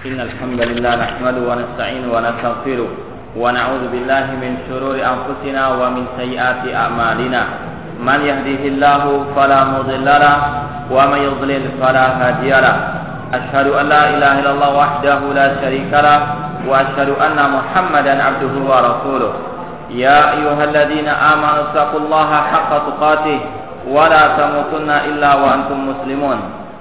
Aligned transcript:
إن 0.00 0.16
الحمد 0.20 0.60
لله 0.60 0.92
نحمده 0.96 1.42
ونستعينه 1.44 2.08
ونستغفره 2.08 2.90
ونعوذ 3.36 3.84
بالله 3.92 4.26
من 4.42 4.52
شرور 4.64 4.96
أنفسنا 4.96 5.62
ومن 5.80 6.04
سيئات 6.16 6.62
أعمالنا. 6.72 7.42
من 8.00 8.18
يهده 8.24 8.62
الله 8.72 9.02
فلا 9.36 9.60
مضل 9.64 10.08
له 10.24 10.36
ومن 10.88 11.20
يضلل 11.28 11.64
فلا 11.80 12.06
هادي 12.16 12.48
له. 12.48 12.76
أشهد 13.38 13.66
أن 13.76 13.86
لا 13.92 14.02
إله 14.16 14.32
إلا 14.40 14.50
الله 14.56 14.70
وحده 14.82 15.20
لا 15.36 15.46
شريك 15.60 15.92
له 15.92 16.20
وأشهد 16.68 17.10
أن 17.20 17.38
محمدا 17.56 18.14
عبده 18.24 18.54
ورسوله. 18.70 19.32
يا 19.90 20.18
أيها 20.32 20.64
الذين 20.64 21.08
آمنوا 21.08 21.62
اتقوا 21.68 22.00
الله 22.00 22.30
حق 22.52 22.70
تقاته 22.88 23.40
ولا 23.84 24.22
تموتن 24.40 24.90
إلا 25.08 25.30
وأنتم 25.42 25.78
مسلمون. 25.92 26.59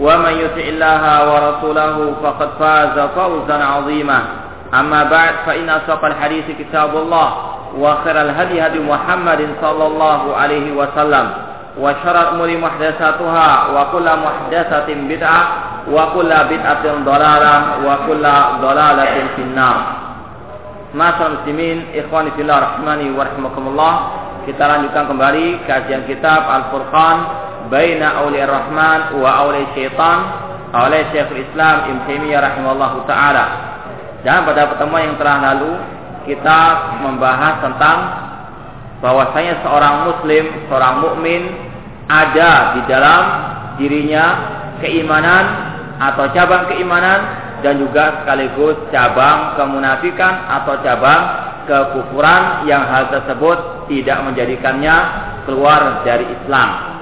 ومن 0.00 0.32
يطع 0.32 0.64
الله 0.68 1.02
ورسوله 1.32 1.96
فقد 2.22 2.48
فاز 2.60 2.96
فوزا 3.16 3.64
عظيما 3.64 4.20
أما 4.74 5.04
بعد 5.04 5.34
فإن 5.46 5.70
أصدق 5.70 6.04
الحديث 6.04 6.44
كتاب 6.58 6.96
الله 6.96 7.28
وخير 7.78 8.20
الهدي 8.20 8.66
هدي 8.66 8.78
محمد 8.80 9.40
صلى 9.62 9.86
الله 9.86 10.36
عليه 10.36 10.66
وسلم 10.72 11.26
وشر 11.80 12.16
الأمور 12.22 12.50
محدثاتها 12.56 13.50
وكل 13.74 14.06
محدثة 14.26 14.88
بدعة 14.88 15.42
وكل 15.92 16.30
بدعة 16.50 16.84
ضلالة 17.04 17.54
وكل 17.86 18.24
ضلالة 18.62 19.14
في 19.36 19.42
النار 19.42 19.76
Masa 20.88 21.28
muslimin, 21.28 21.92
ikhwani 21.92 22.32
fillah 22.32 22.80
rahmani 22.80 23.12
wa 23.12 23.20
rahimakumullah. 23.28 23.94
Kita 24.48 24.64
lanjutkan 24.64 25.04
kembali 25.04 25.68
kajian 25.68 26.08
kitab 26.08 26.48
Al-Furqan 26.48 27.16
Baina 27.71 28.23
Auliya 28.23 28.47
Rahman 28.49 29.19
wa 29.19 29.29
Auliya 29.43 29.71
Syaitan 29.77 30.19
oleh 30.73 31.05
Syekhul 31.13 31.45
Islam 31.45 31.75
Ibn 31.93 31.99
Taimiyah 32.09 32.41
rahimallahu 32.41 33.05
taala. 33.05 33.45
Dan 34.25 34.47
pada 34.47 34.73
pertemuan 34.73 35.11
yang 35.11 35.17
telah 35.21 35.37
lalu 35.53 35.73
kita 36.25 36.59
membahas 37.03 37.61
tentang 37.61 37.97
bahwasanya 39.03 39.59
seorang 39.61 39.95
muslim, 40.07 40.43
seorang 40.71 40.95
mukmin 41.03 41.41
ada 42.07 42.79
di 42.79 42.81
dalam 42.87 43.23
dirinya 43.75 44.25
keimanan 44.79 45.45
atau 45.99 46.31
cabang 46.31 46.71
keimanan 46.71 47.19
dan 47.63 47.79
juga 47.79 48.23
sekaligus 48.23 48.75
cabang 48.91 49.55
kemunafikan 49.59 50.51
atau 50.51 50.79
cabang 50.83 51.21
kekufuran 51.63 52.67
yang 52.67 52.83
hal 52.87 53.07
tersebut 53.11 53.87
tidak 53.87 54.19
menjadikannya 54.23 54.95
keluar 55.47 56.03
dari 56.03 56.27
Islam. 56.27 56.92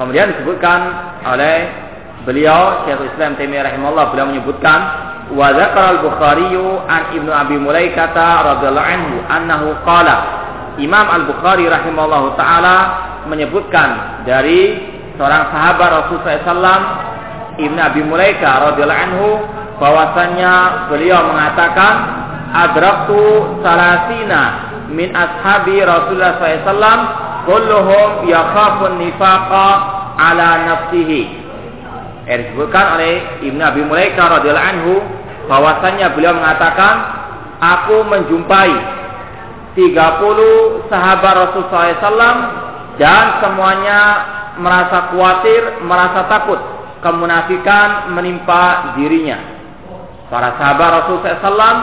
Kemudian 0.00 0.32
disebutkan 0.32 0.80
oleh 1.28 1.56
beliau 2.24 2.88
Syekhul 2.88 3.12
Islam 3.12 3.36
Taimiyah 3.36 3.68
rahimahullah 3.68 4.16
beliau 4.16 4.32
menyebutkan 4.32 4.80
wa 5.36 5.52
al-Bukhari 5.52 6.56
an 6.88 7.12
Ibnu 7.20 7.28
Abi 7.28 7.60
Mulaikah 7.60 8.08
radhiyallahu 8.16 8.88
anhu 8.88 9.16
annahu 9.28 9.68
qala. 9.84 10.16
Imam 10.80 11.04
Al-Bukhari 11.04 11.68
rahimahullah 11.68 12.24
taala 12.40 12.76
menyebutkan 13.28 14.24
dari 14.24 14.80
seorang 15.20 15.52
sahabat 15.52 15.88
Rasulullah 15.92 16.48
SAW 16.48 16.82
Ibnu 17.60 17.76
Abi 17.76 18.00
Mulaikah 18.00 18.72
radhiyallahu 18.72 19.04
anhu 19.04 19.28
bahwasannya 19.76 20.52
beliau 20.88 21.28
mengatakan 21.28 21.94
adraktu 22.56 23.20
salasina 23.60 24.42
min 24.88 25.12
ashabi 25.12 25.84
Rasulullah 25.84 26.40
SAW 26.40 27.39
kulluhum 27.48 28.26
yakhafun 28.28 29.00
nifaqa 29.00 29.68
ala 30.16 30.48
nafsihi 30.66 31.22
eh, 32.28 32.36
disebutkan 32.46 33.00
oleh 33.00 33.44
Ibnu 33.44 33.62
Abi 33.62 33.82
Mulaikah 33.84 34.40
radhiyallahu 34.40 34.70
anhu 34.76 34.94
bahwasannya 35.50 36.06
beliau 36.14 36.36
mengatakan 36.36 36.94
aku 37.58 38.06
menjumpai 38.06 38.72
30 39.74 40.90
sahabat 40.90 41.34
Rasulullah 41.46 41.98
SAW 42.02 42.38
dan 42.98 43.24
semuanya 43.40 44.00
merasa 44.58 45.10
khawatir, 45.14 45.82
merasa 45.86 46.26
takut 46.26 46.58
kemunafikan 47.00 48.12
menimpa 48.12 48.94
dirinya. 48.98 49.38
Para 50.28 50.54
sahabat 50.58 50.88
Rasulullah 51.02 51.40
SAW, 51.42 51.78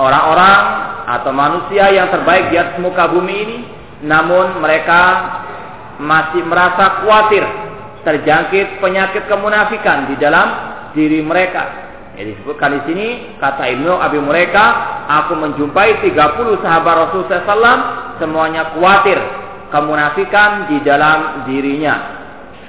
orang-orang 0.00 0.60
atau 1.08 1.32
manusia 1.32 1.90
yang 1.92 2.08
terbaik 2.10 2.50
di 2.50 2.56
atas 2.58 2.76
muka 2.80 3.06
bumi 3.12 3.34
ini, 3.34 3.58
namun 4.04 4.62
mereka 4.62 5.02
masih 5.98 6.46
merasa 6.46 7.02
khawatir 7.02 7.42
terjangkit 8.06 8.78
penyakit 8.78 9.26
kemunafikan 9.26 10.06
di 10.08 10.14
dalam 10.16 10.46
diri 10.94 11.18
mereka. 11.20 11.90
Jadi 12.18 12.34
disebutkan 12.34 12.70
di 12.78 12.80
sini 12.90 13.06
kata 13.38 13.62
Ibnu 13.78 13.94
Abi 13.94 14.18
mereka, 14.18 14.64
aku 15.06 15.38
menjumpai 15.38 16.02
30 16.02 16.64
sahabat 16.66 16.94
Rasulullah 17.06 17.46
SAW 17.46 17.78
semuanya 18.18 18.74
khawatir 18.74 19.18
kemunafikan 19.70 20.66
di 20.66 20.82
dalam 20.82 21.46
dirinya. 21.46 21.94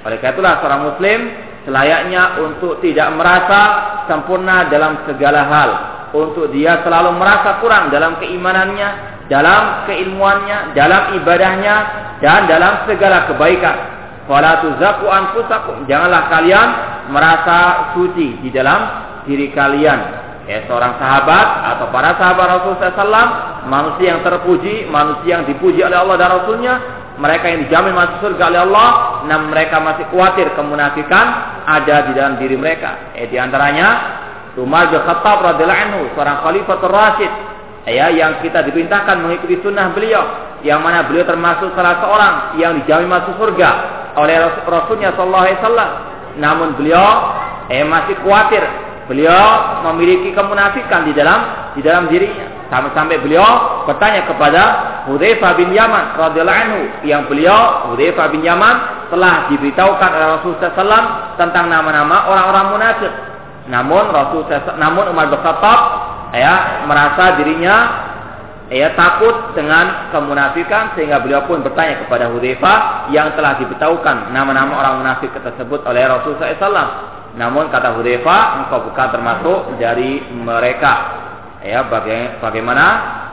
Oleh 0.06 0.22
karena 0.22 0.34
itulah 0.38 0.54
seorang 0.62 0.82
muslim 0.86 1.18
selayaknya 1.66 2.22
untuk 2.40 2.78
tidak 2.80 3.10
merasa 3.18 3.60
sempurna 4.06 4.70
dalam 4.70 5.02
segala 5.04 5.42
hal. 5.50 5.70
Untuk 6.10 6.50
dia 6.50 6.82
selalu 6.82 7.14
merasa 7.14 7.62
kurang 7.62 7.90
dalam 7.94 8.18
keimanannya, 8.18 9.09
dalam 9.30 9.86
keilmuannya, 9.86 10.74
dalam 10.74 11.14
ibadahnya, 11.22 11.76
dan 12.18 12.50
dalam 12.50 12.84
segala 12.90 13.30
kebaikan. 13.30 13.76
Fala 14.26 14.58
anfusakum. 14.62 15.86
Janganlah 15.86 16.28
kalian 16.30 16.68
merasa 17.14 17.58
suci 17.94 18.42
di 18.42 18.50
dalam 18.50 18.78
diri 19.24 19.54
kalian. 19.54 20.00
Ya, 20.50 20.66
seorang 20.66 20.98
sahabat 20.98 21.46
atau 21.76 21.86
para 21.94 22.18
sahabat 22.18 22.46
Rasulullah 22.58 22.90
SAW, 22.90 23.26
manusia 23.70 24.18
yang 24.18 24.22
terpuji, 24.26 24.90
manusia 24.90 25.38
yang 25.38 25.46
dipuji 25.46 25.78
oleh 25.78 25.94
Allah 25.94 26.16
dan 26.18 26.28
Rasulnya, 26.42 26.74
mereka 27.22 27.54
yang 27.54 27.70
dijamin 27.70 27.94
masuk 27.94 28.18
surga 28.18 28.50
oleh 28.50 28.60
Allah, 28.66 28.88
namun 29.30 29.54
mereka 29.54 29.78
masih 29.78 30.10
khawatir 30.10 30.50
kemunafikan 30.58 31.26
ada 31.70 32.10
di 32.10 32.12
dalam 32.18 32.34
diri 32.42 32.58
mereka. 32.58 33.14
Eh, 33.14 33.30
di 33.30 33.38
antaranya 33.38 34.18
Umar 34.58 34.90
bin 34.90 34.98
Khattab 35.06 35.38
radhiyallahu 35.38 35.82
anhu, 35.86 36.00
seorang 36.18 36.42
khalifatul 36.42 36.90
Rasyid, 36.90 37.32
ya 37.88 38.12
yang 38.12 38.44
kita 38.44 38.60
diperintahkan 38.68 39.24
mengikuti 39.24 39.56
sunnah 39.64 39.92
beliau, 39.96 40.24
yang 40.66 40.84
mana 40.84 41.08
beliau 41.08 41.24
termasuk 41.24 41.72
salah 41.72 42.00
seorang 42.04 42.34
yang 42.60 42.76
dijamin 42.82 43.08
masuk 43.08 43.36
surga 43.40 43.70
oleh 44.20 44.36
Rasulnya 44.68 45.16
Sallallahu 45.16 45.44
Alaihi 45.48 45.58
Wasallam. 45.62 45.90
Namun 46.40 46.68
beliau 46.76 47.08
eh 47.70 47.86
masih 47.86 48.18
khawatir 48.20 48.62
beliau 49.10 49.82
memiliki 49.90 50.30
kemunafikan 50.30 51.02
di 51.02 51.10
dalam 51.10 51.72
di 51.74 51.82
dalam 51.82 52.06
dirinya 52.06 52.70
sampai-sampai 52.70 53.18
beliau 53.18 53.82
bertanya 53.82 54.22
kepada 54.30 54.62
Hudzaifah 55.10 55.58
bin 55.58 55.74
Yaman 55.74 56.14
radhiyallahu 56.14 56.60
anhu 56.70 56.80
yang 57.02 57.26
beliau 57.26 57.90
Hudzaifah 57.90 58.30
bin 58.30 58.46
Yaman 58.46 59.10
telah 59.10 59.50
diberitahukan 59.50 60.10
oleh 60.14 60.28
Rasulullah 60.38 60.74
SAW 60.78 61.04
tentang 61.34 61.66
nama-nama 61.66 62.30
orang-orang 62.30 62.66
munafik. 62.70 63.12
Namun 63.66 64.14
Rasulullah 64.14 64.78
namun 64.78 65.10
Umar 65.10 65.26
bin 65.26 65.42
Khattab 65.42 65.80
ya 66.30 66.86
merasa 66.86 67.38
dirinya 67.42 67.76
ya 68.70 68.94
takut 68.94 69.52
dengan 69.58 70.14
kemunafikan 70.14 70.94
sehingga 70.94 71.18
beliau 71.18 71.42
pun 71.50 71.60
bertanya 71.66 72.06
kepada 72.06 72.30
Hudzaifah 72.30 73.10
yang 73.10 73.34
telah 73.34 73.58
diberitahukan 73.58 74.30
nama-nama 74.30 74.78
orang 74.78 74.94
munafik 75.02 75.34
tersebut 75.34 75.82
oleh 75.82 76.06
Rasulullah 76.06 76.54
SAW. 76.54 76.90
Namun 77.34 77.70
kata 77.70 77.98
Hudzaifah, 77.98 78.42
engkau 78.62 78.90
bukan 78.90 79.08
termasuk 79.10 79.58
dari 79.82 80.22
mereka. 80.30 81.18
Ya, 81.60 81.84
bagaimana 82.40 82.86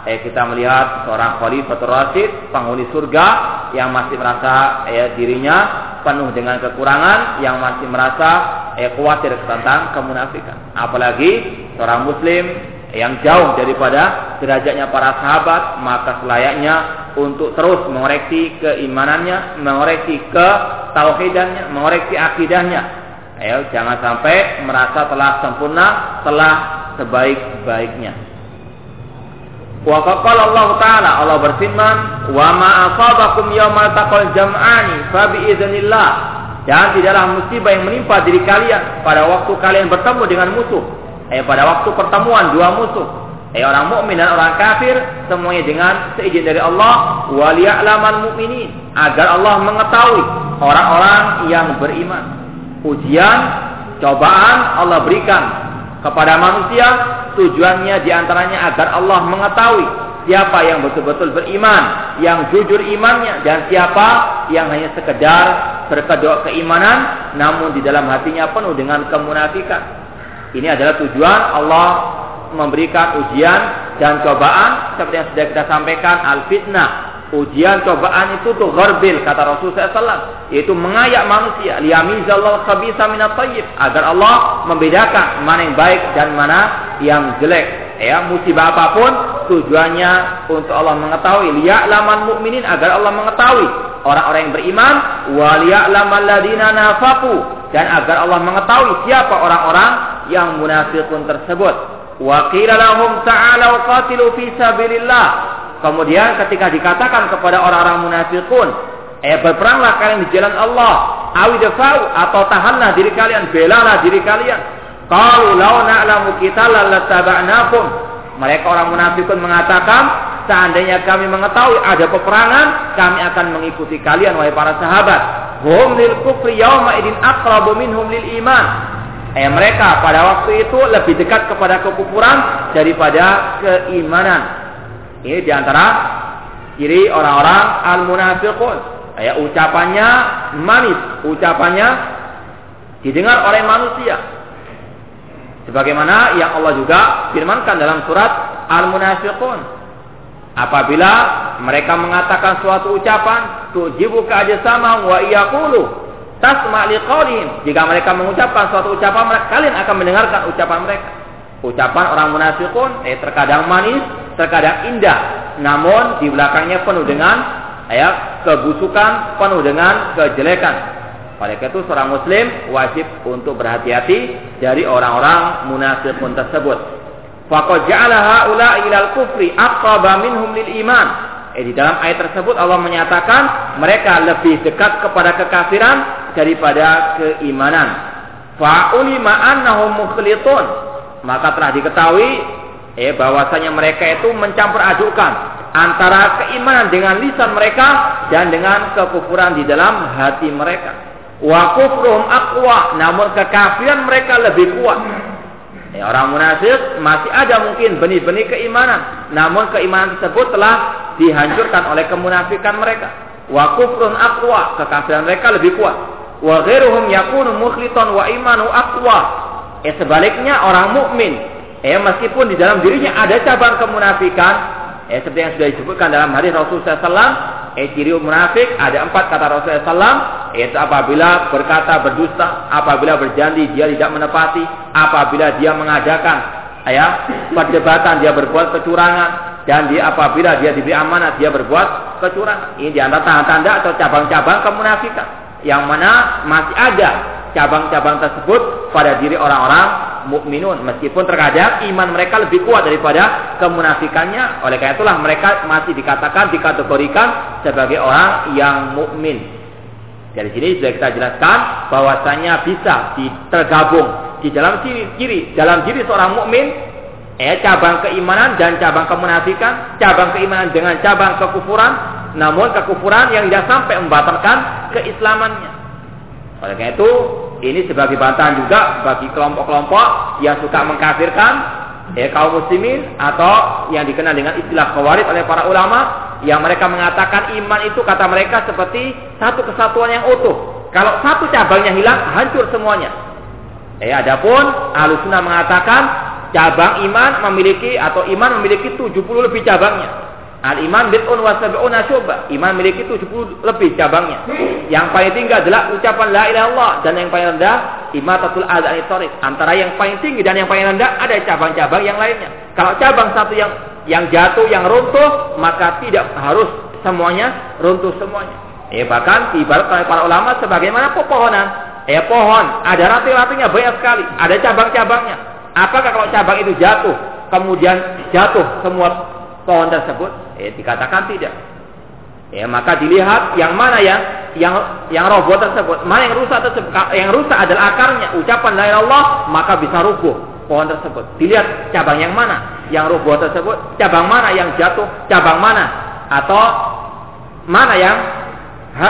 eh, 0.04 0.20
kita 0.20 0.44
melihat 0.52 1.08
seorang 1.08 1.40
khalifatul 1.40 1.88
rasid, 1.88 2.30
penghuni 2.52 2.90
surga 2.92 3.28
yang 3.72 3.94
masih 3.94 4.20
merasa 4.20 4.84
eh, 4.92 5.16
dirinya 5.16 5.58
penuh 6.04 6.34
dengan 6.36 6.60
kekurangan, 6.60 7.40
yang 7.40 7.62
masih 7.62 7.88
merasa 7.88 8.30
eh, 8.76 8.92
khawatir 9.00 9.32
tentang 9.48 9.96
kemunafikan. 9.96 10.76
Apalagi 10.76 11.32
seorang 11.80 12.04
muslim 12.04 12.77
yang 12.96 13.20
jauh 13.20 13.60
daripada 13.60 14.36
derajatnya 14.40 14.88
para 14.88 15.20
sahabat, 15.20 15.84
maka 15.84 16.24
selayaknya 16.24 16.76
untuk 17.20 17.52
terus 17.58 17.84
mengoreksi 17.92 18.56
keimanannya, 18.64 19.60
mengoreksi 19.60 20.24
ke 20.32 20.50
tauhidannya, 20.96 21.76
mengoreksi 21.76 22.16
akidahnya, 22.16 23.08
Ayo, 23.38 23.70
jangan 23.70 24.02
sampai 24.02 24.66
merasa 24.66 25.06
telah 25.14 25.38
sempurna, 25.46 25.88
telah 26.26 26.56
sebaik-baiknya. 26.98 28.18
Wa 29.86 30.02
qala 30.02 30.52
Allah 30.52 30.68
Ta'ala 30.82 31.12
Allah 31.22 31.38
berfirman, 31.46 31.98
"Wa 32.34 32.48
ma 32.58 32.70
asabakum 32.90 33.54
yawmal 33.54 33.94
taqal 33.94 34.34
jam'ani 34.34 35.14
fa 35.14 35.30
bi 35.30 35.54
idznillah." 35.54 36.10
Dan 36.66 36.98
tidaklah 36.98 37.40
musibah 37.40 37.72
yang 37.72 37.88
menimpa 37.88 38.26
diri 38.28 38.44
kalian 38.44 39.06
pada 39.06 39.24
waktu 39.30 39.54
kalian 39.56 39.88
bertemu 39.88 40.24
dengan 40.28 40.50
musuh. 40.58 40.84
Eh 41.28 41.44
pada 41.44 41.68
waktu 41.68 41.90
pertemuan 41.92 42.56
dua 42.56 42.78
musuh. 42.80 43.08
Eh 43.56 43.64
orang 43.64 43.88
mukmin 43.88 44.20
dan 44.20 44.36
orang 44.36 44.60
kafir 44.60 44.96
semuanya 45.32 45.64
dengan 45.64 45.94
seizin 46.20 46.44
dari 46.44 46.60
Allah 46.60 47.28
waliya'lamal 47.32 48.28
mu'minin 48.28 48.70
agar 48.92 49.40
Allah 49.40 49.56
mengetahui 49.64 50.24
orang-orang 50.60 51.24
yang 51.48 51.68
beriman. 51.80 52.24
Ujian, 52.84 53.40
cobaan 54.04 54.58
Allah 54.84 55.00
berikan 55.08 55.44
kepada 56.04 56.38
manusia 56.38 56.88
tujuannya 57.40 58.04
di 58.04 58.12
antaranya 58.12 58.72
agar 58.72 59.00
Allah 59.00 59.20
mengetahui 59.26 59.88
siapa 60.28 60.60
yang 60.68 60.84
betul-betul 60.84 61.32
beriman, 61.32 62.16
yang 62.20 62.52
jujur 62.52 62.84
imannya 62.84 63.48
dan 63.48 63.66
siapa 63.72 64.08
yang 64.52 64.68
hanya 64.68 64.92
sekedar 64.92 65.46
berkedok 65.88 66.52
keimanan 66.52 67.32
namun 67.40 67.72
di 67.72 67.80
dalam 67.80 68.06
hatinya 68.12 68.52
penuh 68.52 68.76
dengan 68.76 69.08
kemunafikan. 69.08 70.07
Ini 70.56 70.68
adalah 70.78 70.96
tujuan 71.02 71.42
Allah 71.56 71.90
memberikan 72.56 73.26
ujian 73.26 73.60
dan 74.00 74.24
cobaan. 74.24 74.96
Seperti 74.96 75.16
yang 75.20 75.28
sudah 75.34 75.46
kita 75.52 75.64
sampaikan 75.68 76.16
al-fitnah. 76.24 76.90
Ujian 77.28 77.84
cobaan 77.84 78.40
itu 78.40 78.56
tuh 78.56 78.72
gharbil 78.72 79.20
kata 79.28 79.42
Rasul 79.44 79.76
SAW 79.76 80.48
yaitu 80.48 80.72
mengayak 80.72 81.28
manusia. 81.28 81.76
Liyamizallahu 81.84 82.64
khabisa 82.64 83.04
minat 83.12 83.36
tayyib. 83.36 83.68
Agar 83.76 84.16
Allah 84.16 84.64
membedakan 84.72 85.44
mana 85.44 85.68
yang 85.68 85.76
baik 85.76 86.02
dan 86.16 86.28
mana 86.40 86.60
yang 87.04 87.36
jelek 87.44 87.87
ya 87.98 88.30
musibah 88.30 88.74
apa 88.74 88.86
pun 88.94 89.12
tujuannya 89.50 90.12
untuk 90.50 90.74
Allah 90.74 90.96
mengetahui. 90.98 91.62
Liya'laman 91.62 92.30
mukminin 92.30 92.64
agar 92.64 92.98
Allah 93.02 93.12
mengetahui. 93.14 93.68
Orang-orang 94.08 94.40
yang 94.48 94.54
beriman 94.54 94.96
wa 95.36 95.52
liya'lamal 95.62 96.26
ladina 96.26 96.68
nafaku. 96.72 97.36
Dan 97.76 97.86
agar 97.90 98.24
Allah 98.24 98.40
mengetahui 98.42 99.10
siapa 99.10 99.36
orang-orang 99.36 99.92
yang 100.32 100.62
munafiqun 100.62 101.28
tersebut. 101.28 101.76
Wa 102.18 102.50
qila 102.50 102.74
lahum 102.78 103.22
ta'alu 103.28 103.72
qatilu 103.86 104.26
fi 104.40 104.46
sabilillah. 104.56 105.28
Kemudian 105.84 106.42
ketika 106.46 106.74
dikatakan 106.74 107.30
kepada 107.30 107.62
orang-orang 107.62 108.10
munafikun, 108.10 108.70
eh 109.22 109.38
berperanglah 109.42 110.02
kalian 110.02 110.26
di 110.26 110.28
jalan 110.34 110.54
Allah, 110.58 110.96
awidafau 111.38 112.10
atau 112.18 112.42
tahanlah 112.50 112.98
diri 112.98 113.14
kalian, 113.14 113.54
belalah 113.54 114.02
diri 114.02 114.22
kalian. 114.26 114.77
Kalau 115.08 115.56
lau 115.56 115.88
na'lamu 115.88 116.36
kita 116.44 116.68
lalattaba'nakum. 116.68 117.86
Mereka 118.38 118.70
orang 118.70 118.94
munafikun 118.94 119.42
mengatakan, 119.42 120.04
seandainya 120.46 121.02
kami 121.10 121.26
mengetahui 121.26 121.82
ada 121.82 122.06
peperangan, 122.06 122.68
kami 122.94 123.20
akan 123.34 123.46
mengikuti 123.58 123.98
kalian 124.04 124.38
wahai 124.38 124.54
para 124.54 124.78
sahabat. 124.78 125.22
Hum 125.66 125.98
lil 125.98 126.22
kufri 126.22 126.62
yawma 126.62 127.02
idin 127.02 127.18
aqrabu 127.18 127.74
minhum 127.74 128.06
lil 128.14 128.38
iman. 128.38 128.66
Eh 129.34 129.50
mereka 129.50 130.06
pada 130.06 130.22
waktu 130.22 130.70
itu 130.70 130.78
lebih 130.78 131.18
dekat 131.18 131.50
kepada 131.50 131.82
kekufuran 131.82 132.38
daripada 132.78 133.58
keimanan. 133.64 134.42
Ini 135.26 135.42
di 135.42 135.50
antara 135.50 135.86
ciri 136.78 137.10
orang-orang 137.10 137.64
al-munafiqun. 137.98 138.78
Ya, 139.18 139.34
ucapannya 139.34 140.08
manis, 140.62 141.26
ucapannya 141.26 141.88
didengar 143.02 143.50
oleh 143.50 143.66
manusia. 143.66 144.37
Sebagaimana 145.68 146.40
yang 146.40 146.56
Allah 146.58 146.74
juga 146.80 147.00
firmankan 147.36 147.76
dalam 147.76 148.08
surat 148.08 148.32
Al-Munafiqun. 148.72 149.60
Apabila 150.58 151.12
mereka 151.62 151.94
mengatakan 152.00 152.64
suatu 152.66 152.98
ucapan, 152.98 153.70
tujibuka 153.76 154.48
sama 154.66 155.06
wa 155.06 155.22
iyaqulu 155.22 156.08
tasma 156.40 156.90
liqaulihim. 156.90 157.68
Jika 157.68 157.84
mereka 157.86 158.16
mengucapkan 158.16 158.72
suatu 158.74 158.98
ucapan, 158.98 159.28
kalian 159.52 159.76
akan 159.76 159.96
mendengarkan 160.00 160.42
ucapan 160.50 160.80
mereka. 160.88 161.08
Ucapan 161.66 162.06
orang 162.14 162.28
munafikun 162.38 163.02
eh 163.04 163.18
terkadang 163.18 163.66
manis, 163.66 164.02
terkadang 164.38 164.94
indah, 164.94 165.20
namun 165.58 166.22
di 166.22 166.30
belakangnya 166.30 166.86
penuh 166.86 167.02
dengan 167.02 167.38
ya 167.90 168.42
kebusukan, 168.46 169.42
penuh 169.42 169.62
dengan 169.66 170.14
kejelekan. 170.14 170.97
Oleh 171.38 171.62
itu 171.62 171.86
seorang 171.86 172.10
muslim 172.18 172.74
wajib 172.74 173.06
untuk 173.30 173.62
berhati-hati 173.62 174.20
dari 174.58 174.90
orang-orang 174.90 175.70
munafikun 175.70 176.34
tersebut. 176.34 176.78
Faqad 177.46 177.86
ja'ala 177.86 178.18
haula 178.18 178.70
ilal 178.90 179.14
kufri 179.14 179.54
aqraba 179.54 180.26
minhum 180.26 180.52
lil 180.58 180.82
iman. 180.82 181.08
Eh, 181.54 181.64
di 181.64 181.74
dalam 181.78 182.02
ayat 182.02 182.26
tersebut 182.26 182.58
Allah 182.58 182.82
menyatakan 182.82 183.42
mereka 183.78 184.18
lebih 184.22 184.66
dekat 184.66 185.06
kepada 185.06 185.38
kekafiran 185.38 185.98
daripada 186.34 187.18
keimanan. 187.22 187.88
Fa'ulima 188.58 189.34
annahum 189.54 189.94
mukhlitun. 189.94 190.66
Maka 191.22 191.54
telah 191.54 191.72
diketahui 191.78 192.32
eh 192.98 193.14
bahwasanya 193.14 193.70
mereka 193.70 194.10
itu 194.10 194.34
mencampur 194.34 194.82
adukan 194.82 195.34
antara 195.70 196.42
keimanan 196.42 196.90
dengan 196.90 197.22
lisan 197.22 197.54
mereka 197.54 197.88
dan 198.34 198.50
dengan 198.50 198.98
kekufuran 198.98 199.62
di 199.62 199.64
dalam 199.70 200.18
hati 200.18 200.50
mereka. 200.50 201.07
Wa 201.38 201.78
kufruhum 201.78 202.26
aqwa, 202.26 202.98
namun 202.98 203.30
kekafiran 203.38 204.10
mereka 204.10 204.42
lebih 204.42 204.82
kuat. 204.82 205.00
Eh, 205.94 206.02
orang 206.02 206.34
munafik 206.34 206.98
masih 207.00 207.30
ada 207.30 207.64
mungkin 207.70 208.02
benih-benih 208.02 208.50
keimanan, 208.50 209.32
namun 209.32 209.70
keimanan 209.70 210.18
tersebut 210.18 210.50
telah 210.52 210.76
dihancurkan 211.22 211.94
oleh 211.94 212.10
kemunafikan 212.10 212.82
mereka. 212.82 213.10
Wa 213.54 213.78
kufrun 213.78 214.18
aqwa, 214.18 214.82
kekafiran 214.82 215.30
mereka 215.30 215.54
lebih 215.54 215.78
kuat. 215.78 215.96
Wa 216.42 216.66
ghairuhum 216.66 217.06
yakunu 217.10 217.54
mukhlitan 217.62 218.14
wa 218.18 218.26
imanu 218.30 218.66
aqwa. 218.70 219.20
Eh 219.86 219.94
sebaliknya 219.98 220.66
orang 220.66 220.98
mukmin 220.98 221.38
eh 221.86 221.98
meskipun 222.02 222.50
di 222.50 222.58
dalam 222.58 222.82
dirinya 222.82 223.14
ada 223.14 223.38
cabang 223.46 223.78
kemunafikan, 223.78 224.56
eh 225.14 225.22
seperti 225.22 225.40
yang 225.40 225.54
sudah 225.54 225.68
disebutkan 225.78 226.10
dalam 226.10 226.34
hadis 226.34 226.50
Rasulullah 226.50 226.98
SAW, 226.98 227.34
eh 227.78 227.94
ciri 227.94 228.10
munafik 228.18 228.74
ada 228.82 229.06
empat 229.06 229.30
kata 229.30 229.46
Rasulullah 229.54 229.86
SAW, 229.86 230.18
yaitu 230.58 230.74
apabila 230.74 231.54
berkata 231.54 232.02
berdusta, 232.02 232.66
apabila 232.74 233.22
berjanji 233.22 233.70
dia 233.78 233.86
tidak 233.94 234.18
menepati, 234.18 234.66
apabila 234.98 235.62
dia 235.62 235.78
mengadakan 235.78 236.38
ya 236.90 237.08
perdebatan 237.54 238.24
dia 238.24 238.34
berbuat 238.34 238.74
kecurangan 238.80 239.62
dan 239.70 239.94
dia 239.94 240.10
apabila 240.10 240.58
dia 240.58 240.74
diberi 240.74 240.98
amanat 240.98 241.38
dia 241.38 241.54
berbuat 241.54 242.18
kecurangan. 242.18 242.82
Ini 242.82 242.90
di 242.90 242.98
antara 242.98 243.22
tanda-tanda 243.22 243.72
atau 243.86 243.92
cabang-cabang 243.94 244.66
kemunafikan 244.66 245.28
yang 245.62 245.86
mana 245.86 246.42
masih 246.50 246.74
ada 246.74 247.12
cabang-cabang 247.54 248.18
tersebut 248.26 248.90
pada 248.90 249.22
diri 249.22 249.38
orang-orang 249.38 250.17
mukminun. 250.28 250.84
Meskipun 250.84 251.24
terkadang 251.24 251.88
iman 251.90 252.14
mereka 252.14 252.44
lebih 252.44 252.64
kuat 252.68 252.86
daripada 252.86 253.56
kemunafikannya. 253.64 254.62
Oleh 254.64 254.78
karena 254.78 254.96
itulah 255.00 255.16
mereka 255.24 255.66
masih 255.66 255.96
dikatakan 255.96 256.52
dikategorikan 256.52 257.62
sebagai 257.64 257.98
orang 258.04 258.54
yang 258.54 258.94
mukmin. 258.94 259.42
Dari 260.38 260.54
sini 260.54 260.78
sudah 260.78 260.92
kita 260.94 261.10
jelaskan 261.18 261.58
bahwasanya 261.90 262.62
bisa 262.62 263.18
tergabung 263.50 264.38
di 264.46 264.54
dalam 264.54 264.86
ciri, 264.86 265.18
ciri 265.18 265.40
dalam 265.58 265.82
diri 265.82 266.06
seorang 266.06 266.38
mukmin 266.38 266.66
eh 267.42 267.58
cabang 267.66 268.06
keimanan 268.06 268.54
dan 268.58 268.78
cabang 268.78 269.10
kemunafikan 269.10 269.98
cabang 269.98 270.34
keimanan 270.38 270.70
dengan 270.74 270.98
cabang 271.02 271.42
kekufuran 271.42 271.94
namun 272.38 272.70
kekufuran 272.70 273.34
yang 273.34 273.50
tidak 273.50 273.66
sampai 273.66 273.98
membatalkan 273.98 274.58
keislamannya. 274.94 275.72
Oleh 276.62 276.74
karena 276.78 276.94
itu 276.94 277.10
ini 277.62 277.90
sebagai 277.90 278.20
bantahan 278.20 278.66
juga 278.66 279.02
bagi 279.02 279.28
kelompok-kelompok 279.34 280.40
yang 280.46 280.62
suka 280.62 280.80
mengkafirkan 280.86 281.54
ya, 282.14 282.30
kaum 282.32 282.62
muslimin 282.62 283.18
atau 283.18 283.90
yang 283.92 284.06
dikenal 284.06 284.38
dengan 284.38 284.56
istilah 284.62 284.94
khawarij 284.94 285.26
oleh 285.26 285.44
para 285.44 285.66
ulama 285.66 286.00
yang 286.46 286.62
mereka 286.62 286.86
mengatakan 286.86 287.58
iman 287.58 287.82
itu 287.90 288.00
kata 288.06 288.26
mereka 288.30 288.64
seperti 288.70 289.16
satu 289.42 289.66
kesatuan 289.66 290.14
yang 290.14 290.24
utuh. 290.30 290.90
Kalau 290.94 291.20
satu 291.26 291.50
cabangnya 291.50 291.92
hilang, 291.98 292.20
hancur 292.38 292.70
semuanya. 292.70 293.10
Eh, 293.98 294.14
adapun 294.14 294.94
Ahlussunnah 294.94 295.42
mengatakan 295.42 296.02
cabang 296.54 297.02
iman 297.10 297.32
memiliki 297.50 297.98
atau 297.98 298.30
iman 298.30 298.62
memiliki 298.62 298.94
70 298.94 299.18
lebih 299.50 299.66
cabangnya. 299.66 300.27
Al 300.66 300.82
iman 300.82 301.14
bid'un 301.14 301.38
wa 301.38 301.62
sab'una 301.62 302.10
syu'bah. 302.10 302.50
Iman 302.50 302.74
memiliki 302.74 303.06
70 303.06 303.62
lebih 303.62 303.94
cabangnya. 303.94 304.42
Yang 304.90 305.06
paling 305.14 305.32
tinggi 305.38 305.54
adalah 305.54 305.94
ucapan 305.94 306.28
la 306.34 306.44
ilaha 306.50 306.66
illallah 306.74 306.92
dan 307.06 307.14
yang 307.14 307.30
paling 307.30 307.48
rendah 307.54 307.76
imatatul 308.18 308.66
adzani 308.66 309.06
tariq. 309.06 309.32
Antara 309.46 309.78
yang 309.78 309.94
paling 310.02 310.18
tinggi 310.18 310.42
dan 310.42 310.58
yang 310.58 310.66
paling 310.66 310.98
rendah 310.98 311.22
ada 311.22 311.38
cabang-cabang 311.46 312.02
yang 312.02 312.18
lainnya. 312.18 312.74
Kalau 312.74 312.98
cabang 312.98 313.38
satu 313.38 313.54
yang 313.54 313.70
yang 314.10 314.34
jatuh, 314.34 314.66
yang 314.66 314.90
runtuh, 314.90 315.60
maka 315.62 316.02
tidak 316.02 316.26
harus 316.34 316.68
semuanya 317.06 317.78
runtuh 317.78 318.18
semuanya. 318.18 318.58
Eh 318.90 319.06
bahkan 319.06 319.54
ibarat 319.54 319.86
oleh 319.94 320.06
para 320.10 320.26
ulama 320.26 320.58
sebagaimana 320.58 321.14
pepohonan. 321.14 321.68
Eh 322.10 322.24
pohon 322.26 322.66
ada 322.82 323.04
ranting-rantingnya 323.04 323.70
banyak 323.70 323.94
sekali, 324.02 324.24
ada 324.26 324.56
cabang-cabangnya. 324.58 325.36
Apakah 325.78 326.10
kalau 326.10 326.28
cabang 326.34 326.66
itu 326.66 326.74
jatuh, 326.82 327.14
kemudian 327.54 328.26
jatuh 328.34 328.64
semua 328.82 329.37
pohon 329.68 329.92
tersebut? 329.92 330.32
Eh, 330.56 330.72
dikatakan 330.80 331.28
tidak. 331.28 331.52
Ya, 332.48 332.64
maka 332.64 332.96
dilihat 332.96 333.60
yang 333.60 333.76
mana 333.76 334.00
yang 334.00 334.24
yang 334.56 334.74
yang 335.12 335.28
roboh 335.28 335.60
tersebut, 335.60 336.08
mana 336.08 336.32
yang 336.32 336.40
rusak 336.40 336.64
tersebut. 336.64 336.88
Yang 337.12 337.44
rusak 337.44 337.58
adalah 337.60 337.92
akarnya, 337.92 338.28
ucapan 338.40 338.74
la 338.80 338.86
Allah, 339.04 339.24
maka 339.52 339.76
bisa 339.84 340.00
rubuh 340.00 340.36
pohon 340.72 340.88
tersebut. 340.88 341.28
Dilihat 341.36 341.92
cabang 341.92 342.24
yang 342.24 342.32
mana 342.32 342.88
yang 342.88 343.12
roboh 343.12 343.36
tersebut, 343.36 344.00
cabang 344.00 344.32
mana 344.32 344.56
yang 344.56 344.72
jatuh, 344.80 345.04
cabang 345.28 345.60
mana 345.60 345.86
atau 346.32 346.64
mana 347.68 348.00
yang 348.00 348.18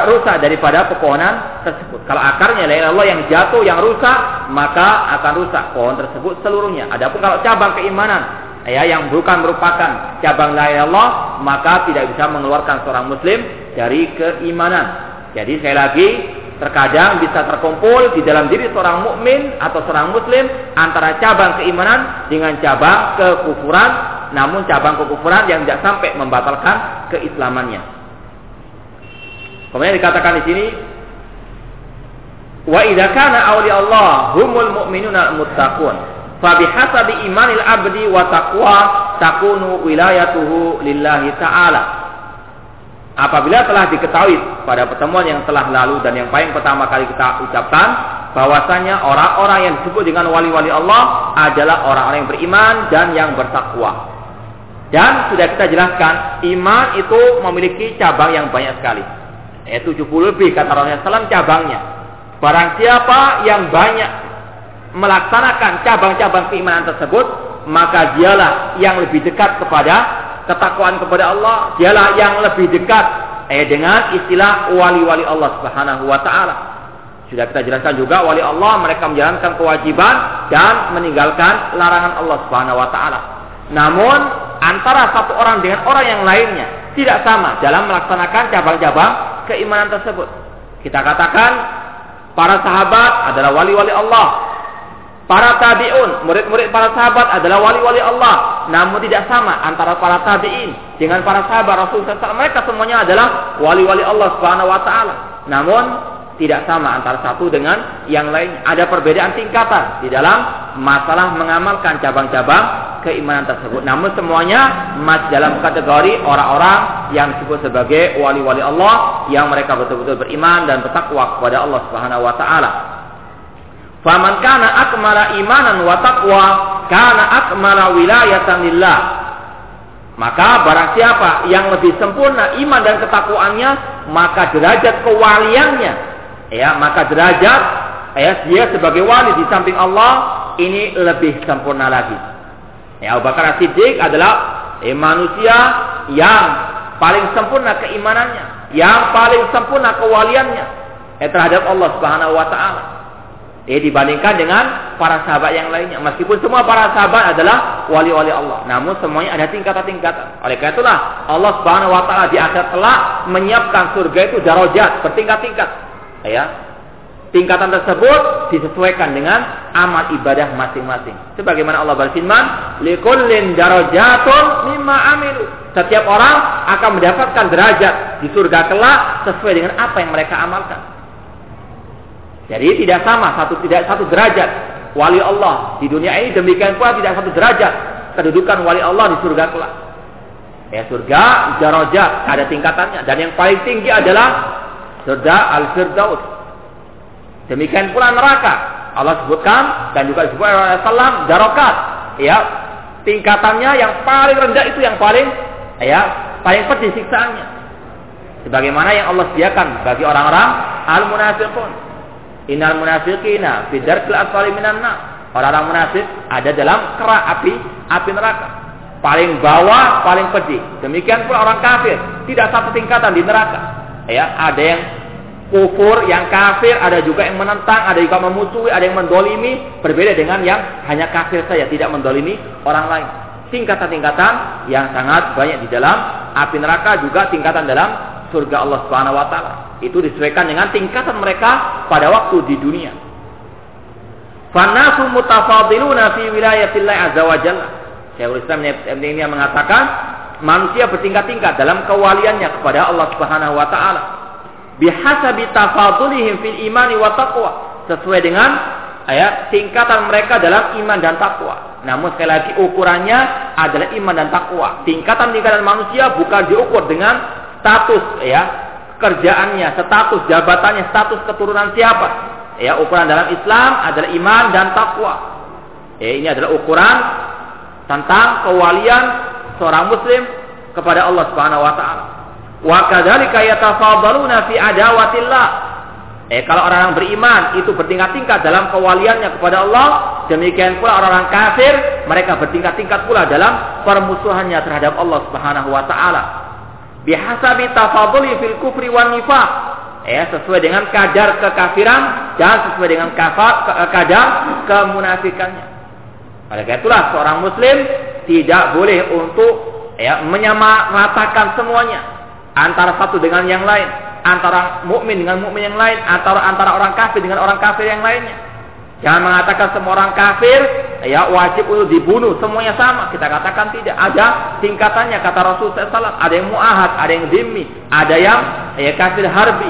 rusak 0.09 0.41
daripada 0.41 0.89
pepohonan 0.89 1.61
tersebut. 1.61 2.01
Kalau 2.09 2.19
akarnya 2.19 2.65
la 2.65 2.89
Allah 2.89 3.05
yang 3.05 3.21
jatuh, 3.29 3.61
yang 3.61 3.85
rusak, 3.85 4.49
maka 4.49 5.13
akan 5.21 5.45
rusak 5.45 5.63
pohon 5.77 5.93
tersebut 5.93 6.41
seluruhnya. 6.41 6.89
Adapun 6.89 7.21
kalau 7.21 7.37
cabang 7.45 7.77
keimanan 7.77 8.46
ya 8.67 8.83
yang 8.83 9.07
bukan 9.07 9.47
merupakan 9.47 10.19
cabang 10.19 10.51
la 10.51 10.67
Allah 10.83 11.39
maka 11.39 11.87
tidak 11.87 12.11
bisa 12.11 12.27
mengeluarkan 12.27 12.83
seorang 12.83 13.07
muslim 13.07 13.39
dari 13.73 14.11
keimanan. 14.19 15.07
Jadi 15.31 15.63
sekali 15.63 15.75
lagi 15.75 16.07
terkadang 16.59 17.23
bisa 17.23 17.47
terkumpul 17.47 18.17
di 18.17 18.25
dalam 18.27 18.51
diri 18.51 18.67
seorang 18.73 19.07
mukmin 19.07 19.55
atau 19.61 19.79
seorang 19.87 20.11
muslim 20.11 20.49
antara 20.75 21.15
cabang 21.21 21.63
keimanan 21.63 22.27
dengan 22.27 22.59
cabang 22.59 23.15
kekufuran 23.15 23.91
namun 24.35 24.67
cabang 24.67 24.99
kekufuran 24.99 25.47
yang 25.47 25.63
tidak 25.63 25.79
sampai 25.79 26.11
membatalkan 26.19 27.07
keislamannya. 27.15 27.79
Kemudian 29.71 29.95
dikatakan 29.95 30.33
di 30.41 30.43
sini 30.43 30.65
wa 32.67 32.83
idza 32.83 33.15
kana 33.15 33.39
awliya 33.55 33.75
Allah 33.87 34.35
humul 34.35 34.71
mu'minuna 34.83 35.31
al-muttaqun 35.31 36.16
Fabihasabi 36.37 37.25
imanil 37.25 37.63
abdi 37.65 38.05
wa 38.13 38.29
taqwa 38.29 38.77
takunu 39.17 39.81
wilayatuhu 39.81 40.85
lillahi 40.85 41.33
ta'ala. 41.41 41.83
Apabila 43.17 43.65
telah 43.65 43.89
diketahui 43.89 44.37
pada 44.69 44.85
pertemuan 44.85 45.25
yang 45.25 45.41
telah 45.49 45.73
lalu 45.73 45.97
dan 46.05 46.13
yang 46.13 46.29
paling 46.29 46.53
pertama 46.53 46.85
kali 46.85 47.09
kita 47.09 47.49
ucapkan 47.49 47.87
bahwasanya 48.37 49.01
orang-orang 49.01 49.59
yang 49.65 49.73
disebut 49.81 50.05
dengan 50.05 50.29
wali-wali 50.29 50.69
Allah 50.69 51.33
adalah 51.33 51.89
orang-orang 51.89 52.17
yang 52.21 52.29
beriman 52.29 52.73
dan 52.93 53.07
yang 53.17 53.33
bertakwa. 53.33 54.13
Dan 54.93 55.33
sudah 55.33 55.57
kita 55.57 55.65
jelaskan, 55.73 56.45
iman 56.45 57.01
itu 57.01 57.21
memiliki 57.41 57.97
cabang 57.97 58.37
yang 58.37 58.53
banyak 58.53 58.77
sekali. 58.77 59.01
Yaitu 59.65 59.97
70 59.97 60.31
lebih 60.31 60.53
kata 60.53 60.69
Rasulullah 60.69 61.25
SAW 61.25 61.33
cabangnya. 61.33 61.79
Barang 62.37 62.77
siapa 62.77 63.41
yang 63.49 63.73
banyak 63.73 64.26
melaksanakan 64.95 65.83
cabang-cabang 65.83 66.47
keimanan 66.53 66.87
tersebut, 66.87 67.25
maka 67.67 68.15
dialah 68.15 68.79
yang 68.79 69.03
lebih 69.03 69.23
dekat 69.25 69.59
kepada 69.59 69.95
ketakwaan 70.47 70.95
kepada 71.03 71.35
Allah, 71.35 71.75
dialah 71.75 72.15
yang 72.15 72.39
lebih 72.39 72.71
dekat 72.71 73.05
eh 73.47 73.67
dengan 73.67 74.15
istilah 74.15 74.71
wali-wali 74.75 75.23
Allah 75.27 75.59
Subhanahu 75.59 76.03
wa 76.07 76.19
taala. 76.23 76.55
Sudah 77.27 77.43
kita 77.51 77.59
jelaskan 77.67 77.99
juga 77.99 78.23
wali 78.23 78.39
Allah 78.39 78.79
mereka 78.79 79.11
menjalankan 79.11 79.59
kewajiban 79.59 80.47
dan 80.47 80.95
meninggalkan 80.95 81.75
larangan 81.75 82.23
Allah 82.23 82.37
Subhanahu 82.47 82.79
wa 82.79 82.87
taala. 82.87 83.19
Namun 83.67 84.19
antara 84.63 85.11
satu 85.11 85.35
orang 85.35 85.59
dengan 85.59 85.83
orang 85.83 86.05
yang 86.07 86.21
lainnya 86.23 86.95
tidak 86.95 87.27
sama 87.27 87.59
dalam 87.59 87.91
melaksanakan 87.91 88.43
cabang-cabang 88.47 89.11
keimanan 89.51 89.91
tersebut. 89.91 90.27
Kita 90.87 91.03
katakan 91.03 91.51
para 92.31 92.63
sahabat 92.63 93.35
adalah 93.35 93.51
wali-wali 93.51 93.91
Allah, 93.91 94.27
Para 95.27 95.59
tabi'un, 95.59 96.23
murid-murid 96.23 96.71
para 96.71 96.95
sahabat 96.95 97.35
adalah 97.35 97.59
wali-wali 97.59 97.99
Allah. 97.99 98.65
Namun 98.71 99.03
tidak 99.03 99.27
sama 99.27 99.59
antara 99.59 99.99
para 99.99 100.23
tabi'in 100.23 100.71
dengan 100.95 101.19
para 101.27 101.43
sahabat 101.51 101.91
Rasulullah 101.91 102.15
SAW. 102.15 102.39
Mereka 102.39 102.63
semuanya 102.63 103.03
adalah 103.03 103.59
wali-wali 103.59 104.07
Allah 104.07 104.39
Subhanahu 104.39 104.71
wa 104.71 104.79
taala. 104.87 105.13
Namun 105.51 105.83
tidak 106.39 106.63
sama 106.63 106.95
antara 106.95 107.19
satu 107.19 107.51
dengan 107.51 108.07
yang 108.07 108.31
lain. 108.31 108.63
Ada 108.63 108.87
perbedaan 108.87 109.35
tingkatan 109.35 109.99
di 109.99 110.07
dalam 110.07 110.71
masalah 110.79 111.35
mengamalkan 111.35 111.99
cabang-cabang 111.99 113.03
keimanan 113.03 113.51
tersebut. 113.51 113.83
Namun 113.83 114.15
semuanya 114.15 114.95
masih 115.03 115.27
dalam 115.27 115.59
kategori 115.59 116.23
orang-orang 116.23 117.11
yang 117.11 117.35
disebut 117.35 117.67
sebagai 117.67 118.15
wali-wali 118.15 118.63
Allah 118.63 119.27
yang 119.27 119.51
mereka 119.51 119.75
betul-betul 119.75 120.23
beriman 120.23 120.71
dan 120.71 120.79
bertakwa 120.79 121.35
kepada 121.35 121.67
Allah 121.67 121.79
Subhanahu 121.91 122.23
wa 122.23 122.33
taala. 122.39 122.96
Faman 124.05 124.39
kana 124.45 124.67
akmala 124.87 125.23
imanan 125.41 125.81
wa 125.83 125.95
taqwa 125.99 126.45
kana 126.87 127.23
akmala 127.43 127.97
wilayatan 127.97 128.57
lillah. 128.69 128.99
Maka 130.17 130.65
barang 130.65 130.89
siapa 130.97 131.29
yang 131.53 131.69
lebih 131.69 131.93
sempurna 132.01 132.57
iman 132.57 132.81
dan 132.81 132.97
ketakwaannya, 133.05 133.69
maka 134.09 134.49
derajat 134.49 135.05
kewaliannya, 135.05 135.93
ya, 136.49 136.73
maka 136.81 137.05
derajat 137.05 137.61
ya 138.17 138.31
dia 138.49 138.65
sebagai 138.73 139.05
wali 139.05 139.37
di 139.37 139.45
samping 139.45 139.77
Allah 139.77 140.11
ini 140.57 140.97
lebih 140.97 141.45
sempurna 141.45 141.85
lagi. 141.85 142.17
Ya, 142.97 143.13
Abu 143.13 143.29
Bakar 143.29 143.61
Siddiq 143.61 144.01
adalah 144.01 144.33
eh, 144.81 144.97
manusia 144.97 145.53
yang 146.09 146.45
paling 146.97 147.29
sempurna 147.37 147.77
keimanannya, 147.77 148.73
yang 148.73 149.13
paling 149.13 149.53
sempurna 149.53 150.01
kewaliannya 150.01 150.65
eh, 151.21 151.29
terhadap 151.29 151.69
Allah 151.69 151.93
Subhanahu 151.93 152.33
wa 152.33 152.45
taala. 152.49 152.96
Eh 153.67 153.83
dibandingkan 153.83 154.39
dengan 154.39 154.95
para 154.95 155.27
sahabat 155.27 155.51
yang 155.51 155.67
lainnya. 155.67 155.99
Meskipun 155.99 156.39
semua 156.39 156.63
para 156.63 156.95
sahabat 156.95 157.35
adalah 157.35 157.83
wali-wali 157.91 158.31
Allah. 158.31 158.63
Namun 158.63 158.95
semuanya 159.03 159.35
ada 159.35 159.51
tingkatan-tingkatan. 159.51 160.39
Oleh 160.39 160.55
karena 160.55 160.71
itulah 160.71 160.97
Allah 161.27 161.51
Subhanahu 161.59 161.91
wa 161.91 162.07
taala 162.07 162.31
di 162.31 162.39
akhir 162.39 162.71
telah 162.71 163.27
menyiapkan 163.27 163.91
surga 163.91 164.19
itu 164.31 164.37
darajat 164.39 165.03
bertingkat-tingkat. 165.03 165.69
Ya. 166.23 166.43
Tingkatan 167.35 167.67
tersebut 167.67 168.55
disesuaikan 168.55 169.11
dengan 169.11 169.67
amal 169.75 170.15
ibadah 170.15 170.47
masing-masing. 170.55 171.35
Sebagaimana 171.35 171.83
Allah 171.83 171.99
berfirman, 171.99 172.43
"Likullin 172.87 173.51
darajatun 173.51 174.71
mimma 174.71 174.97
amilu." 175.11 175.43
Setiap 175.75 176.07
orang 176.07 176.35
akan 176.71 177.03
mendapatkan 177.03 177.45
derajat 177.51 178.23
di 178.23 178.31
surga 178.31 178.71
kelak 178.71 179.27
sesuai 179.27 179.53
dengan 179.59 179.75
apa 179.75 179.99
yang 179.99 180.15
mereka 180.15 180.39
amalkan. 180.39 180.96
Jadi 182.47 182.79
tidak 182.83 183.03
sama 183.03 183.35
satu 183.35 183.59
tidak 183.63 183.83
satu 183.91 184.07
derajat 184.07 184.49
wali 184.95 185.19
Allah 185.19 185.77
di 185.83 185.91
dunia 185.91 186.15
ini 186.15 186.31
demikian 186.31 186.79
pula 186.79 186.95
tidak 186.95 187.19
satu 187.19 187.29
derajat 187.35 187.73
kedudukan 188.15 188.63
wali 188.63 188.79
Allah 188.79 189.13
di 189.13 189.17
surga 189.19 189.51
kelak. 189.51 189.73
Ya 190.71 190.83
surga 190.87 191.23
darajat 191.59 192.11
ada 192.27 192.43
tingkatannya 192.47 193.03
dan 193.03 193.15
yang 193.19 193.31
paling 193.35 193.59
tinggi 193.67 193.91
adalah 193.91 194.59
surga 195.03 195.35
al-firdaus. 195.59 196.21
Demikian 197.47 197.95
pula 197.95 198.11
neraka. 198.11 198.75
Allah 198.97 199.23
sebutkan 199.23 199.93
dan 199.93 200.09
juga 200.09 200.27
disebut 200.27 200.43
oleh 200.43 200.81
Salam 200.83 201.29
darokat. 201.29 201.75
Ya 202.19 202.37
tingkatannya 203.07 203.71
yang 203.79 204.03
paling 204.03 204.35
rendah 204.35 204.65
itu 204.67 204.79
yang 204.83 204.99
paling 204.99 205.27
ya 205.79 206.01
paling 206.43 206.63
pedih 206.67 206.91
siksaannya. 206.95 207.45
Sebagaimana 208.47 208.89
yang 208.95 209.11
Allah 209.11 209.31
sediakan 209.35 209.83
bagi 209.83 210.03
orang-orang 210.03 210.49
al-munafiqun. 210.87 211.86
Innal 212.47 212.79
munafiqina 212.79 213.67
fi 213.71 213.83
darkil 213.83 214.15
asfali 214.15 214.55
minan. 214.55 214.79
Orang-orang 215.35 215.65
munafik 215.69 216.05
ada 216.31 216.49
dalam 216.55 216.97
kerak 216.97 217.23
api 217.37 217.53
api 217.91 218.09
neraka. 218.15 218.47
Paling 219.03 219.37
bawah, 219.43 220.01
paling 220.01 220.33
pedih. 220.33 220.61
Demikian 220.81 221.29
pula 221.29 221.45
orang 221.45 221.61
kafir, 221.61 221.99
tidak 222.25 222.49
satu 222.49 222.73
tingkatan 222.73 223.13
di 223.13 223.21
neraka. 223.21 223.59
Ya, 224.09 224.33
ada 224.39 224.57
yang 224.57 224.81
kufur, 225.53 226.09
yang 226.09 226.31
kafir, 226.33 226.73
ada 226.73 227.03
juga 227.05 227.27
yang 227.27 227.37
menentang, 227.37 227.93
ada 227.93 227.99
juga 228.01 228.17
memusuhi, 228.17 228.73
ada 228.73 228.83
yang 228.83 228.97
mendolimi, 228.97 229.79
berbeda 229.85 230.17
dengan 230.17 230.41
yang 230.41 230.59
hanya 230.89 231.13
kafir 231.13 231.45
saja, 231.45 231.69
tidak 231.69 231.93
mendolimi 231.93 232.39
orang 232.65 232.89
lain. 232.89 233.07
Tingkatan-tingkatan 233.53 234.65
yang 234.67 234.91
sangat 234.91 235.37
banyak 235.37 235.63
di 235.63 235.67
dalam 235.71 235.95
api 236.35 236.57
neraka 236.59 236.99
juga 236.99 237.31
tingkatan 237.31 237.63
dalam 237.63 237.89
surga 238.33 238.63
Allah 238.63 238.79
Subhanahu 238.87 239.15
wa 239.15 239.27
taala. 239.31 239.53
Itu 239.79 240.01
disesuaikan 240.01 240.49
dengan 240.49 240.69
tingkatan 240.73 241.17
mereka 241.21 241.85
pada 241.87 242.09
waktu 242.09 242.43
di 242.49 242.55
dunia. 242.59 242.91
Fanasu 244.51 245.11
mutafadiluna 245.11 246.17
fi 246.17 246.23
wilayatillah 246.31 246.95
azza 247.11 247.21
wa 247.23 247.37
jalla. 247.43 247.67
Syekhul 248.17 248.41
Islam 248.41 248.59
ini 248.97 249.21
mengatakan 249.27 249.83
manusia 250.41 250.89
bertingkat-tingkat 250.89 251.61
dalam 251.61 251.85
kewaliannya 251.85 252.61
kepada 252.61 252.89
Allah 252.89 253.07
Subhanahu 253.13 253.53
wa 253.53 253.67
taala. 253.69 254.01
Bihasabi 254.77 255.49
tafadulihim 255.53 256.41
fil 256.41 256.57
imani 256.65 256.97
wa 256.97 257.13
taqwa. 257.13 257.51
Sesuai 257.89 258.19
dengan 258.19 258.49
ayat 259.07 259.49
tingkatan 259.49 260.11
mereka 260.11 260.37
dalam 260.37 260.75
iman 260.83 260.99
dan 260.99 261.15
takwa. 261.15 261.79
Namun 261.87 262.13
sekali 262.13 262.29
lagi 262.29 262.51
ukurannya 262.59 263.19
adalah 263.55 263.95
iman 263.95 264.13
dan 264.13 264.29
takwa. 264.29 264.83
Tingkatan-tingkatan 264.83 265.63
manusia 265.63 266.11
bukan 266.19 266.51
diukur 266.51 266.85
dengan 266.91 267.36
status 267.67 268.23
ya 268.23 268.43
kerjaannya, 268.97 269.75
status 269.75 270.23
jabatannya, 270.31 270.87
status 270.89 271.19
keturunan 271.27 271.75
siapa. 271.75 272.07
Ya, 272.57 272.79
ukuran 272.81 273.05
dalam 273.05 273.29
Islam 273.29 273.71
adalah 273.85 274.09
iman 274.09 274.43
dan 274.49 274.73
takwa. 274.73 275.13
Ya, 276.01 276.09
ini 276.17 276.27
adalah 276.31 276.55
ukuran 276.55 276.97
tentang 277.85 278.47
kewalian 278.49 279.03
seorang 279.61 279.93
muslim 279.93 280.21
kepada 280.73 281.05
Allah 281.05 281.29
Subhanahu 281.29 281.61
wa 281.61 281.73
taala. 281.77 282.03
Wa 282.65 282.79
kadzalika 282.89 283.45
yatafadhaluna 283.45 284.49
fi 284.49 284.55
adawatillah. 284.57 285.47
Eh 286.27 286.43
kalau 286.43 286.67
orang-orang 286.67 286.97
beriman 286.97 287.41
itu 287.55 287.71
bertingkat-tingkat 287.71 288.43
dalam 288.43 288.67
kewaliannya 288.73 289.37
kepada 289.39 289.63
Allah, 289.63 289.87
demikian 290.27 290.81
pula 290.81 290.99
orang-orang 290.99 291.29
kafir 291.31 291.73
mereka 292.09 292.35
bertingkat-tingkat 292.41 293.05
pula 293.07 293.29
dalam 293.29 293.85
permusuhannya 293.85 294.59
terhadap 294.65 294.97
Allah 294.97 295.19
Subhanahu 295.29 295.69
wa 295.69 295.85
taala. 295.85 296.46
Bihasabi 297.07 297.71
tafadhuli 297.71 298.35
fil 298.43 298.59
kufri 298.59 298.91
wan 298.91 299.15
nifaq. 299.15 299.49
Ya, 300.07 300.27
sesuai 300.31 300.63
dengan 300.63 300.87
kadar 300.87 301.39
kekafiran 301.43 302.35
dan 302.39 302.71
sesuai 302.71 302.87
dengan 302.87 303.11
kafar, 303.11 303.67
kadar 303.91 304.27
kemunafikannya. 304.63 305.65
Oleh 306.47 306.63
karena 306.63 306.79
itulah 306.79 307.01
seorang 307.11 307.37
muslim 307.43 307.77
tidak 308.23 308.71
boleh 308.71 309.03
untuk 309.11 309.53
ya 309.99 310.23
menyamaratakan 310.23 311.59
semuanya 311.59 311.99
antara 312.55 312.95
satu 312.95 313.19
dengan 313.19 313.43
yang 313.51 313.67
lain, 313.67 313.83
antara 314.23 314.87
mukmin 314.87 315.27
dengan 315.27 315.43
mukmin 315.43 315.67
yang 315.67 315.75
lain, 315.75 315.99
antara 316.07 316.39
antara 316.39 316.79
orang 316.79 316.95
kafir 316.95 317.19
dengan 317.19 317.43
orang 317.43 317.59
kafir 317.59 317.83
yang 317.83 317.99
lainnya. 317.99 318.46
Jangan 318.97 319.21
mengatakan 319.21 319.77
semua 319.77 319.93
orang 319.93 320.17
kafir 320.17 320.57
ya 321.05 321.29
wajib 321.29 321.69
untuk 321.69 321.93
dibunuh 321.93 322.33
semuanya 322.41 322.73
sama. 322.73 323.13
Kita 323.13 323.29
katakan 323.29 323.69
tidak. 323.69 323.93
Ada 323.93 324.57
tingkatannya 324.65 325.21
kata 325.21 325.39
Rasul 325.45 325.69
SAW. 325.77 326.17
Ada 326.17 326.33
yang 326.33 326.49
muahad, 326.49 326.91
ada 326.97 327.11
yang 327.13 327.25
dimi, 327.29 327.69
ada 327.93 328.15
yang 328.17 328.39
ya 328.81 328.97
kafir 328.97 329.29
harbi. 329.29 329.69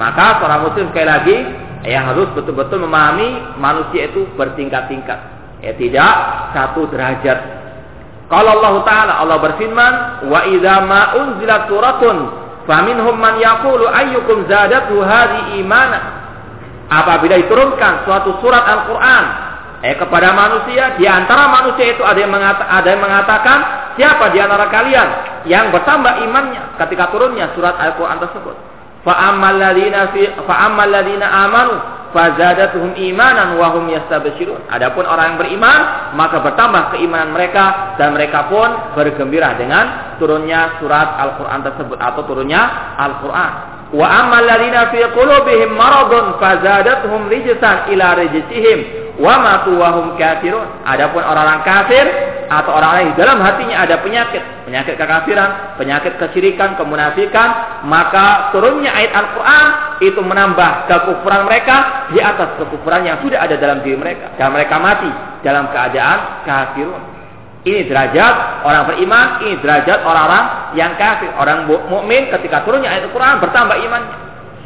Maka 0.00 0.40
seorang 0.40 0.64
muslim 0.64 0.86
sekali 0.88 1.08
lagi 1.10 1.36
ya 1.84 2.08
harus 2.08 2.32
betul-betul 2.32 2.88
memahami 2.88 3.60
manusia 3.60 4.08
itu 4.08 4.24
bertingkat-tingkat. 4.40 5.18
Ya 5.60 5.76
tidak 5.76 6.14
satu 6.56 6.88
derajat. 6.88 7.38
Kalau 8.32 8.60
Allah 8.60 8.74
Taala 8.84 9.12
Allah 9.24 9.38
berfirman, 9.44 9.92
"Wa 10.28 10.40
idza 10.48 10.76
ma 10.88 11.16
unzilat 11.20 11.68
suratun 11.68 12.16
faminhum 12.64 13.16
man 13.16 13.40
yaqulu 13.40 13.84
ayyukum 13.92 14.48
zadatu 14.48 15.04
hadhi 15.04 15.60
imana." 15.60 16.27
Apabila 16.88 17.36
diturunkan 17.36 18.08
suatu 18.08 18.40
surat 18.40 18.64
Al-Qur'an 18.64 19.24
eh 19.84 19.94
kepada 19.94 20.34
manusia, 20.34 20.96
di 20.98 21.06
antara 21.06 21.46
manusia 21.52 21.94
itu 21.94 22.02
ada 22.02 22.18
yang, 22.18 22.32
mengata, 22.32 22.64
ada 22.66 22.88
yang 22.88 23.02
mengatakan, 23.04 23.58
siapa 23.94 24.32
di 24.32 24.40
antara 24.40 24.66
kalian 24.72 25.08
yang 25.46 25.70
bertambah 25.70 26.24
imannya 26.24 26.80
ketika 26.80 27.12
turunnya 27.12 27.52
surat 27.52 27.76
Al-Qur'an 27.76 28.18
tersebut? 28.18 28.56
Fa'ammal 29.06 29.60
ladzina 30.90 31.28
amanu 31.46 31.76
fazadatuhum 32.10 32.96
imanan 32.98 33.60
wa 33.60 33.70
hum 33.76 33.86
yastabshirun. 33.92 34.66
Adapun 34.72 35.04
orang 35.04 35.36
yang 35.36 35.38
beriman, 35.38 35.80
maka 36.16 36.40
bertambah 36.40 36.96
keimanan 36.96 37.36
mereka 37.36 37.94
dan 38.00 38.16
mereka 38.16 38.48
pun 38.48 38.96
bergembira 38.96 39.54
dengan 39.60 40.16
turunnya 40.18 40.80
surat 40.82 41.20
Al-Qur'an 41.20 41.60
tersebut 41.62 42.00
atau 42.00 42.24
turunnya 42.24 42.96
Al-Qur'an. 42.96 43.77
Wa 43.88 44.04
ammal 44.04 44.44
ladzina 44.44 44.92
fi 44.92 45.00
qulubihim 45.16 45.72
maradun 45.72 46.36
fazadatuhum 46.36 47.32
rijsan 47.32 47.88
ila 47.96 48.20
rijsihim 48.20 48.78
wa 49.16 49.34
matu 49.40 49.72
wa 49.80 49.88
hum 49.96 50.06
kafirun. 50.20 50.84
Adapun 50.84 51.24
orang-orang 51.24 51.64
kafir 51.64 52.04
atau 52.48 52.70
orang-orang 52.76 53.12
yang 53.12 53.16
dalam 53.16 53.38
hatinya 53.44 53.76
ada 53.84 53.96
penyakit, 54.00 54.40
penyakit 54.64 54.94
kekafiran, 54.96 55.76
penyakit 55.76 56.16
kesyirikan, 56.16 56.76
kemunafikan, 56.80 57.80
maka 57.84 58.52
turunnya 58.52 58.92
ayat 58.92 59.12
Al-Qur'an 59.12 59.66
itu 60.00 60.20
menambah 60.20 60.88
kekufuran 60.88 61.44
mereka 61.48 62.08
di 62.12 62.20
atas 62.20 62.56
kekufuran 62.60 63.04
yang 63.04 63.20
sudah 63.20 63.40
ada 63.40 63.56
dalam 63.56 63.80
diri 63.84 63.96
mereka 63.96 64.32
dan 64.40 64.52
mereka 64.52 64.76
mati 64.80 65.10
dalam 65.44 65.68
keadaan 65.72 66.44
kafirun. 66.44 67.17
Ini 67.68 67.84
derajat 67.84 68.64
orang 68.64 68.88
beriman, 68.88 69.44
ini 69.44 69.60
derajat 69.60 70.00
orang-orang 70.00 70.72
yang 70.72 70.96
kafir. 70.96 71.28
Orang 71.36 71.68
mukmin 71.68 72.32
ketika 72.32 72.64
turunnya 72.64 72.88
ayat 72.88 73.12
Al-Qur'an 73.12 73.44
bertambah 73.44 73.76
imannya. 73.84 74.16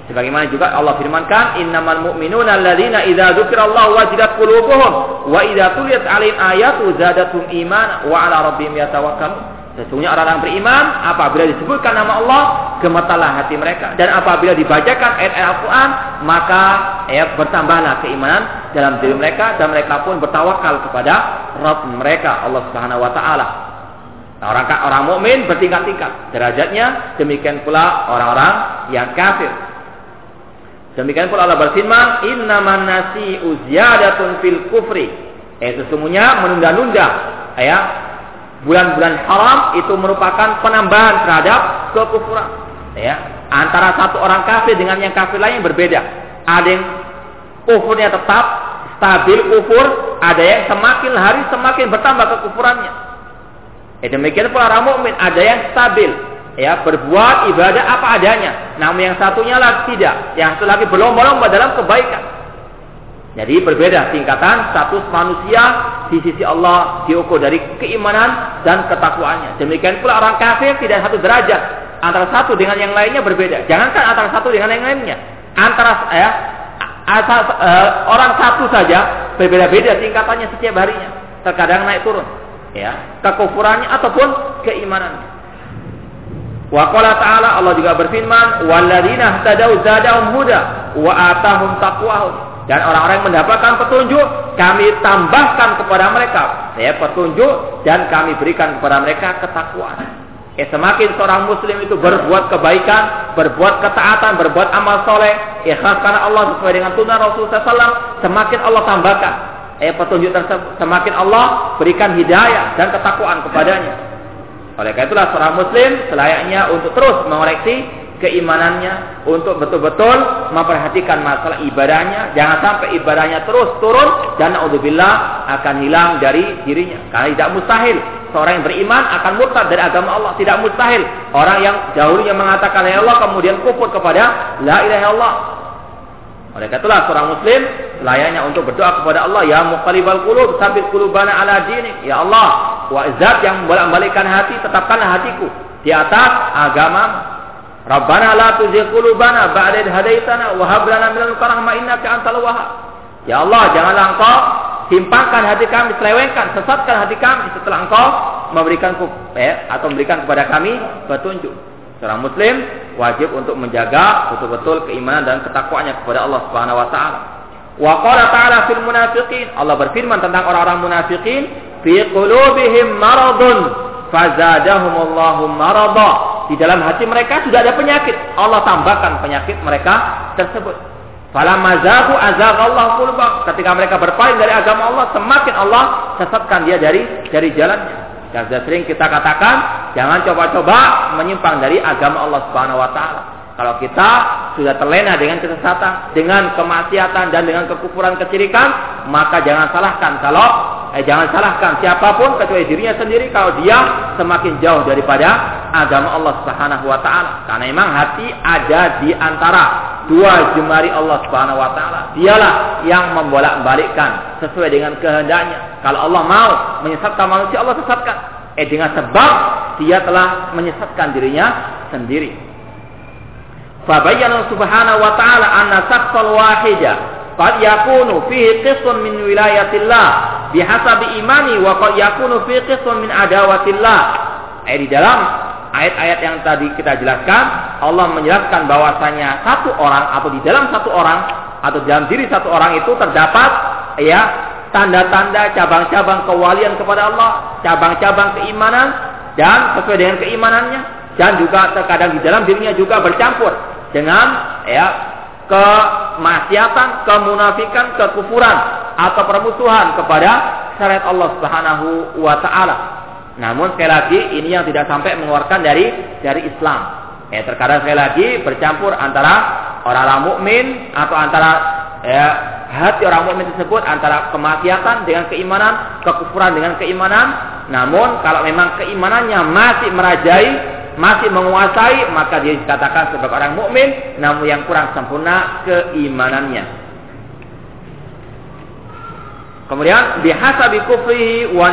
Sebagaimana 0.06 0.46
juga 0.50 0.70
Allah 0.70 0.94
firmankan, 1.02 1.58
"Innamal 1.62 1.98
mu'minuna 2.10 2.58
alladzina 2.58 3.02
idza 3.06 3.34
dzukirallahu 3.38 3.90
wajilat 3.98 4.38
qulubuhum 4.38 4.92
wa 5.30 5.40
idza 5.46 5.74
tuliyat 5.78 6.06
'alaihim 6.06 6.38
ayatu 6.38 6.84
zadatuhum 6.94 7.50
imana 7.50 8.06
wa 8.06 8.16
'ala 8.22 8.54
rabbihim 8.54 8.74
yatawakkalun." 8.78 9.61
Sesungguhnya 9.72 10.12
orang-orang 10.12 10.44
beriman 10.44 10.84
apabila 11.00 11.48
disebutkan 11.48 11.96
nama 11.96 12.20
Allah 12.20 12.42
gemetarlah 12.84 13.40
hati 13.40 13.56
mereka 13.56 13.96
dan 13.96 14.12
apabila 14.12 14.52
dibacakan 14.52 15.16
ayat-ayat 15.16 15.48
Al-Qur'an 15.48 15.90
maka 16.28 16.62
ya 17.08 17.32
bertambahlah 17.40 18.04
keimanan 18.04 18.68
dalam 18.76 19.00
diri 19.00 19.16
mereka 19.16 19.56
dan 19.56 19.72
mereka 19.72 20.04
pun 20.04 20.20
bertawakal 20.20 20.84
kepada 20.84 21.14
Rabb 21.56 21.88
mereka 21.88 22.44
Allah 22.44 22.68
Subhanahu 22.68 23.00
wa 23.00 23.10
taala. 23.16 23.46
Nah, 24.44 24.46
orang 24.52 24.66
orang 24.68 25.02
mukmin 25.08 25.38
bertingkat-tingkat 25.48 26.36
derajatnya 26.36 27.16
demikian 27.16 27.64
pula 27.64 28.12
orang-orang 28.12 28.54
yang 28.92 29.16
kafir 29.16 29.48
Demikian 30.92 31.32
pula 31.32 31.48
Allah 31.48 31.56
berfirman, 31.56 32.28
"Innaman 32.28 32.84
nasi'u 32.84 33.64
ziyadatun 33.64 34.44
fil 34.44 34.68
kufri." 34.68 35.08
Eh 35.56 35.72
sesungguhnya 35.80 36.44
menunda-nunda 36.44 37.06
ya 37.56 37.78
bulan-bulan 38.62 39.14
haram 39.26 39.58
itu 39.78 39.92
merupakan 39.98 40.62
penambahan 40.62 41.26
terhadap 41.26 41.60
kekufuran. 41.94 42.48
Ya, 42.92 43.16
antara 43.48 43.96
satu 43.96 44.20
orang 44.20 44.44
kafir 44.44 44.76
dengan 44.76 45.00
yang 45.00 45.16
kafir 45.16 45.40
lain 45.40 45.64
berbeda. 45.64 46.00
Ada 46.44 46.68
yang 46.68 46.84
kufurnya 47.64 48.12
tetap 48.12 48.44
stabil 49.00 49.38
kufur, 49.48 50.18
ada 50.20 50.42
yang 50.42 50.62
semakin 50.68 51.12
hari 51.16 51.42
semakin 51.50 51.86
bertambah 51.90 52.26
kekufurannya. 52.38 52.92
Eh, 54.02 54.10
demikian 54.10 54.50
pula 54.50 54.66
orang 54.66 54.82
mukmin 54.82 55.14
ada 55.14 55.38
yang 55.38 55.70
stabil, 55.70 56.10
ya 56.58 56.82
berbuat 56.82 57.54
ibadah 57.54 57.84
apa 57.86 58.06
adanya. 58.18 58.52
Namun 58.82 59.10
yang 59.10 59.16
satunya 59.18 59.56
lagi 59.58 59.94
tidak, 59.94 60.34
yang 60.34 60.58
satu 60.58 60.66
lagi 60.66 60.84
berlomba-lomba 60.90 61.46
dalam 61.50 61.78
kebaikan. 61.78 62.22
Jadi 63.32 63.64
berbeda 63.64 64.12
tingkatan 64.12 64.76
status 64.76 65.08
manusia 65.08 65.62
di 66.12 66.20
sisi 66.20 66.44
Allah 66.44 67.08
diukur 67.08 67.40
dari 67.40 67.56
keimanan 67.80 68.60
dan 68.68 68.84
ketakwaannya. 68.92 69.56
Demikian 69.56 70.04
pula 70.04 70.20
orang 70.20 70.36
kafir 70.36 70.76
tidak 70.76 71.08
satu 71.08 71.16
derajat 71.16 71.60
antara 72.04 72.28
satu 72.28 72.52
dengan 72.52 72.76
yang 72.76 72.92
lainnya 72.92 73.24
berbeda. 73.24 73.64
Jangankan 73.64 74.12
antara 74.12 74.28
satu 74.28 74.52
dengan 74.52 74.68
yang 74.68 74.84
lainnya, 74.84 75.16
antara 75.56 76.12
ya 76.12 76.28
asal 77.08 77.40
uh, 77.56 77.88
orang 78.12 78.36
satu 78.36 78.64
saja 78.68 79.32
berbeda-beda 79.40 79.96
tingkatannya 79.96 80.52
setiap 80.52 80.76
harinya. 80.76 81.40
Terkadang 81.42 81.88
naik 81.88 82.04
turun, 82.04 82.22
ya 82.76 83.18
kekufurannya 83.24 83.88
ataupun 83.88 84.28
keimanannya. 84.68 85.32
Wa 86.72 86.88
qala 86.88 87.20
ta'ala 87.20 87.48
Allah 87.60 87.72
juga 87.76 87.96
berfirman, 87.96 88.68
"Walladzina 88.68 89.40
ihtadau 89.40 89.80
zadahum 89.84 90.26
huda 90.36 90.60
wa 91.00 91.12
atahum 91.12 91.70
taqwahum." 91.80 92.51
Dan 92.70 92.78
orang-orang 92.78 93.14
yang 93.18 93.26
mendapatkan 93.26 93.72
petunjuk, 93.86 94.26
kami 94.54 94.86
tambahkan 95.02 95.82
kepada 95.82 96.14
mereka 96.14 96.42
ya 96.78 96.94
petunjuk 96.94 97.82
dan 97.82 98.06
kami 98.06 98.38
berikan 98.38 98.78
kepada 98.78 99.02
mereka 99.02 99.42
ketakwaan. 99.42 100.22
Ya, 100.52 100.68
semakin 100.68 101.16
seorang 101.16 101.48
muslim 101.48 101.80
itu 101.80 101.96
berbuat 101.96 102.52
kebaikan, 102.52 103.34
berbuat 103.34 103.80
ketaatan, 103.80 104.36
berbuat 104.36 104.68
amal 104.68 105.00
soleh, 105.08 105.32
ikhlas 105.64 105.96
karena 106.04 106.28
Allah 106.28 106.54
sesuai 106.56 106.72
dengan 106.76 106.92
tuntunan 106.92 107.24
Rasulullah 107.24 107.64
SAW, 107.64 107.92
semakin 108.20 108.60
Allah 108.60 108.82
tambahkan 108.84 109.34
ya, 109.80 109.96
petunjuk 109.96 110.30
tersebut, 110.30 110.76
semakin 110.76 111.16
Allah 111.16 111.74
berikan 111.80 112.20
hidayah 112.20 112.76
dan 112.76 112.92
ketakwaan 112.92 113.40
kepadanya. 113.48 114.12
Oleh 114.76 114.92
karena 114.92 115.08
itulah 115.08 115.26
seorang 115.32 115.54
muslim 115.56 115.90
selayaknya 116.12 116.60
untuk 116.72 116.92
terus 116.96 117.16
mengoreksi 117.28 118.01
keimanannya 118.22 119.26
untuk 119.26 119.58
betul-betul 119.58 120.16
memperhatikan 120.54 121.20
masalah 121.26 121.58
ibadahnya. 121.66 122.32
Jangan 122.38 122.58
sampai 122.62 122.94
ibadahnya 123.02 123.42
terus 123.42 123.82
turun 123.82 124.38
dan 124.38 124.54
naudzubillah 124.54 125.44
akan 125.58 125.82
hilang 125.82 126.22
dari 126.22 126.62
dirinya. 126.62 127.10
Karena 127.10 127.34
tidak 127.34 127.50
mustahil. 127.58 127.98
Seorang 128.32 128.62
yang 128.62 128.64
beriman 128.64 129.02
akan 129.20 129.32
murtad 129.36 129.66
dari 129.68 129.82
agama 129.82 130.16
Allah. 130.16 130.32
Tidak 130.38 130.56
mustahil. 130.62 131.02
Orang 131.34 131.58
yang 131.60 131.76
dahulunya 131.98 132.32
mengatakan 132.32 132.86
ya 132.86 133.02
Allah 133.02 133.18
kemudian 133.28 133.60
kufur 133.66 133.90
kepada 133.90 134.56
la 134.62 134.76
ilaha 134.86 135.02
illallah. 135.02 135.34
Oleh 136.52 136.68
itulah 136.68 137.08
seorang 137.08 137.26
muslim 137.32 137.60
layaknya 138.04 138.44
untuk 138.44 138.68
berdoa 138.68 139.00
kepada 139.00 139.24
Allah, 139.24 139.42
ya 139.48 139.64
muqallibal 139.72 140.28
qulub, 140.28 140.60
sabit 140.60 140.84
qulubana 140.92 141.32
ala 141.32 141.64
dinik. 141.64 142.04
Ya 142.04 142.20
Allah, 142.20 142.48
wa 142.92 143.08
zat 143.16 143.40
yang 143.40 143.64
bolak-balikkan 143.64 144.28
hati, 144.28 144.60
tetapkanlah 144.60 145.16
hatiku 145.16 145.48
di 145.80 145.90
atas 145.96 146.30
agama. 146.52 147.31
Rabbana 147.82 148.38
la 148.38 148.48
tuzigh 148.62 148.94
qulubana 148.94 149.50
ba'da 149.50 149.82
idh 149.82 149.90
hadaitana 149.90 150.54
wa 150.54 150.64
hab 150.70 150.86
lana 150.86 151.10
min 151.10 151.26
ladunka 151.26 151.42
rahmah 151.42 151.74
innaka 151.82 152.06
antal 152.06 152.38
wahhab. 152.38 152.68
Ya 153.26 153.42
Allah, 153.42 153.74
janganlah 153.74 154.04
Engkau 154.14 154.36
timpangkan 154.90 155.42
hati 155.46 155.66
kami, 155.70 155.94
selewengkan, 155.98 156.58
sesatkan 156.58 157.06
hati 157.06 157.16
kami 157.18 157.50
setelah 157.58 157.86
Engkau 157.86 158.06
memberikan 158.54 158.94
eh, 159.34 159.66
atau 159.66 159.90
memberikan 159.90 160.22
kepada 160.26 160.46
kami 160.46 160.78
petunjuk. 161.10 161.54
Seorang 162.02 162.18
muslim 162.18 162.54
wajib 162.98 163.30
untuk 163.30 163.54
menjaga 163.54 164.34
betul-betul 164.34 164.90
keimanan 164.90 165.22
dan 165.22 165.38
ketakwaannya 165.46 166.02
kepada 166.02 166.26
Allah 166.26 166.40
Subhanahu 166.50 166.78
wa 166.82 166.88
taala. 166.90 167.20
Wa 167.78 168.04
qala 168.04 168.24
ta'ala 168.28 168.58
fil 168.68 168.82
munafiqin. 168.84 169.54
Allah 169.56 169.78
berfirman 169.80 170.20
tentang 170.20 170.44
orang-orang 170.44 170.82
munafikin, 170.82 171.42
fi 171.80 171.94
qulubihim 172.10 173.00
maradun 173.00 173.58
fazadahumullahu 174.12 175.50
marada. 175.56 176.10
Di 176.50 176.56
dalam 176.58 176.82
hati 176.82 177.04
mereka 177.06 177.44
sudah 177.46 177.62
ada 177.62 177.76
penyakit. 177.78 178.14
Allah 178.34 178.64
tambahkan 178.66 179.22
penyakit 179.22 179.60
mereka 179.62 179.94
tersebut. 180.38 180.74
Fala 181.32 181.56
mazahu 181.56 182.12
azaghallahu 182.12 182.90
qulubahum. 183.00 183.48
Ketika 183.48 183.70
mereka 183.72 183.96
berpaling 183.96 184.36
dari 184.36 184.52
agama 184.52 184.92
Allah, 184.92 185.04
semakin 185.16 185.54
Allah 185.56 185.84
sesatkan 186.20 186.68
dia 186.68 186.76
dari 186.76 187.02
dari 187.32 187.48
jalannya. 187.56 188.02
Dan 188.32 188.48
sering 188.64 188.88
kita 188.88 189.12
katakan, 189.12 189.88
jangan 189.92 190.24
coba-coba 190.24 191.12
menyimpang 191.20 191.60
dari 191.60 191.76
agama 191.80 192.24
Allah 192.24 192.40
Subhanahu 192.48 192.80
wa 192.80 192.90
taala. 192.96 193.41
Kalau 193.52 193.76
kita 193.76 194.10
sudah 194.56 194.80
terlena 194.80 195.20
dengan 195.20 195.36
kesesatan, 195.44 196.16
dengan 196.16 196.56
kemaksiatan 196.56 197.28
dan 197.28 197.44
dengan 197.44 197.68
kekufuran 197.68 198.16
kecirikan, 198.16 198.68
maka 199.12 199.44
jangan 199.44 199.68
salahkan 199.76 200.24
kalau 200.24 200.48
eh, 200.96 201.04
jangan 201.04 201.28
salahkan 201.28 201.76
siapa 201.84 202.16
pun 202.16 202.40
kecuali 202.40 202.64
dirinya 202.64 202.96
sendiri 202.96 203.28
kalau 203.28 203.60
dia 203.60 203.76
semakin 204.16 204.56
jauh 204.64 204.88
daripada 204.88 205.28
agama 205.68 206.16
Allah 206.16 206.34
Subhanahu 206.40 206.84
wa 206.88 206.98
taala. 207.04 207.44
Karena 207.44 207.64
memang 207.68 207.88
hati 207.92 208.26
ada 208.40 208.80
di 209.04 209.12
antara 209.12 209.64
dua 210.08 210.56
jemari 210.56 210.88
Allah 210.88 211.20
Subhanahu 211.28 211.60
wa 211.60 211.70
taala. 211.76 212.00
Dialah 212.16 212.84
yang 212.88 213.12
membolak-balikkan 213.12 214.40
sesuai 214.40 214.72
dengan 214.72 214.96
kehendaknya. 214.96 215.84
Kalau 215.84 216.08
Allah 216.08 216.22
mau 216.24 216.50
menyesatkan 216.88 217.26
manusia, 217.28 217.60
Allah 217.60 217.76
sesatkan. 217.84 218.16
Eh 218.56 218.68
dengan 218.68 218.92
sebab 218.92 219.32
dia 219.80 220.04
telah 220.04 220.52
menyesatkan 220.56 221.16
dirinya 221.16 221.46
sendiri. 221.88 222.51
Fabayyana 223.82 224.46
subhanahu 224.46 225.02
wa 225.02 225.18
ta'ala 225.18 225.46
anna 225.58 225.78
sakhsal 225.90 226.38
wahida 226.38 226.94
qad 227.34 227.58
yakunu 227.58 228.22
fihi 228.30 228.62
qismun 228.62 229.02
min 229.02 229.14
wilayatillah 229.26 230.08
bihasabi 230.54 231.18
imani 231.18 231.58
wa 231.58 231.82
qad 231.82 231.98
yakunu 231.98 232.46
fihi 232.46 232.62
qismun 232.70 233.02
min 233.02 233.10
adawatillah. 233.10 234.00
Eh 234.70 234.78
di 234.78 234.86
dalam 234.86 235.18
ayat-ayat 235.74 236.18
yang 236.22 236.36
tadi 236.46 236.70
kita 236.78 237.02
jelaskan, 237.02 237.44
Allah 237.82 238.06
menjelaskan 238.14 238.70
bahwasanya 238.70 239.42
satu 239.42 239.74
orang 239.74 240.14
atau 240.14 240.28
di 240.30 240.40
dalam 240.46 240.70
satu 240.70 240.88
orang 240.94 241.18
atau 241.66 241.78
dalam 241.82 242.06
diri 242.06 242.30
satu 242.30 242.54
orang 242.54 242.78
itu 242.78 242.94
terdapat 242.94 243.50
ya 243.98 244.20
tanda-tanda 244.70 245.50
cabang-cabang 245.58 246.22
kewalian 246.30 246.78
kepada 246.78 247.10
Allah, 247.10 247.58
cabang-cabang 247.66 248.38
keimanan 248.38 248.94
dan 249.34 249.74
sesuai 249.80 249.98
dengan 249.98 250.16
keimanannya 250.22 250.80
dan 251.16 251.36
juga 251.42 251.74
terkadang 251.76 252.16
di 252.16 252.20
dalam 252.24 252.46
dirinya 252.48 252.72
juga 252.72 253.02
bercampur 253.02 253.71
dengan 253.92 254.26
ya 254.66 254.86
kemaksiatan, 255.46 257.04
kemunafikan, 257.04 257.86
kekufuran 258.00 258.56
atau 258.96 259.22
permusuhan 259.28 259.96
kepada 260.00 260.30
syariat 260.80 261.04
Allah 261.08 261.28
Subhanahu 261.36 261.86
wa 262.20 262.36
taala. 262.40 262.76
Namun 263.36 263.76
sekali 263.76 263.88
lagi 263.88 264.20
ini 264.40 264.52
yang 264.52 264.64
tidak 264.68 264.88
sampai 264.88 265.16
mengeluarkan 265.16 265.60
dari 265.64 265.88
dari 266.20 266.48
Islam. 266.48 266.80
Ya, 267.32 267.48
terkadang 267.48 267.80
sekali 267.84 267.96
lagi 267.96 268.26
bercampur 268.44 268.92
antara 268.92 269.34
orang-orang 269.88 270.20
mukmin 270.28 270.64
atau 270.92 271.16
antara 271.16 271.50
ya, 272.04 272.26
hati 272.68 273.08
orang 273.08 273.24
mukmin 273.24 273.48
tersebut 273.56 273.80
antara 273.88 274.28
kemaksiatan 274.36 275.08
dengan 275.08 275.32
keimanan, 275.32 276.04
kekufuran 276.04 276.52
dengan 276.52 276.76
keimanan. 276.76 277.26
Namun 277.72 278.20
kalau 278.20 278.44
memang 278.44 278.76
keimanannya 278.76 279.40
masih 279.48 279.90
merajai 279.96 280.48
masih 281.00 281.32
menguasai 281.32 282.10
maka 282.12 282.42
dia 282.44 282.58
dikatakan 282.58 283.16
sebagai 283.16 283.32
orang 283.32 283.56
mukmin 283.56 283.88
namun 284.20 284.44
yang 284.44 284.62
kurang 284.68 284.92
sempurna 284.92 285.64
keimanannya. 285.64 286.82
Kemudian 289.72 290.20
bihasabi 290.20 290.84
kufrihi 290.84 291.48
wa. 291.56 291.72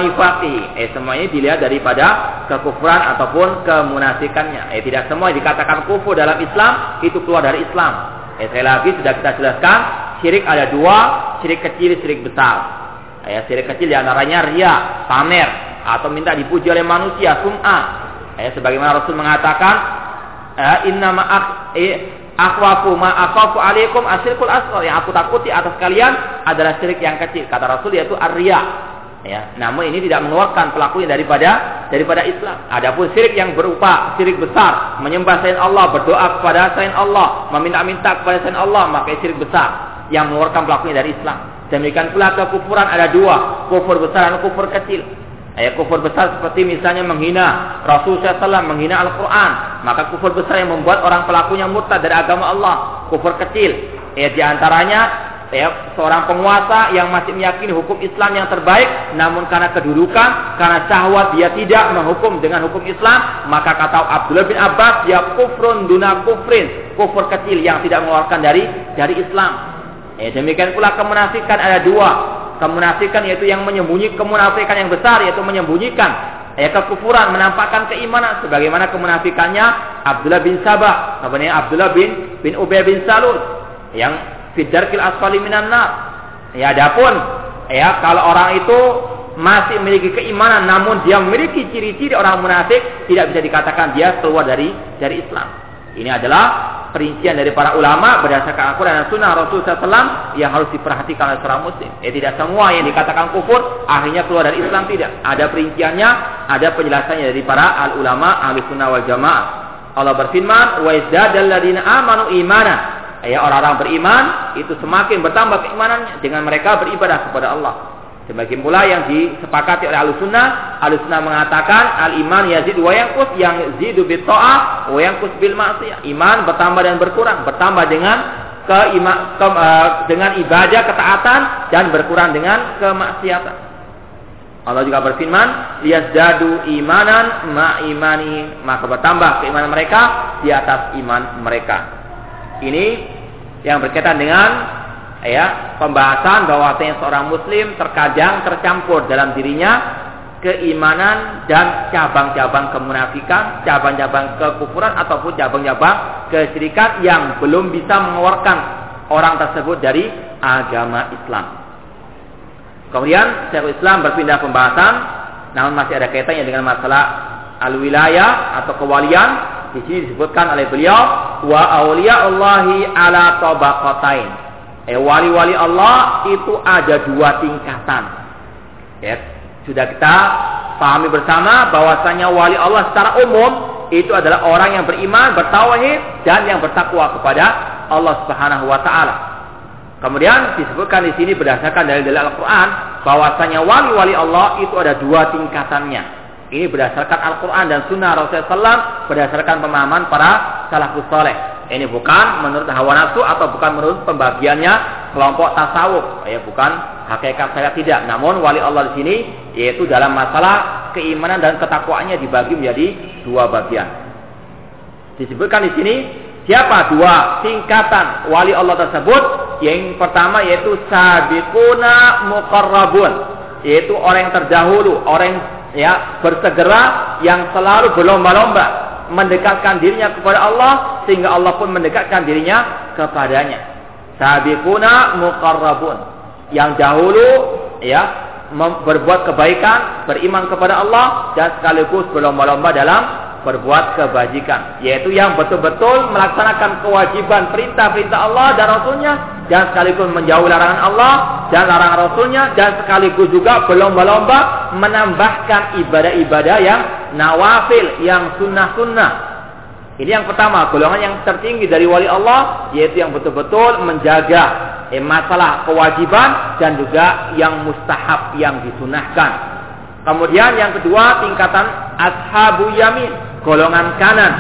Eh 0.80 0.88
semuanya 0.96 1.28
dilihat 1.28 1.60
daripada 1.60 2.08
kekufuran 2.48 2.96
ataupun 2.96 3.68
kemunafikannya. 3.68 4.72
Eh 4.72 4.80
tidak 4.88 5.12
semua 5.12 5.36
dikatakan 5.36 5.84
kufur 5.84 6.16
dalam 6.16 6.40
Islam 6.40 7.04
itu 7.04 7.20
keluar 7.28 7.44
dari 7.44 7.60
Islam. 7.68 7.92
Eh 8.40 8.48
sekali 8.48 8.64
lagi 8.64 8.96
sudah 8.96 9.14
kita 9.20 9.32
jelaskan 9.36 9.78
syirik 10.24 10.48
ada 10.48 10.72
dua, 10.72 10.98
syirik 11.44 11.60
kecil, 11.60 12.00
syirik 12.00 12.24
besar. 12.24 12.58
Eh 13.28 13.44
syirik 13.52 13.68
kecil 13.68 13.92
di 13.92 13.96
antaranya 14.00 14.48
ria, 14.48 14.74
pamer 15.12 15.50
atau 15.84 16.08
minta 16.08 16.32
dipuji 16.32 16.72
oleh 16.72 16.88
manusia, 16.88 17.44
sum'ah 17.44 18.09
Ya, 18.40 18.50
sebagaimana 18.56 19.04
Rasul 19.04 19.20
mengatakan, 19.20 19.76
Inna 20.88 21.12
ma'ak 21.12 21.76
akhwafu 22.40 22.96
alaikum 23.60 24.04
asyirkul 24.08 24.48
asghar. 24.48 24.84
Yang 24.84 24.96
aku 25.04 25.10
takuti 25.12 25.50
atas 25.52 25.76
kalian 25.80 26.44
adalah 26.48 26.80
syirik 26.80 27.04
yang 27.04 27.20
kecil. 27.20 27.48
Kata 27.52 27.68
Rasul 27.68 28.00
yaitu 28.00 28.16
arya. 28.16 28.88
Ya, 29.20 29.52
namun 29.60 29.92
ini 29.92 30.00
tidak 30.08 30.24
mengeluarkan 30.24 30.72
pelakunya 30.72 31.12
daripada 31.12 31.50
daripada 31.92 32.24
Islam. 32.24 32.56
Adapun 32.72 33.12
syirik 33.12 33.36
yang 33.36 33.52
berupa 33.52 34.16
syirik 34.16 34.40
besar, 34.40 35.04
menyembah 35.04 35.44
selain 35.44 35.60
Allah, 35.60 35.92
berdoa 35.92 36.40
kepada 36.40 36.72
selain 36.72 36.96
Allah, 36.96 37.52
meminta-minta 37.52 38.24
kepada 38.24 38.40
selain 38.40 38.56
Allah, 38.56 38.88
maka 38.88 39.12
syirik 39.20 39.36
besar 39.36 39.70
yang 40.08 40.32
mengeluarkan 40.32 40.64
pelakunya 40.64 41.04
dari 41.04 41.12
Islam. 41.12 41.38
Demikian 41.68 42.16
pula 42.16 42.32
kekufuran 42.34 42.88
ada 42.88 43.12
dua, 43.12 43.68
kufur 43.68 44.00
besar 44.00 44.32
dan 44.32 44.40
kufur 44.40 44.72
kecil. 44.72 45.04
Ayat 45.58 45.74
kufur 45.76 46.00
besar 46.00 46.40
seperti 46.40 46.62
misalnya 46.62 47.02
menghina 47.02 47.82
Rasul 47.84 48.22
SAW, 48.22 48.64
menghina 48.64 49.02
Al-Quran. 49.02 49.52
Maka 49.84 50.14
kufur 50.14 50.32
besar 50.32 50.62
yang 50.62 50.72
membuat 50.72 51.02
orang 51.02 51.26
pelakunya 51.26 51.66
murtad 51.66 52.06
dari 52.06 52.14
agama 52.14 52.54
Allah. 52.54 52.76
Kufur 53.10 53.36
kecil. 53.36 53.98
Ya, 54.14 54.30
di 54.32 54.42
antaranya 54.46 55.10
ya, 55.50 55.94
seorang 55.98 56.30
penguasa 56.30 56.94
yang 56.94 57.10
masih 57.10 57.34
meyakini 57.34 57.76
hukum 57.76 57.98
Islam 58.00 58.40
yang 58.40 58.48
terbaik. 58.48 59.18
Namun 59.20 59.50
karena 59.52 59.74
kedudukan, 59.76 60.30
karena 60.62 60.86
syahwat 60.86 61.36
dia 61.36 61.50
tidak 61.52 61.98
menghukum 61.98 62.40
dengan 62.40 62.64
hukum 62.70 62.86
Islam. 62.86 63.50
Maka 63.52 63.74
kata 63.74 64.00
Abdullah 64.00 64.46
bin 64.48 64.56
Abbas, 64.56 65.12
ya 65.12 65.34
kufrun 65.34 65.90
duna 65.90 66.24
kufrin. 66.24 66.96
Kufur 66.96 67.28
kecil 67.28 67.60
yang 67.60 67.84
tidak 67.84 68.06
mengeluarkan 68.06 68.40
dari 68.40 68.64
dari 68.96 69.18
Islam. 69.18 69.52
Ya, 70.20 70.32
demikian 70.32 70.72
pula 70.72 70.96
kemunafikan 70.96 71.60
ada 71.60 71.84
dua 71.84 72.39
kemunafikan 72.60 73.26
yaitu 73.26 73.48
yang 73.48 73.66
menyembunyi 73.66 74.14
kemunafikan 74.14 74.76
yang 74.76 74.92
besar 74.92 75.24
yaitu 75.26 75.42
menyembunyikan. 75.42 76.38
Ya 76.60 76.76
kekufuran 76.76 77.32
menampakkan 77.32 77.88
keimanan. 77.88 78.44
Sebagaimana 78.44 78.92
kemunafikannya 78.92 79.66
Abdullah 80.04 80.44
bin 80.44 80.60
Sabah 80.62 81.24
namanya 81.24 81.66
Abdullah 81.66 81.96
bin 81.96 82.40
bin 82.44 82.54
Ubay 82.60 82.84
bin 82.84 83.08
Salul 83.08 83.40
yang 83.96 84.14
fidarkil 84.54 85.00
asfali 85.00 85.40
minan 85.40 85.72
ya 86.54 86.74
adapun 86.74 87.14
ya 87.70 88.02
kalau 88.02 88.34
orang 88.34 88.60
itu 88.66 88.80
masih 89.40 89.80
memiliki 89.80 90.12
keimanan 90.12 90.68
namun 90.68 91.06
dia 91.08 91.22
memiliki 91.22 91.70
ciri-ciri 91.72 92.12
orang 92.18 92.44
munafik 92.44 93.08
tidak 93.08 93.32
bisa 93.32 93.40
dikatakan 93.40 93.96
dia 93.96 94.20
keluar 94.20 94.44
dari 94.44 94.74
dari 95.00 95.24
Islam 95.24 95.69
ini 95.98 96.10
adalah 96.10 96.46
perincian 96.92 97.38
dari 97.38 97.54
para 97.54 97.78
ulama 97.78 98.22
berdasarkan 98.26 98.76
Al-Quran 98.76 98.94
dan 99.02 99.08
Sunnah 99.10 99.32
Rasul 99.38 99.62
SAW 99.62 100.38
yang 100.38 100.50
harus 100.54 100.70
diperhatikan 100.74 101.34
oleh 101.34 101.40
seorang 101.42 101.62
muslim. 101.66 101.90
Eh 102.02 102.14
tidak 102.14 102.38
semua 102.38 102.74
yang 102.74 102.86
dikatakan 102.86 103.34
kufur 103.34 103.86
akhirnya 103.86 104.26
keluar 104.26 104.50
dari 104.50 104.62
Islam 104.62 104.90
tidak. 104.90 105.22
Ada 105.22 105.50
perinciannya, 105.50 106.10
ada 106.50 106.68
penjelasannya 106.74 107.26
dari 107.34 107.42
para 107.46 107.78
al 107.78 107.92
ulama 108.02 108.42
ahli 108.42 108.62
sunnah 108.70 108.88
wal 108.90 109.06
jamaah. 109.06 109.46
Allah 109.98 110.14
berfirman, 110.16 110.86
wa 110.86 110.92
izdadalladzina 110.94 111.82
amanu 111.82 112.24
imana. 112.38 112.76
Ya 113.20 113.44
orang-orang 113.44 113.84
beriman 113.84 114.24
itu 114.56 114.72
semakin 114.80 115.20
bertambah 115.20 115.60
keimanannya 115.68 116.24
dengan 116.24 116.48
mereka 116.48 116.80
beribadah 116.80 117.28
kepada 117.30 117.52
Allah. 117.52 117.99
Demikian 118.30 118.62
pula 118.62 118.86
yang 118.86 119.10
disepakati 119.10 119.90
oleh 119.90 120.06
Ahlussunnah, 120.06 120.78
Ahlussunnah 120.86 121.18
mengatakan 121.18 121.98
al-iman 121.98 122.46
yazid 122.46 122.78
wa 122.78 122.94
yanqus 122.94 123.34
yang 123.42 123.82
zidu 123.82 124.06
bi 124.06 124.22
ta'ah 124.22 124.94
wa 124.94 125.00
yanqus 125.02 125.34
bil 125.42 125.58
ma'siyah. 125.58 126.06
Iman 126.06 126.46
bertambah 126.46 126.86
dan 126.86 127.02
berkurang, 127.02 127.42
bertambah 127.42 127.90
dengan 127.90 128.18
ke, 128.70 128.80
ima, 129.02 129.34
ke 129.34 129.48
uh, 129.50 129.90
dengan 130.06 130.38
ibadah 130.46 130.82
ketaatan 130.86 131.42
dan 131.74 131.90
berkurang 131.90 132.30
dengan 132.30 132.78
kemaksiatan. 132.78 133.56
Allah 134.70 134.86
juga 134.86 135.02
berfirman, 135.02 135.82
liyazdadu 135.82 136.70
imanan 136.70 137.50
ma 137.50 137.82
imani, 137.90 138.62
maka 138.62 138.86
bertambah 138.86 139.42
keimanan 139.42 139.74
mereka 139.74 140.02
di 140.46 140.54
atas 140.54 140.94
iman 141.02 141.42
mereka. 141.42 141.78
Ini 142.62 142.86
yang 143.66 143.82
berkaitan 143.82 144.22
dengan 144.22 144.79
ya 145.26 145.76
pembahasan 145.76 146.48
bahwa 146.48 146.80
seorang 146.80 147.28
muslim 147.28 147.76
terkadang 147.76 148.48
tercampur 148.48 149.04
dalam 149.12 149.36
dirinya 149.36 149.72
keimanan 150.40 151.44
dan 151.52 151.92
cabang-cabang 151.92 152.72
kemunafikan, 152.72 153.64
cabang-cabang 153.68 154.40
kekufuran 154.40 154.96
ataupun 154.96 155.36
cabang-cabang 155.36 156.28
kesyirikan 156.32 157.04
yang 157.04 157.40
belum 157.44 157.76
bisa 157.76 157.96
mengeluarkan 158.00 158.58
orang 159.12 159.36
tersebut 159.36 159.84
dari 159.84 160.08
agama 160.40 161.12
Islam. 161.12 161.46
Kemudian 162.90 163.52
Syekhul 163.54 163.76
Islam 163.76 164.02
berpindah 164.02 164.40
pembahasan, 164.42 164.94
namun 165.54 165.78
masih 165.78 166.00
ada 166.00 166.08
kaitannya 166.10 166.48
dengan 166.48 166.66
masalah 166.66 167.04
al-wilayah 167.62 168.64
atau 168.64 168.80
kewalian. 168.80 169.60
Di 169.70 169.86
sini 169.86 170.10
disebutkan 170.10 170.58
oleh 170.58 170.66
beliau 170.66 170.98
wa 171.46 171.62
auliya 171.86 172.26
Allahi 172.26 172.90
ala 172.90 173.38
tabaqatain 173.38 174.49
Eh 174.90 174.98
wali-wali 174.98 175.54
Allah 175.54 176.26
itu 176.34 176.58
ada 176.66 177.06
dua 177.06 177.38
tingkatan. 177.46 178.04
Ya, 179.06 179.16
sudah 179.70 179.86
kita 179.86 180.16
pahami 180.82 181.14
bersama 181.14 181.70
bahwasanya 181.70 182.26
wali 182.34 182.58
Allah 182.58 182.90
secara 182.90 183.22
umum 183.22 183.86
itu 183.94 184.10
adalah 184.18 184.50
orang 184.50 184.82
yang 184.82 184.86
beriman, 184.90 185.38
bertauhid 185.38 186.26
dan 186.26 186.50
yang 186.50 186.58
bertakwa 186.58 187.14
kepada 187.22 187.46
Allah 187.94 188.26
Subhanahu 188.26 188.66
wa 188.66 188.82
taala. 188.82 189.16
Kemudian 190.02 190.58
disebutkan 190.58 191.06
di 191.06 191.14
sini 191.22 191.38
berdasarkan 191.38 191.86
dari 191.86 192.02
dalil 192.02 192.26
Al-Qur'an 192.26 192.68
bahwasanya 193.06 193.62
wali-wali 193.62 194.18
Allah 194.18 194.58
itu 194.64 194.74
ada 194.74 194.98
dua 194.98 195.30
tingkatannya. 195.30 196.18
Ini 196.50 196.66
berdasarkan 196.66 197.20
Al-Quran 197.20 197.66
dan 197.70 197.80
Sunnah 197.86 198.18
Rasulullah 198.18 198.50
SAW 198.50 198.80
berdasarkan 199.06 199.62
pemahaman 199.62 200.10
para 200.10 200.66
salafus 200.74 201.06
soleh. 201.14 201.59
Ini 201.70 201.86
bukan 201.86 202.42
menurut 202.42 202.66
hawa 202.66 202.98
nafsu 202.98 203.22
atau 203.22 203.54
bukan 203.54 203.78
menurut 203.78 204.02
pembagiannya 204.10 204.74
kelompok 205.14 205.54
tasawuf. 205.54 206.26
Ya 206.26 206.42
bukan 206.42 206.72
hakikat 207.06 207.54
saya 207.54 207.70
tidak. 207.78 208.10
Namun 208.10 208.42
wali 208.42 208.58
Allah 208.58 208.90
di 208.90 209.02
sini 209.06 209.16
yaitu 209.54 209.86
dalam 209.86 210.18
masalah 210.18 210.90
keimanan 210.98 211.38
dan 211.38 211.62
ketakwaannya 211.62 212.18
dibagi 212.18 212.58
menjadi 212.58 212.88
dua 213.22 213.46
bagian. 213.54 213.86
Disebutkan 215.22 215.70
di 215.70 215.72
sini 215.78 215.94
siapa 216.50 216.90
dua 216.90 217.46
tingkatan 217.46 218.34
wali 218.34 218.50
Allah 218.50 218.90
tersebut? 218.90 219.24
Yang 219.62 220.02
pertama 220.02 220.42
yaitu 220.42 220.74
sabiquna 220.90 222.26
muqarrabun, 222.34 223.14
yaitu 223.62 223.94
orang 223.94 224.26
yang 224.26 224.34
terdahulu, 224.34 225.06
orang 225.06 225.28
yang 225.38 225.42
ya 225.78 225.94
bersegera 226.26 226.82
yang 227.22 227.54
selalu 227.54 227.94
berlomba-lomba 227.94 228.89
mendekatkan 229.10 229.82
dirinya 229.82 230.14
kepada 230.14 230.40
Allah 230.50 230.74
sehingga 231.10 231.34
Allah 231.34 231.58
pun 231.58 231.74
mendekatkan 231.74 232.24
dirinya 232.26 232.92
kepadanya. 232.94 233.60
Sabiquna 234.22 235.18
muqarrabun. 235.18 235.98
Yang 236.50 236.82
dahulu 236.82 237.28
ya 237.86 238.30
berbuat 238.86 239.30
kebaikan, 239.30 240.10
beriman 240.10 240.50
kepada 240.50 240.82
Allah 240.82 241.38
dan 241.38 241.62
sekaligus 241.62 242.10
berlomba-lomba 242.10 242.74
dalam 242.74 243.02
berbuat 243.40 243.96
kebajikan, 243.96 244.84
yaitu 244.84 245.16
yang 245.16 245.40
betul-betul 245.40 246.12
melaksanakan 246.12 246.84
kewajiban 246.84 247.48
perintah-perintah 247.56 248.20
Allah 248.20 248.48
dan 248.60 248.68
Rasulnya 248.68 249.14
dan 249.48 249.72
sekaligus 249.72 250.12
menjauh 250.12 250.44
larangan 250.44 250.80
Allah 250.92 251.14
dan 251.48 251.64
larangan 251.72 252.00
Rasulnya 252.10 252.44
dan 252.60 252.84
sekaligus 252.84 253.32
juga 253.32 253.64
berlomba-lomba 253.64 254.72
menambahkan 254.76 255.80
ibadah-ibadah 255.88 256.58
yang 256.60 256.82
nawafil, 257.16 258.04
yang 258.04 258.38
sunnah-sunnah. 258.38 259.30
Ini 260.00 260.16
yang 260.16 260.26
pertama, 260.32 260.72
golongan 260.72 261.02
yang 261.04 261.16
tertinggi 261.28 261.68
dari 261.68 261.84
wali 261.84 262.08
Allah 262.08 262.72
yaitu 262.72 263.04
yang 263.04 263.12
betul-betul 263.12 263.84
menjaga 263.84 264.44
eh, 264.96 265.04
masalah 265.04 265.68
kewajiban 265.68 266.56
dan 266.56 266.80
juga 266.80 267.36
yang 267.36 267.68
mustahab 267.68 268.32
yang 268.40 268.64
disunahkan. 268.64 269.60
Kemudian 270.08 270.56
yang 270.56 270.72
kedua 270.80 271.20
tingkatan 271.20 271.66
ashabu 272.00 272.72
yamin, 272.80 273.12
golongan 273.44 274.00
kanan, 274.00 274.34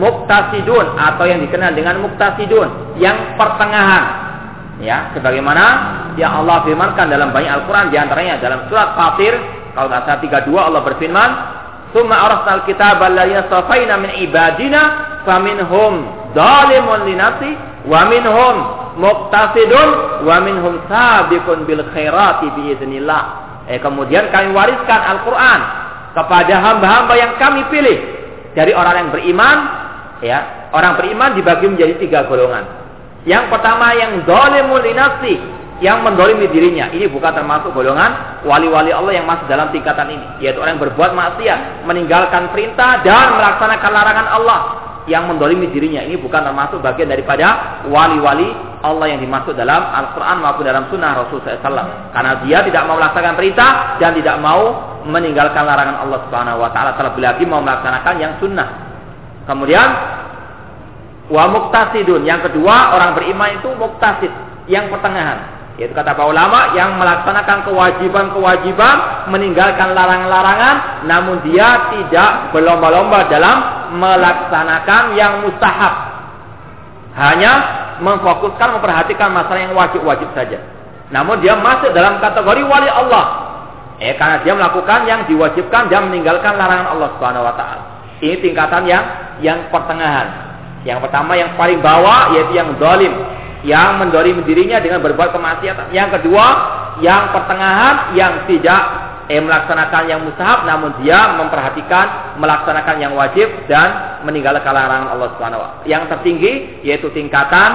muktasidun 0.00 0.96
atau 0.96 1.28
yang 1.28 1.44
dikenal 1.44 1.76
dengan 1.76 2.00
muktasidun, 2.00 2.96
yang 2.96 3.36
pertengahan. 3.36 4.32
Ya, 4.80 5.12
sebagaimana 5.12 5.64
yang 6.16 6.42
Allah 6.42 6.64
firmankan 6.64 7.12
dalam 7.12 7.30
banyak 7.30 7.52
Al-Qur'an 7.52 7.92
di 7.92 8.00
antaranya 8.00 8.40
dalam 8.40 8.66
surat 8.72 8.96
Fatir, 8.96 9.36
kalau 9.76 9.92
tidak 9.92 10.02
salah 10.08 10.48
32 10.48 10.68
Allah 10.72 10.82
berfirman, 10.82 11.30
"Tsumma 11.92 12.16
arsalnal 12.16 12.64
kitaba 12.64 13.08
alladziina 13.12 13.48
safaina 13.52 14.00
min 14.00 14.10
ibadina 14.24 14.80
faminhum 15.28 16.08
dzalimun 16.32 17.00
li 17.04 17.14
nafsi 17.14 17.52
wa 17.84 18.08
minhum 18.08 18.56
muqtasidun 18.96 19.88
wa 20.24 20.36
minhum 20.40 20.80
sabiqun 20.88 21.68
bil 21.68 21.84
khairati 21.92 22.48
bi 22.56 22.72
idznillah." 22.72 23.22
Eh 23.70 23.78
kemudian 23.78 24.32
kami 24.34 24.50
wariskan 24.56 25.00
Al-Qur'an 25.16 25.60
kepada 26.16 26.54
hamba-hamba 26.60 27.14
yang 27.16 27.32
kami 27.38 27.62
pilih 27.72 27.98
dari 28.52 28.72
orang 28.76 28.94
yang 29.06 29.10
beriman 29.12 29.58
ya 30.20 30.70
orang 30.76 30.96
beriman 31.00 31.32
dibagi 31.36 31.66
menjadi 31.72 31.94
tiga 31.98 32.28
golongan 32.28 32.64
yang 33.24 33.48
pertama 33.48 33.96
yang 33.96 34.22
dolimul 34.28 34.84
inasi 34.84 35.40
yang 35.82 36.06
mendolimi 36.06 36.46
dirinya. 36.46 36.88
Ini 36.94 37.10
bukan 37.10 37.34
termasuk 37.34 37.74
golongan 37.74 38.42
wali-wali 38.46 38.94
Allah 38.94 39.18
yang 39.18 39.26
masuk 39.26 39.50
dalam 39.50 39.74
tingkatan 39.74 40.14
ini. 40.14 40.26
Yaitu 40.38 40.62
orang 40.62 40.78
yang 40.78 40.82
berbuat 40.86 41.10
maksiat 41.10 41.82
meninggalkan 41.84 42.54
perintah 42.54 43.02
dan 43.02 43.34
melaksanakan 43.34 43.90
larangan 43.90 44.26
Allah 44.30 44.60
yang 45.10 45.26
mendolimi 45.26 45.66
dirinya. 45.74 46.06
Ini 46.06 46.14
bukan 46.22 46.46
termasuk 46.46 46.78
bagian 46.78 47.10
daripada 47.10 47.82
wali-wali 47.90 48.54
Allah 48.86 49.10
yang 49.10 49.20
dimaksud 49.22 49.58
dalam 49.58 49.82
Al-Quran 49.90 50.36
maupun 50.38 50.62
dalam 50.62 50.86
Sunnah 50.86 51.18
Rasul 51.18 51.42
SAW 51.42 52.14
karena 52.14 52.32
dia 52.46 52.58
tidak 52.62 52.82
mau 52.86 52.94
melaksanakan 52.98 53.34
perintah 53.34 53.70
dan 53.98 54.14
tidak 54.14 54.38
mau 54.38 54.94
meninggalkan 55.02 55.66
larangan 55.66 56.06
Allah 56.06 56.18
Subhanahu 56.30 56.62
Wa 56.62 56.70
Taala. 56.70 56.94
Terlebih 56.94 57.22
lagi 57.26 57.44
mau 57.46 57.58
melaksanakan 57.58 58.14
yang 58.22 58.32
sunnah. 58.38 58.68
Kemudian 59.50 59.88
wa 61.26 61.44
muktasidun 61.50 62.22
yang 62.22 62.38
kedua 62.38 62.94
orang 62.94 63.18
beriman 63.18 63.58
itu 63.58 63.74
muktasid 63.74 64.30
yang 64.70 64.86
pertengahan 64.86 65.51
yaitu 65.80 65.96
kata 65.96 66.12
para 66.12 66.28
ulama 66.28 66.76
yang 66.76 67.00
melaksanakan 67.00 67.64
kewajiban-kewajiban, 67.64 68.96
meninggalkan 69.32 69.96
larangan-larangan, 69.96 71.08
namun 71.08 71.40
dia 71.48 71.88
tidak 71.96 72.52
berlomba-lomba 72.52 73.24
dalam 73.32 73.56
melaksanakan 73.96 75.16
yang 75.16 75.40
mustahab. 75.40 76.12
Hanya 77.16 77.52
memfokuskan 78.04 78.80
memperhatikan 78.80 79.32
masalah 79.32 79.60
yang 79.64 79.72
wajib-wajib 79.76 80.28
saja. 80.36 80.60
Namun 81.12 81.40
dia 81.40 81.56
masuk 81.56 81.92
dalam 81.92 82.20
kategori 82.20 82.62
wali 82.64 82.88
Allah. 82.88 83.52
Eh 84.00 84.16
karena 84.16 84.40
dia 84.44 84.52
melakukan 84.56 85.04
yang 85.04 85.20
diwajibkan 85.28 85.92
dan 85.92 86.08
meninggalkan 86.08 86.56
larangan 86.56 86.96
Allah 86.96 87.08
Subhanahu 87.16 87.44
wa 87.44 87.54
taala. 87.54 87.82
Ini 88.20 88.40
tingkatan 88.40 88.88
yang 88.88 89.04
yang 89.44 89.58
pertengahan. 89.68 90.52
Yang 90.82 91.06
pertama 91.06 91.38
yang 91.38 91.54
paling 91.54 91.78
bawah 91.78 92.34
yaitu 92.34 92.58
yang 92.58 92.74
zalim, 92.80 93.14
yang 93.62 94.02
mendorim 94.02 94.42
dirinya 94.42 94.82
dengan 94.82 94.98
berbuat 95.02 95.30
kemaksiatan. 95.30 95.94
Yang 95.94 96.18
kedua, 96.20 96.46
yang 96.98 97.30
pertengahan 97.30 98.14
yang 98.18 98.44
tidak 98.50 98.82
eh, 99.30 99.38
melaksanakan 99.38 100.02
yang 100.10 100.20
mustahab 100.26 100.66
namun 100.66 100.90
dia 101.00 101.38
memperhatikan 101.38 102.36
melaksanakan 102.42 102.96
yang 102.98 103.12
wajib 103.14 103.48
dan 103.70 104.22
meninggalkan 104.26 104.74
larangan 104.74 105.14
Allah 105.14 105.28
Subhanahu 105.38 105.62
wa 105.62 105.70
Yang 105.86 106.02
tertinggi 106.16 106.82
yaitu 106.82 107.08
tingkatan 107.14 107.70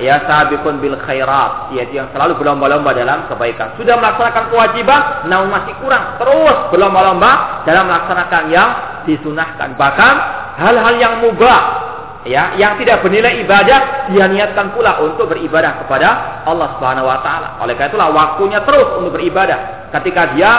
ya 0.00 0.22
sabiqun 0.28 0.80
bil 0.80 0.96
khairat 1.00 1.72
yaitu 1.72 2.00
yang 2.00 2.08
selalu 2.12 2.36
berlomba-lomba 2.36 2.92
dalam 2.92 3.24
kebaikan. 3.32 3.74
Sudah 3.80 3.96
melaksanakan 3.96 4.44
kewajiban 4.52 5.00
namun 5.28 5.48
masih 5.56 5.72
kurang, 5.80 6.20
terus 6.20 6.56
berlomba-lomba 6.68 7.64
dalam 7.64 7.88
melaksanakan 7.88 8.42
yang 8.52 8.68
disunahkan. 9.08 9.74
Bahkan 9.80 10.14
hal-hal 10.60 10.94
yang 11.00 11.14
mubah 11.24 11.79
ya 12.28 12.52
yang 12.60 12.76
tidak 12.76 13.00
bernilai 13.00 13.40
ibadah 13.40 14.12
dia 14.12 14.24
niatkan 14.28 14.76
pula 14.76 15.00
untuk 15.00 15.32
beribadah 15.32 15.84
kepada 15.84 16.08
Allah 16.44 16.76
Subhanahu 16.76 17.08
wa 17.08 17.18
taala. 17.24 17.56
Oleh 17.64 17.76
karena 17.76 17.96
itulah 17.96 18.10
waktunya 18.12 18.60
terus 18.64 18.88
untuk 19.00 19.16
beribadah. 19.16 19.88
Ketika 19.94 20.36
dia 20.36 20.50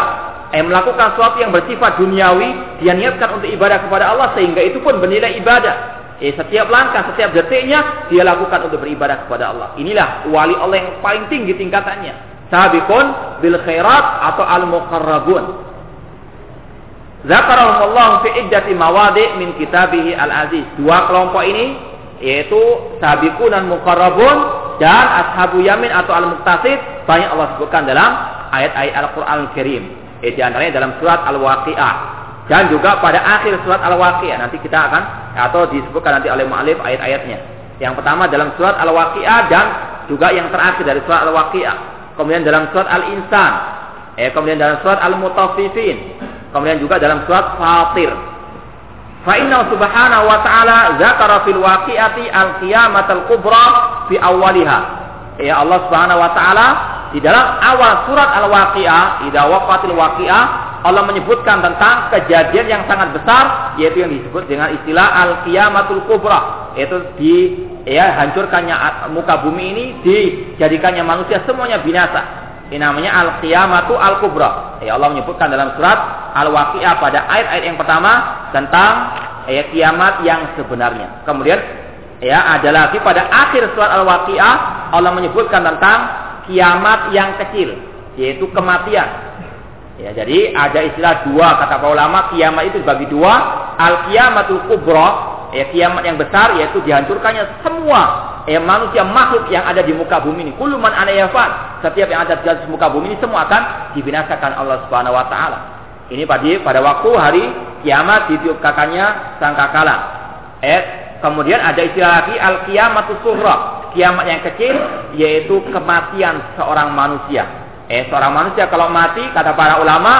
eh, 0.51 0.63
melakukan 0.63 1.13
sesuatu 1.13 1.37
yang 1.37 1.53
bersifat 1.53 2.01
duniawi, 2.01 2.81
dia 2.81 2.93
niatkan 2.97 3.37
untuk 3.37 3.49
ibadah 3.49 3.85
kepada 3.85 4.11
Allah 4.13 4.33
sehingga 4.33 4.61
itu 4.65 4.81
pun 4.81 4.97
bernilai 4.97 5.37
ibadah. 5.37 6.01
Eh, 6.21 6.37
setiap 6.37 6.69
langkah, 6.69 7.09
setiap 7.13 7.33
detiknya 7.33 8.09
dia 8.09 8.21
lakukan 8.21 8.69
untuk 8.69 8.81
beribadah 8.81 9.25
kepada 9.25 9.53
Allah. 9.53 9.73
Inilah 9.77 10.29
wali 10.29 10.53
Allah 10.53 10.77
yang 10.77 10.89
paling 11.01 11.25
tinggi 11.33 11.57
tingkatannya. 11.57 12.45
Sabiqun 12.53 13.05
bil 13.41 13.57
khairat 13.63 14.05
atau 14.33 14.43
al 14.45 14.63
muqarrabun. 14.69 15.70
Zakarahumullah 17.21 18.25
fi 18.25 18.29
iddati 18.41 18.73
min 19.37 19.53
kitabihi 19.61 20.17
al-aziz. 20.17 20.65
Dua 20.77 21.05
kelompok 21.05 21.45
ini 21.45 21.77
yaitu 22.21 22.61
sabiqun 23.01 23.53
dan 23.53 23.69
muqarrabun 23.69 24.37
dan 24.77 25.05
ashabu 25.25 25.61
yamin 25.61 25.89
atau 25.89 26.13
al-muqtasid 26.17 27.05
banyak 27.05 27.29
Allah 27.33 27.57
sebutkan 27.57 27.85
dalam 27.85 28.09
ayat-ayat 28.53 28.93
Al-Qur'an 29.05 29.49
Al-Karim. 29.49 29.83
Eh, 30.21 30.33
di 30.33 30.41
antaranya 30.41 30.81
dalam 30.81 30.97
surat 31.01 31.25
Al-Waqiah 31.25 31.93
dan 32.49 32.69
juga 32.73 32.97
pada 33.01 33.21
akhir 33.21 33.57
surat 33.65 33.81
Al-Waqiah 33.85 34.37
nanti 34.37 34.57
kita 34.61 34.77
akan 34.89 35.03
atau 35.37 35.69
disebutkan 35.69 36.21
nanti 36.21 36.29
oleh 36.29 36.45
mu'alif 36.45 36.77
ayat-ayatnya. 36.81 37.37
Yang 37.81 38.01
pertama 38.01 38.29
dalam 38.29 38.53
surat 38.57 38.77
Al-Waqiah 38.81 39.39
dan 39.49 39.65
juga 40.09 40.33
yang 40.33 40.49
terakhir 40.49 40.85
dari 40.85 41.01
surat 41.05 41.25
Al-Waqiah. 41.25 41.75
Kemudian 42.17 42.45
dalam 42.45 42.69
surat 42.69 42.89
Al-Insan. 42.89 43.53
Eh, 44.17 44.29
kemudian 44.33 44.61
dalam 44.61 44.81
surat 44.85 45.01
Al-Mutaffifin 45.01 45.97
Kemudian 46.51 46.79
juga 46.83 46.99
dalam 46.99 47.23
surat 47.23 47.55
Fatir. 47.55 48.11
Fa 49.21 49.37
inna 49.37 49.69
subhanahu 49.69 50.23
wa 50.25 50.39
ta'ala 50.41 50.77
zakara 50.97 51.45
fil 51.45 51.61
waqi'ati 51.61 52.27
al-qiyamatal 52.27 53.29
kubra 53.29 53.65
fi 54.09 54.17
awwaliha. 54.17 54.79
Ya 55.39 55.63
Allah 55.63 55.79
Subhanahu 55.87 56.19
wa 56.21 56.31
taala 56.37 56.67
di 57.15 57.19
dalam 57.23 57.59
awal 57.59 58.07
surat 58.07 58.29
Al-Waqi'ah, 58.39 59.25
idza 59.25 59.41
waqatil 59.47 59.95
waqi'ah, 59.95 60.43
Allah 60.81 61.03
menyebutkan 61.05 61.61
tentang 61.61 62.09
kejadian 62.09 62.65
yang 62.65 62.83
sangat 62.89 63.13
besar 63.13 63.77
yaitu 63.77 64.01
yang 64.01 64.11
disebut 64.11 64.49
dengan 64.49 64.73
istilah 64.73 65.07
al-qiyamatul 65.29 66.01
kubra, 66.09 66.73
yaitu 66.73 66.97
di 67.21 67.35
ya 67.85 68.17
hancurkannya 68.17 69.09
muka 69.13 69.45
bumi 69.45 69.65
ini 69.73 69.85
dijadikannya 70.01 71.05
manusia 71.05 71.41
semuanya 71.45 71.81
binasa 71.81 72.21
Ini 72.71 72.79
namanya 72.79 73.11
al-qiyamatu 73.19 73.99
al-kubra. 73.99 74.79
Ya 74.79 74.95
Allah 74.95 75.11
menyebutkan 75.11 75.51
dalam 75.51 75.75
surat 75.75 76.31
Al-Waqiah 76.31 77.03
pada 77.03 77.27
ayat-ayat 77.27 77.63
yang 77.67 77.75
pertama 77.75 78.11
tentang 78.55 78.93
ya, 79.51 79.67
kiamat 79.75 80.23
yang 80.23 80.55
sebenarnya. 80.55 81.27
Kemudian 81.27 81.59
ya 82.23 82.39
ada 82.55 82.71
lagi 82.71 83.03
pada 83.03 83.27
akhir 83.27 83.75
surat 83.75 83.91
Al-Waqiah 83.91 84.53
Allah 84.95 85.11
menyebutkan 85.11 85.67
tentang 85.67 85.99
kiamat 86.47 87.11
yang 87.11 87.35
kecil, 87.43 87.75
yaitu 88.15 88.47
kematian. 88.55 89.35
Ya, 89.99 90.15
jadi 90.15 90.55
ada 90.55 90.79
istilah 90.87 91.27
dua 91.27 91.59
kata 91.59 91.75
para 91.75 91.91
ulama 91.91 92.31
kiamat 92.31 92.71
itu 92.71 92.79
bagi 92.87 93.11
dua 93.11 93.33
al 93.75 94.07
kiamatul 94.07 94.63
kubra 94.71 95.30
ya 95.51 95.67
kiamat 95.71 96.03
yang 96.07 96.17
besar 96.17 96.55
yaitu 96.55 96.79
dihancurkannya 96.83 97.63
semua 97.63 98.31
ya 98.49 98.57
manusia 98.57 99.05
makhluk 99.05 99.51
yang 99.51 99.67
ada 99.67 99.83
di 99.83 99.93
muka 99.93 100.23
bumi 100.23 100.49
ini. 100.49 100.53
Kuluman 100.55 100.91
anayafat. 100.91 101.83
Setiap 101.85 102.07
yang 102.09 102.25
ada 102.25 102.39
di 102.39 102.67
muka 102.69 102.87
bumi 102.89 103.13
ini 103.13 103.17
semua 103.19 103.45
akan 103.45 103.93
dibinasakan 103.97 104.51
Allah 104.57 104.87
Subhanahu 104.87 105.17
wa 105.17 105.25
taala. 105.27 105.59
Ini 106.11 106.23
pada 106.27 106.43
pada 106.63 106.79
waktu 106.83 107.09
hari 107.15 107.43
kiamat 107.87 108.31
ditiupkannya 108.31 109.37
sangkakala. 109.39 109.95
Eh, 110.61 110.81
kemudian 111.23 111.63
ada 111.63 111.79
istilah 111.81 112.11
lagi 112.23 112.35
al 112.37 112.55
kiamatus 112.67 113.19
sughra. 113.23 113.55
Kiamat 113.91 114.23
yang 114.23 114.41
kecil 114.43 114.75
yaitu 115.19 115.59
kematian 115.71 116.55
seorang 116.55 116.95
manusia. 116.95 117.43
Eh, 117.91 118.07
seorang 118.07 118.31
manusia 118.31 118.71
kalau 118.71 118.87
mati 118.87 119.19
kata 119.35 119.51
para 119.51 119.83
ulama, 119.83 120.13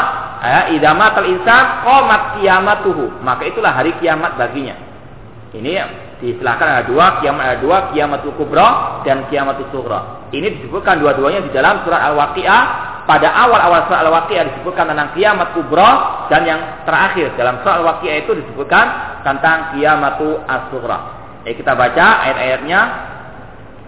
eh, 0.43 0.75
idamatul 0.75 1.23
insan 1.23 1.87
qamat 1.87 2.39
kiamatuhu. 2.39 3.23
Maka 3.23 3.47
itulah 3.47 3.71
hari 3.71 3.95
kiamat 4.03 4.35
baginya. 4.35 4.90
Ini 5.51 5.71
diistilahkan 6.23 6.63
ada 6.63 6.83
dua, 6.87 7.19
kiamat 7.19 7.43
ada 7.43 7.57
dua, 7.59 7.77
kiamatul 7.91 8.31
kubra 8.39 9.01
dan 9.03 9.27
kiamatul 9.27 9.67
sughra. 9.75 10.31
Ini 10.31 10.47
disebutkan 10.47 11.03
dua-duanya 11.03 11.43
di 11.43 11.51
dalam 11.51 11.83
surat 11.83 12.07
Al-Waqiah. 12.07 12.63
Pada 13.03 13.27
awal-awal 13.35 13.91
surat 13.91 14.07
Al-Waqiah 14.07 14.47
disebutkan 14.47 14.95
tentang 14.95 15.11
kiamat 15.11 15.51
kubra 15.51 15.89
dan 16.31 16.47
yang 16.47 16.61
terakhir 16.87 17.35
dalam 17.35 17.59
surat 17.59 17.83
Al-Waqiah 17.83 18.15
itu 18.23 18.31
disebutkan 18.39 18.85
tentang 19.27 19.75
kiamatul 19.75 20.39
as-sughra. 20.47 20.99
Eh, 21.43 21.51
kita 21.51 21.75
baca 21.75 22.23
ayat-ayatnya. 22.31 22.81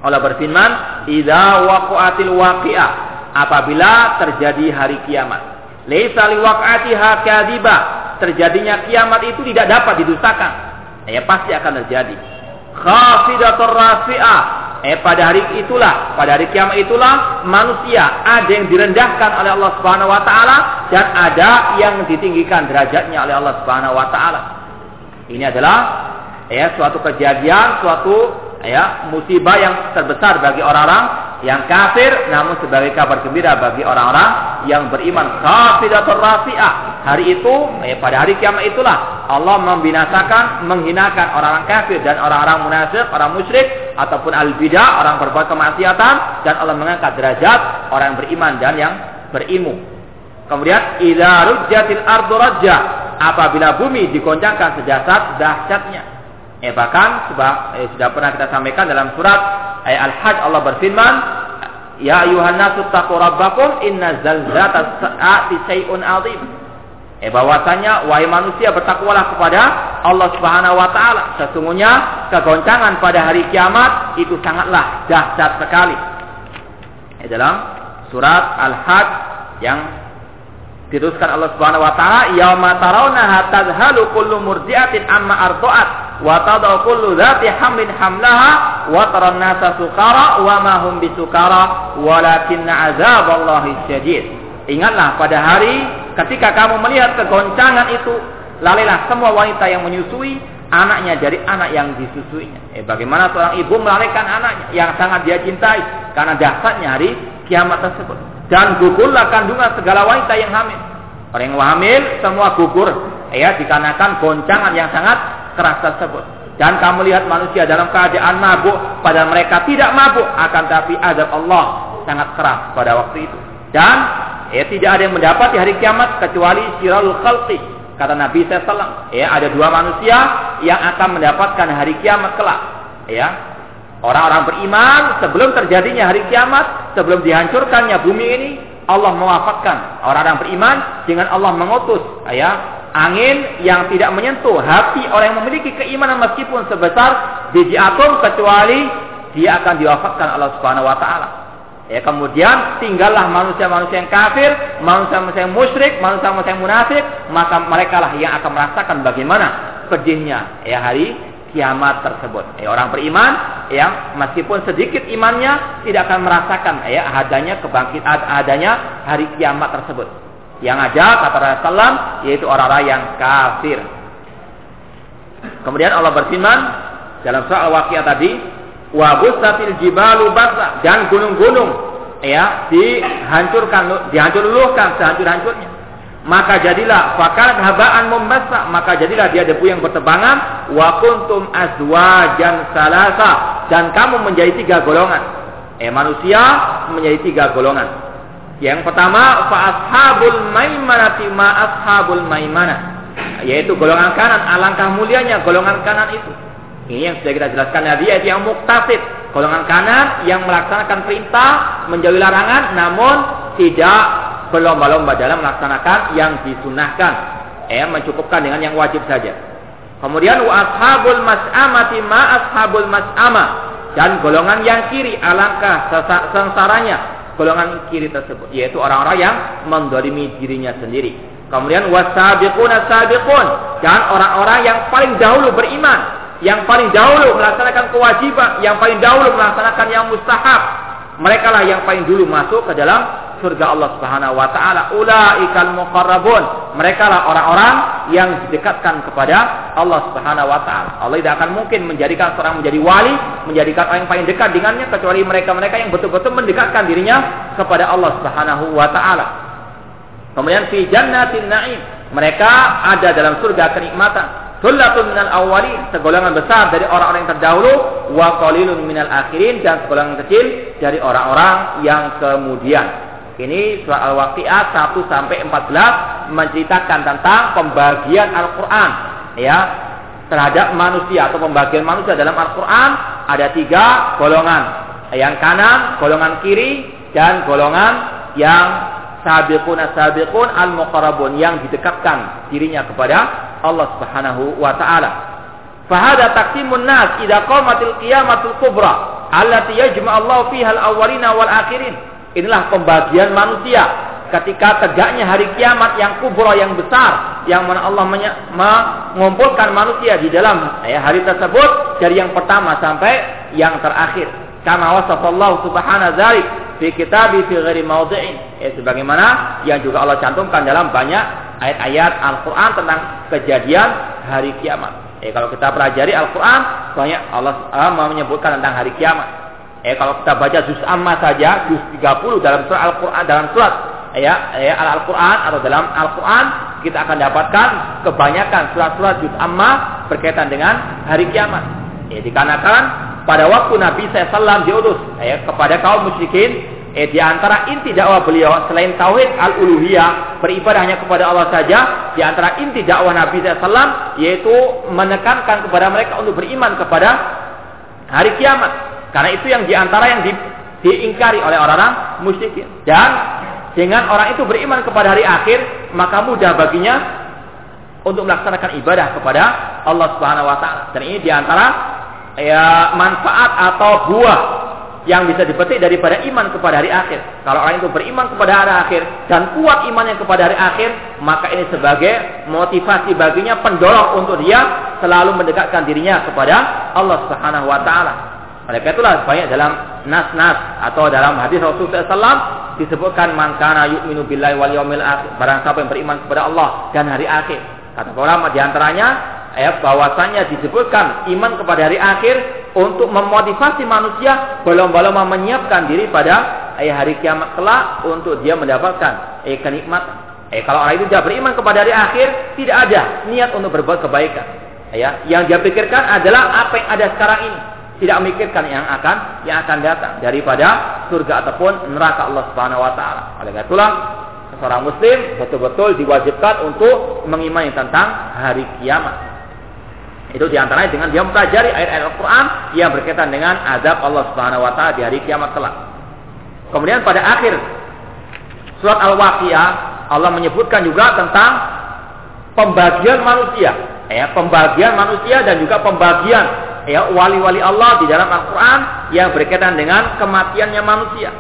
Allah 0.04 0.20
berfirman, 0.20 0.72
"Idza 1.08 1.64
waqa'atil 1.64 2.34
waqi'ah" 2.36 2.92
apabila 3.40 4.20
terjadi 4.20 4.68
hari 4.68 5.00
kiamat. 5.08 5.42
Laisa 5.88 6.28
liwaqa'atiha 6.28 7.10
kadhiba. 7.24 7.78
Terjadinya 8.20 8.84
kiamat 8.84 9.24
itu 9.32 9.48
tidak 9.48 9.72
dapat 9.72 10.04
didustakan 10.04 10.73
ya 11.08 11.22
pasti 11.28 11.52
akan 11.52 11.84
terjadi. 11.84 12.16
Khafidatur 12.74 13.74
rafi'ah. 13.74 14.42
Eh 14.84 15.00
pada 15.00 15.32
hari 15.32 15.64
itulah, 15.64 16.20
pada 16.20 16.36
hari 16.36 16.52
kiamat 16.52 16.76
itulah 16.76 17.48
manusia 17.48 18.04
ada 18.28 18.52
yang 18.52 18.68
direndahkan 18.68 19.32
oleh 19.40 19.56
Allah 19.56 19.72
Subhanahu 19.80 20.12
wa 20.12 20.22
taala 20.28 20.58
dan 20.92 21.06
ada 21.16 21.80
yang 21.80 22.04
ditinggikan 22.04 22.68
derajatnya 22.68 23.24
oleh 23.24 23.32
Allah 23.32 23.64
Subhanahu 23.64 23.96
wa 23.96 24.12
taala. 24.12 24.42
Ini 25.32 25.56
adalah 25.56 25.78
ya 26.52 26.76
suatu 26.76 27.00
kejadian, 27.00 27.80
suatu 27.80 28.36
ya 28.60 29.08
musibah 29.08 29.56
yang 29.56 29.76
terbesar 29.96 30.44
bagi 30.44 30.60
orang-orang 30.60 31.33
yang 31.44 31.68
kafir 31.68 32.32
namun 32.32 32.56
sebagai 32.64 32.96
kabar 32.96 33.20
gembira 33.20 33.60
bagi 33.60 33.84
orang-orang 33.84 34.64
yang 34.72 34.88
beriman. 34.88 35.44
Kafidatur 35.44 36.16
rafi'ah. 36.24 37.04
Hari 37.04 37.36
itu 37.36 37.56
eh, 37.84 38.00
pada 38.00 38.24
hari 38.24 38.40
kiamat 38.40 38.64
itulah 38.64 39.28
Allah 39.28 39.60
membinasakan 39.60 40.64
menghinakan 40.72 41.36
orang-orang 41.36 41.68
kafir 41.68 42.00
dan 42.00 42.16
orang-orang 42.24 42.64
munafik 42.64 43.06
orang 43.12 43.36
musyrik 43.36 43.68
ataupun 44.00 44.32
al-bidah 44.32 45.04
orang 45.04 45.20
berbuat 45.20 45.52
kemaksiatan 45.52 46.48
dan 46.48 46.54
Allah 46.64 46.76
mengangkat 46.80 47.12
derajat 47.20 47.60
orang 47.92 48.16
yang 48.16 48.18
beriman 48.24 48.52
dan 48.64 48.74
yang 48.80 48.94
berilmu. 49.36 49.76
Kemudian 50.48 51.04
idza 51.04 51.32
rujjatil 51.52 52.04
ardu 52.08 52.36
rajja. 52.40 52.78
Apabila 53.14 53.78
bumi 53.78 54.16
digoncangkan 54.16 54.80
sejasat 54.80 55.38
dahsyatnya 55.38 56.13
Eh 56.64 56.72
bahkan 56.72 57.28
sudah, 57.28 57.76
eh, 57.76 57.92
sudah 57.92 58.08
pernah 58.16 58.32
kita 58.32 58.48
sampaikan 58.48 58.88
dalam 58.88 59.12
surat 59.20 59.40
ayat 59.84 60.00
Al-Hajj 60.08 60.38
Allah 60.48 60.62
berfirman, 60.64 61.14
Ya 62.00 62.24
ayuhan 62.24 62.56
nasu 62.56 62.88
taqu 62.90 63.20
rabbakum 63.20 63.84
inna 63.84 64.24
zalzata 64.24 64.98
sa'ati 65.04 65.56
syai'un 65.68 66.00
'adzim. 66.00 66.40
Eh 67.20 67.32
bahwasanya 67.32 68.08
wahai 68.08 68.28
manusia 68.28 68.72
bertakwalah 68.72 69.36
kepada 69.36 69.62
Allah 70.08 70.28
Subhanahu 70.40 70.76
wa 70.76 70.90
taala. 70.96 71.36
Sesungguhnya 71.40 71.92
kegoncangan 72.32 73.00
pada 73.04 73.28
hari 73.28 73.44
kiamat 73.52 74.16
itu 74.20 74.40
sangatlah 74.40 75.04
dahsyat 75.12 75.60
sekali. 75.60 75.96
Eh, 77.24 77.28
dalam 77.28 77.60
surat 78.08 78.56
Al-Hajj 78.60 79.08
yang 79.64 79.80
diteruskan 80.94 81.26
Allah 81.26 81.50
Subhanahu 81.58 81.82
wa 81.82 81.98
taala, 81.98 82.38
"Yauma 82.38 82.78
tarawnaha 82.78 83.50
tadhalu 83.50 84.14
kullu 84.14 84.38
murdi'atin 84.46 85.10
amma 85.10 85.50
arda'at 85.50 85.90
wa 86.22 86.46
tadau 86.46 86.86
kullu 86.86 87.18
dzati 87.18 87.50
hamlin 87.50 87.90
hamlaha 87.98 88.86
wa 88.94 89.10
taran 89.10 89.42
nasa 89.42 89.74
sukara 89.82 90.46
wa 90.46 90.56
ma 90.62 90.74
hum 90.86 91.02
bisukara 91.02 91.98
walakinna 91.98 92.94
azaballahi 92.94 93.90
syadid. 93.90 94.30
Ingatlah 94.70 95.18
pada 95.18 95.42
hari 95.42 95.82
ketika 96.14 96.54
kamu 96.54 96.78
melihat 96.86 97.18
kegoncangan 97.18 97.90
itu, 97.90 98.14
lalailah 98.62 99.10
semua 99.10 99.34
wanita 99.34 99.66
yang 99.68 99.82
menyusui 99.82 100.40
anaknya 100.72 101.20
dari 101.20 101.42
anak 101.44 101.74
yang 101.76 101.92
disusuinya. 102.00 102.78
Eh, 102.78 102.86
bagaimana 102.86 103.34
seorang 103.34 103.60
ibu 103.60 103.76
melalaikan 103.82 104.24
anaknya 104.24 104.66
yang 104.72 104.96
sangat 104.96 105.28
dia 105.28 105.42
cintai 105.44 105.82
karena 106.16 106.38
dahsyatnya 106.40 106.88
hari 106.96 107.10
kiamat 107.50 107.82
tersebut. 107.82 108.33
Dan 108.54 108.78
gugurlah 108.78 109.34
kandungan 109.34 109.74
segala 109.74 110.06
wanita 110.06 110.38
yang 110.38 110.54
hamil. 110.54 110.78
Orang 111.34 111.58
yang 111.58 111.58
hamil 111.58 112.02
semua 112.22 112.54
gugur 112.54 112.86
ya 113.34 113.58
dikarenakan 113.58 114.22
goncangan 114.22 114.78
yang 114.78 114.94
sangat 114.94 115.18
keras 115.58 115.82
tersebut. 115.82 116.22
Dan 116.62 116.78
kamu 116.78 117.10
lihat 117.10 117.26
manusia 117.26 117.66
dalam 117.66 117.90
keadaan 117.90 118.38
mabuk, 118.38 118.78
pada 119.02 119.26
mereka 119.26 119.66
tidak 119.66 119.90
mabuk, 119.98 120.22
akan 120.22 120.64
tapi 120.70 120.94
azab 121.02 121.34
Allah 121.34 121.66
sangat 122.06 122.38
keras 122.38 122.60
pada 122.78 122.94
waktu 122.94 123.26
itu. 123.26 123.38
Dan 123.74 123.98
ya 124.54 124.70
tidak 124.70 124.90
ada 124.94 125.02
yang 125.10 125.16
mendapat 125.18 125.48
di 125.50 125.58
hari 125.58 125.74
kiamat 125.82 126.22
kecuali 126.22 126.62
siralul 126.78 127.18
khalqi. 127.26 127.58
Kata 127.98 128.14
Nabi 128.14 128.46
SAW, 128.46 129.10
ya 129.18 129.34
ada 129.34 129.50
dua 129.50 129.74
manusia 129.74 130.18
yang 130.62 130.78
akan 130.94 131.18
mendapatkan 131.18 131.68
hari 131.74 131.98
kiamat 132.06 132.38
kelak. 132.38 132.62
Ya, 133.10 133.53
orang-orang 134.04 134.44
beriman 134.52 135.02
sebelum 135.24 135.56
terjadinya 135.56 136.12
hari 136.12 136.28
kiamat, 136.28 136.94
sebelum 136.94 137.24
dihancurkannya 137.24 137.98
bumi 138.04 138.28
ini, 138.36 138.50
Allah 138.86 139.16
mewafatkan 139.16 140.04
orang-orang 140.04 140.38
beriman 140.44 140.76
dengan 141.08 141.32
Allah 141.32 141.52
mengutus 141.56 142.04
ya 142.36 142.52
angin 142.92 143.64
yang 143.64 143.88
tidak 143.90 144.12
menyentuh 144.12 144.60
hati 144.60 145.08
orang 145.08 145.34
yang 145.34 145.38
memiliki 145.40 145.72
keimanan 145.74 146.20
meskipun 146.20 146.68
sebesar 146.68 147.12
biji 147.56 147.80
atom 147.80 148.20
kecuali 148.20 148.86
dia 149.34 149.64
akan 149.64 149.82
diwafatkan 149.82 150.28
Allah 150.38 150.50
Subhanahu 150.60 150.86
wa 150.86 150.98
taala. 151.00 151.28
Ya, 151.92 152.00
kemudian 152.00 152.80
tinggallah 152.80 153.28
manusia-manusia 153.28 154.08
yang 154.08 154.12
kafir, 154.12 154.56
manusia-manusia 154.80 155.44
yang 155.44 155.52
musyrik, 155.52 156.00
manusia-manusia 156.00 156.56
yang 156.56 156.64
munafik, 156.64 157.04
maka 157.36 157.60
mereka 157.68 158.00
lah 158.00 158.12
yang 158.16 158.40
akan 158.40 158.52
merasakan 158.56 158.98
bagaimana 159.04 159.48
pedihnya 159.92 160.64
ya 160.64 160.80
hari 160.80 161.33
kiamat 161.54 162.02
tersebut. 162.02 162.44
Ya, 162.60 162.74
orang 162.74 162.90
beriman 162.90 163.32
yang 163.70 164.18
meskipun 164.18 164.66
sedikit 164.66 165.06
imannya 165.06 165.86
tidak 165.88 166.10
akan 166.10 166.20
merasakan 166.26 166.76
ya 166.90 167.08
adanya 167.14 167.62
kebangkitan 167.62 168.20
adanya 168.26 168.72
hari 169.06 169.30
kiamat 169.38 169.72
tersebut. 169.82 170.10
Yang 170.66 170.92
ada 170.92 171.08
kata 171.24 171.38
Rasulullah 171.38 171.92
yaitu 172.26 172.46
orang-orang 172.50 172.84
yang 172.90 173.02
kafir. 173.22 173.80
Kemudian 175.64 175.94
Allah 175.94 176.12
berfirman 176.12 176.60
dalam 177.24 177.48
soal 177.48 177.72
waqiah 177.72 178.04
tadi, 178.04 178.32
wa 178.92 179.22
busatil 179.22 179.80
jibalu 179.80 180.32
dan 180.84 181.08
gunung-gunung 181.08 181.70
ya 182.24 182.72
dihancurkan 182.72 184.10
dihancur-luluhkan 184.12 184.96
sehancur-hancurnya. 184.98 185.73
Maka 186.24 186.64
jadilah 186.64 187.20
fakat 187.20 187.60
habaan 187.60 188.08
membasa, 188.08 188.72
maka 188.72 188.96
jadilah 188.96 189.28
dia 189.36 189.44
debu 189.44 189.68
yang 189.68 189.84
bertebangan 189.84 190.72
wa 190.72 191.04
kuntum 191.04 191.52
azwajan 191.52 192.72
salasa 192.72 193.32
dan 193.68 193.92
kamu 193.92 194.32
menjadi 194.32 194.56
tiga 194.56 194.88
golongan. 194.88 195.20
Eh 195.84 195.92
manusia 195.92 196.40
menjadi 196.96 197.20
tiga 197.28 197.52
golongan. 197.52 197.92
Yang 198.64 198.88
pertama, 198.88 199.52
fa 199.52 199.58
ashabul 199.68 200.56
maimanati 200.56 201.28
ma 201.28 201.50
ashabul 201.60 202.24
maimana. 202.24 202.96
Yaitu 203.44 203.76
golongan 203.76 204.16
kanan, 204.16 204.48
alangkah 204.48 204.96
mulianya 204.96 205.44
golongan 205.44 205.84
kanan 205.84 206.08
itu. 206.16 206.32
Ini 206.88 207.12
yang 207.12 207.16
sudah 207.20 207.34
kita 207.36 207.48
jelaskan 207.52 207.84
tadi 207.84 208.08
yaitu 208.08 208.32
yang 208.32 208.48
muktasid. 208.48 209.04
Golongan 209.36 209.68
kanan 209.68 210.24
yang 210.24 210.48
melaksanakan 210.48 211.04
perintah, 211.04 211.52
menjauhi 211.92 212.16
larangan, 212.16 212.80
namun 212.80 213.16
tidak 213.60 214.23
berlomba-lomba 214.54 215.18
dalam 215.18 215.42
melaksanakan 215.42 216.14
yang 216.14 216.46
disunahkan. 216.46 217.42
Eh, 217.74 217.82
mencukupkan 217.90 218.44
dengan 218.46 218.62
yang 218.62 218.78
wajib 218.78 219.02
saja. 219.10 219.34
Kemudian 219.98 220.46
wa 220.46 220.54
ashabul 220.54 221.26
mas'amati 221.26 221.98
ma 222.06 222.22
ashabul 222.38 222.86
mas'ama 222.92 223.46
dan 223.98 224.20
golongan 224.22 224.66
yang 224.66 224.90
kiri 224.90 225.18
alangkah 225.22 225.90
sengsaranya 226.34 226.98
golongan 227.38 227.90
kiri 227.90 228.10
tersebut 228.10 228.50
yaitu 228.54 228.78
orang-orang 228.78 229.18
yang 229.18 229.36
mendolimi 229.70 230.34
dirinya 230.38 230.74
sendiri 230.82 231.18
kemudian 231.50 231.90
wasabiquna 231.94 232.90
sabiqun 232.90 233.48
dan 233.86 234.10
orang-orang 234.10 234.60
yang 234.66 234.78
paling 234.90 235.18
dahulu 235.18 235.54
beriman 235.54 236.00
yang 236.42 236.66
paling 236.68 236.92
dahulu 236.92 237.38
melaksanakan 237.38 237.94
kewajiban 237.94 238.50
yang 238.66 238.76
paling 238.82 238.98
dahulu 239.00 239.34
melaksanakan 239.34 239.88
yang 239.90 240.06
mustahab 240.10 240.62
mereka 241.22 241.54
lah 241.54 241.62
yang 241.62 241.86
paling 241.86 242.04
dulu 242.10 242.26
masuk 242.26 242.66
ke 242.66 242.74
dalam 242.74 243.23
surga 243.44 243.76
Allah 243.76 244.00
Subhanahu 244.00 244.40
wa 244.40 244.48
taala. 244.56 244.96
Ulaikal 244.96 245.76
muqarrabun. 245.76 246.44
Mereka 246.80 247.04
lah 247.04 247.28
orang-orang 247.28 247.76
yang 248.16 248.30
didekatkan 248.48 249.04
kepada 249.04 249.76
Allah 249.76 250.00
Subhanahu 250.08 250.48
wa 250.48 250.64
taala. 250.64 251.04
Allah 251.04 251.20
tidak 251.20 251.34
akan 251.44 251.50
mungkin 251.52 251.84
menjadikan 251.84 252.40
seorang 252.40 252.64
menjadi 252.64 252.80
wali, 252.80 253.14
menjadikan 253.52 253.92
orang 253.92 254.08
yang 254.08 254.12
paling 254.16 254.26
dekat 254.26 254.50
dengannya 254.56 254.86
kecuali 254.88 255.20
mereka-mereka 255.28 255.76
yang 255.76 255.92
betul-betul 255.92 256.32
mendekatkan 256.32 256.88
dirinya 256.88 257.18
kepada 257.60 257.92
Allah 257.92 258.16
Subhanahu 258.24 258.72
wa 258.72 258.88
taala. 258.96 259.26
Kemudian 260.34 260.72
fi 260.72 260.88
jannatin 260.88 261.52
na'im. 261.52 261.80
Mereka 262.16 262.52
ada 262.96 263.12
dalam 263.12 263.44
surga 263.44 263.76
kenikmatan. 263.76 264.44
Sullatun 264.64 265.12
minal 265.12 265.28
awwali, 265.28 265.92
segolongan 265.92 266.40
besar 266.40 266.72
dari 266.72 266.88
orang-orang 266.88 267.28
yang 267.28 267.32
terdahulu, 267.36 267.74
wa 268.16 268.40
qalilun 268.40 268.80
minal 268.88 269.12
akhirin 269.12 269.60
dan 269.60 269.84
segolongan 269.84 270.24
kecil 270.24 270.46
dari 270.80 271.04
orang-orang 271.04 271.84
yang 271.84 272.16
kemudian. 272.24 273.13
Ini 273.34 273.82
surah 273.82 274.14
Al-Waqiah 274.14 274.94
1 274.94 275.10
sampai 275.10 275.42
14 275.42 276.38
menceritakan 276.38 277.00
tentang 277.02 277.42
pembagian 277.58 278.30
Al-Qur'an 278.30 278.90
ya 279.42 279.58
terhadap 280.30 280.78
manusia 280.78 281.34
atau 281.34 281.42
pembagian 281.42 281.82
manusia 281.82 282.14
dalam 282.14 282.38
Al-Qur'an 282.38 282.90
ada 283.26 283.50
tiga 283.58 284.18
golongan. 284.22 284.64
Yang 285.14 285.36
kanan, 285.42 286.02
golongan 286.02 286.42
kiri 286.46 286.90
dan 287.14 287.46
golongan 287.50 287.94
yang 288.38 288.66
sabiqun 289.26 289.82
as-sabiqun 289.82 290.50
al-muqarrabun 290.54 291.38
yang 291.38 291.62
didekatkan 291.66 292.50
dirinya 292.54 292.86
kepada 292.86 293.18
Allah 293.66 293.98
Subhanahu 293.98 294.62
wa 294.62 294.78
taala. 294.78 295.12
Fahada 295.90 296.32
taqsimun 296.38 296.86
nas 296.86 297.18
idza 297.22 297.50
qamatil 297.50 297.98
qiyamatul 297.98 298.56
kubra 298.62 299.28
allati 299.34 299.74
yajma'u 299.74 300.22
Allah 300.22 300.40
fiha 300.54 300.70
al-awwalina 300.70 301.34
wal 301.34 301.50
akhirin. 301.50 302.13
Inilah 302.34 302.74
pembagian 302.74 303.30
manusia 303.34 303.86
ketika 304.34 304.82
tegaknya 304.82 305.30
hari 305.30 305.46
kiamat 305.54 305.94
yang 306.02 306.18
kubro 306.18 306.50
yang 306.58 306.74
besar 306.74 307.46
yang 307.46 307.70
mana 307.70 307.86
Allah 307.86 308.10
mengumpulkan 308.10 309.70
manusia 309.70 310.18
di 310.18 310.34
dalam 310.34 310.82
ya, 310.82 310.98
hari 311.06 311.22
tersebut 311.22 312.02
dari 312.02 312.18
yang 312.18 312.34
pertama 312.34 312.82
sampai 312.82 313.22
yang 313.54 313.78
terakhir. 313.86 314.26
Kama 314.66 315.04
wasafallahu 315.04 315.68
subhanahu 315.68 316.16
dzalik 316.18 316.48
fi 316.82 316.88
kitabi 316.96 317.46
fi 317.52 317.56
ghairi 317.62 317.84
mawdhi'in. 317.86 318.64
Ya, 318.64 318.74
sebagaimana 318.74 319.60
yang 319.70 319.84
juga 319.86 320.02
Allah 320.02 320.18
cantumkan 320.18 320.66
dalam 320.66 320.90
banyak 320.90 321.24
ayat-ayat 321.62 322.18
Al-Qur'an 322.18 322.72
tentang 322.74 323.00
kejadian 323.30 323.90
hari 324.26 324.56
kiamat. 324.64 325.22
Ya, 325.22 325.36
kalau 325.36 325.52
kita 325.52 325.68
pelajari 325.70 326.16
Al-Qur'an 326.16 326.62
banyak 326.96 327.22
Allah, 327.30 327.70
Allah 327.70 328.08
menyebutkan 328.10 328.58
tentang 328.58 328.74
hari 328.82 328.96
kiamat. 328.96 329.43
Eh 329.84 330.00
kalau 330.00 330.24
kita 330.24 330.40
baca 330.40 330.60
juz 330.64 330.80
amma 330.88 331.20
saja, 331.20 331.68
juz 331.68 331.82
30 332.00 332.40
dalam 332.40 332.64
surat 332.72 332.82
Al-Qur'an 332.88 333.24
dalam 333.28 333.52
surat 333.52 333.74
ya, 334.16 334.56
ya 334.56 334.74
Al-Qur'an 334.80 335.52
atau 335.52 335.60
dalam 335.60 335.92
Al-Qur'an 335.92 336.46
kita 336.88 337.04
akan 337.04 337.20
dapatkan 337.20 337.68
kebanyakan 338.08 338.64
surat-surat 338.72 339.20
juz 339.20 339.34
amma 339.44 340.04
berkaitan 340.08 340.48
dengan 340.48 341.04
hari 341.04 341.28
kiamat. 341.36 341.68
Ya, 342.08 342.24
dikarenakan 342.24 342.82
pada 343.28 343.48
waktu 343.52 343.76
Nabi 343.76 344.08
SAW 344.12 344.64
diutus 344.64 345.00
ya, 345.20 345.44
kepada 345.44 345.80
kaum 345.84 346.08
musyrikin 346.08 346.64
eh, 346.96 347.12
di 347.12 347.20
antara 347.20 347.68
inti 347.68 347.92
dakwah 347.92 348.24
beliau 348.24 348.72
selain 348.72 348.96
tauhid 348.96 349.36
al-uluhiyah 349.36 350.40
beribadah 350.40 350.80
hanya 350.80 350.98
kepada 351.04 351.28
Allah 351.28 351.52
saja 351.52 351.80
di 352.16 352.24
antara 352.24 352.56
inti 352.64 352.88
dakwah 352.88 353.12
Nabi 353.12 353.44
SAW 353.44 354.16
yaitu 354.16 354.56
menekankan 354.96 355.68
kepada 355.68 355.92
mereka 355.92 356.24
untuk 356.24 356.40
beriman 356.40 356.80
kepada 356.80 357.10
hari 358.08 358.36
kiamat 358.40 358.93
karena 359.14 359.30
itu 359.38 359.46
yang 359.46 359.64
di 359.70 359.74
antara 359.78 360.06
yang 360.10 360.22
di, 360.26 360.34
diingkari 360.82 361.38
oleh 361.38 361.56
orang-orang 361.62 362.26
musyrikin. 362.26 362.66
Dan 362.82 363.10
dengan 363.78 364.10
orang 364.10 364.34
itu 364.34 364.42
beriman 364.44 364.82
kepada 364.82 365.14
hari 365.14 365.22
akhir, 365.22 365.94
maka 365.94 366.26
mudah 366.26 366.52
baginya 366.58 366.96
untuk 368.04 368.26
melaksanakan 368.26 368.82
ibadah 368.82 369.14
kepada 369.16 369.44
Allah 369.86 370.18
Subhanahu 370.18 370.50
wa 370.50 370.58
taala. 370.58 370.82
Dan 370.98 371.02
ini 371.06 371.22
di 371.22 371.30
antara 371.30 371.66
ya 372.42 372.98
manfaat 372.98 373.52
atau 373.74 373.92
buah 374.10 374.40
yang 375.04 375.28
bisa 375.28 375.44
dipetik 375.44 375.84
daripada 375.84 376.24
iman 376.26 376.50
kepada 376.50 376.80
hari 376.80 376.90
akhir. 376.90 377.20
Kalau 377.44 377.60
orang 377.62 377.84
itu 377.84 377.92
beriman 377.92 378.34
kepada 378.34 378.52
hari 378.66 378.74
akhir 378.74 379.02
dan 379.28 379.54
kuat 379.60 379.86
imannya 379.92 380.16
kepada 380.16 380.48
hari 380.48 380.58
akhir, 380.58 380.90
maka 381.22 381.52
ini 381.52 381.68
sebagai 381.70 382.48
motivasi 382.50 383.12
baginya 383.14 383.60
pendorong 383.62 384.26
untuk 384.26 384.42
dia 384.42 384.64
selalu 385.04 385.38
mendekatkan 385.38 385.84
dirinya 385.86 386.24
kepada 386.24 386.56
Allah 386.98 387.30
Subhanahu 387.30 387.68
wa 387.68 387.80
taala. 387.84 388.33
Oleh 388.64 388.80
itulah 388.80 389.28
banyak 389.28 389.52
dalam 389.52 389.72
nas-nas 390.08 390.80
atau 390.88 391.12
dalam 391.12 391.36
hadis 391.36 391.60
Rasulullah 391.60 392.08
SAW 392.08 392.38
disebutkan 392.80 393.36
man 393.36 393.60
kana 393.60 393.92
yu'minu 393.92 394.24
billahi 394.24 394.56
wal 394.56 394.72
yawmil 394.72 395.04
akhir. 395.04 395.36
Barang 395.36 395.68
siapa 395.68 395.84
yang 395.84 395.92
beriman 395.92 396.18
kepada 396.24 396.48
Allah 396.48 396.70
dan 396.96 397.12
hari 397.12 397.28
akhir. 397.28 397.60
Kata 397.94 398.16
ulama 398.16 398.56
di 398.56 398.64
antaranya 398.64 399.08
ayat 399.52 399.84
bahwasanya 399.84 400.48
disebutkan 400.48 401.28
iman 401.36 401.60
kepada 401.60 401.92
hari 401.92 402.00
akhir 402.00 402.36
untuk 402.74 403.12
memotivasi 403.12 403.84
manusia 403.84 404.64
belum-belum 404.64 405.14
menyiapkan 405.28 405.92
diri 405.92 406.08
pada 406.08 406.36
eh, 406.80 406.90
hari 406.90 407.20
kiamat 407.20 407.60
kelak 407.60 408.08
untuk 408.08 408.40
dia 408.48 408.56
mendapatkan 408.56 409.44
eh, 409.44 409.60
kenikmatan. 409.60 410.48
Eh, 410.56 410.64
kalau 410.64 410.88
orang 410.88 411.04
itu 411.04 411.12
tidak 411.12 411.28
beriman 411.28 411.52
kepada 411.52 411.84
hari 411.84 411.92
akhir, 411.92 412.56
tidak 412.56 412.78
ada 412.88 413.28
niat 413.28 413.52
untuk 413.52 413.76
berbuat 413.76 414.08
kebaikan. 414.08 414.64
Ya, 414.94 415.26
yang 415.26 415.50
dia 415.50 415.58
pikirkan 415.58 416.06
adalah 416.22 416.70
apa 416.70 416.78
yang 416.78 416.90
ada 416.94 417.06
sekarang 417.18 417.40
ini 417.50 417.73
tidak 418.04 418.20
memikirkan 418.20 418.68
yang 418.68 418.84
akan 418.84 419.48
yang 419.48 419.64
akan 419.64 419.80
datang 419.80 420.20
daripada 420.20 420.68
surga 421.08 421.48
ataupun 421.48 421.96
neraka 421.96 422.28
Allah 422.28 422.44
Subhanahu 422.52 422.84
wa 422.84 422.92
taala. 423.00 423.40
Oleh 423.40 423.56
karena 423.56 423.64
itulah 423.64 423.92
seorang 424.60 424.84
muslim 424.84 425.18
betul-betul 425.40 425.96
diwajibkan 425.96 426.68
untuk 426.68 427.24
mengimani 427.32 427.72
tentang 427.72 428.36
hari 428.36 428.68
kiamat. 428.84 429.32
Itu 430.36 430.52
di 430.52 430.60
antaranya 430.60 430.92
dengan 430.92 431.08
dia 431.16 431.24
mempelajari 431.24 431.72
ayat-ayat 431.72 432.04
Al-Quran 432.12 432.46
yang 432.76 432.90
berkaitan 432.92 433.32
dengan 433.32 433.56
azab 433.80 434.04
Allah 434.04 434.24
Subhanahu 434.36 434.66
Wa 434.68 434.72
Taala 434.76 434.92
di 435.00 435.02
hari 435.08 435.24
kiamat 435.24 435.56
kelak. 435.56 435.76
Kemudian 436.76 437.08
pada 437.08 437.24
akhir 437.24 437.54
surat 438.84 439.00
Al-Waqiah 439.00 439.70
Allah 440.12 440.32
menyebutkan 440.36 440.84
juga 440.84 441.16
tentang 441.16 441.52
pembagian 442.52 443.24
manusia, 443.24 443.72
ya, 444.12 444.36
pembagian 444.36 444.92
manusia 445.00 445.40
dan 445.48 445.56
juga 445.64 445.80
pembagian 445.80 446.73
ya 446.88 447.12
wali-wali 447.12 447.64
Allah 447.64 448.04
di 448.04 448.06
dalam 448.12 448.28
Al-Quran 448.28 448.80
yang 449.16 449.32
berkaitan 449.32 449.80
dengan 449.80 450.20
kematiannya 450.20 450.82
manusia. 450.84 451.32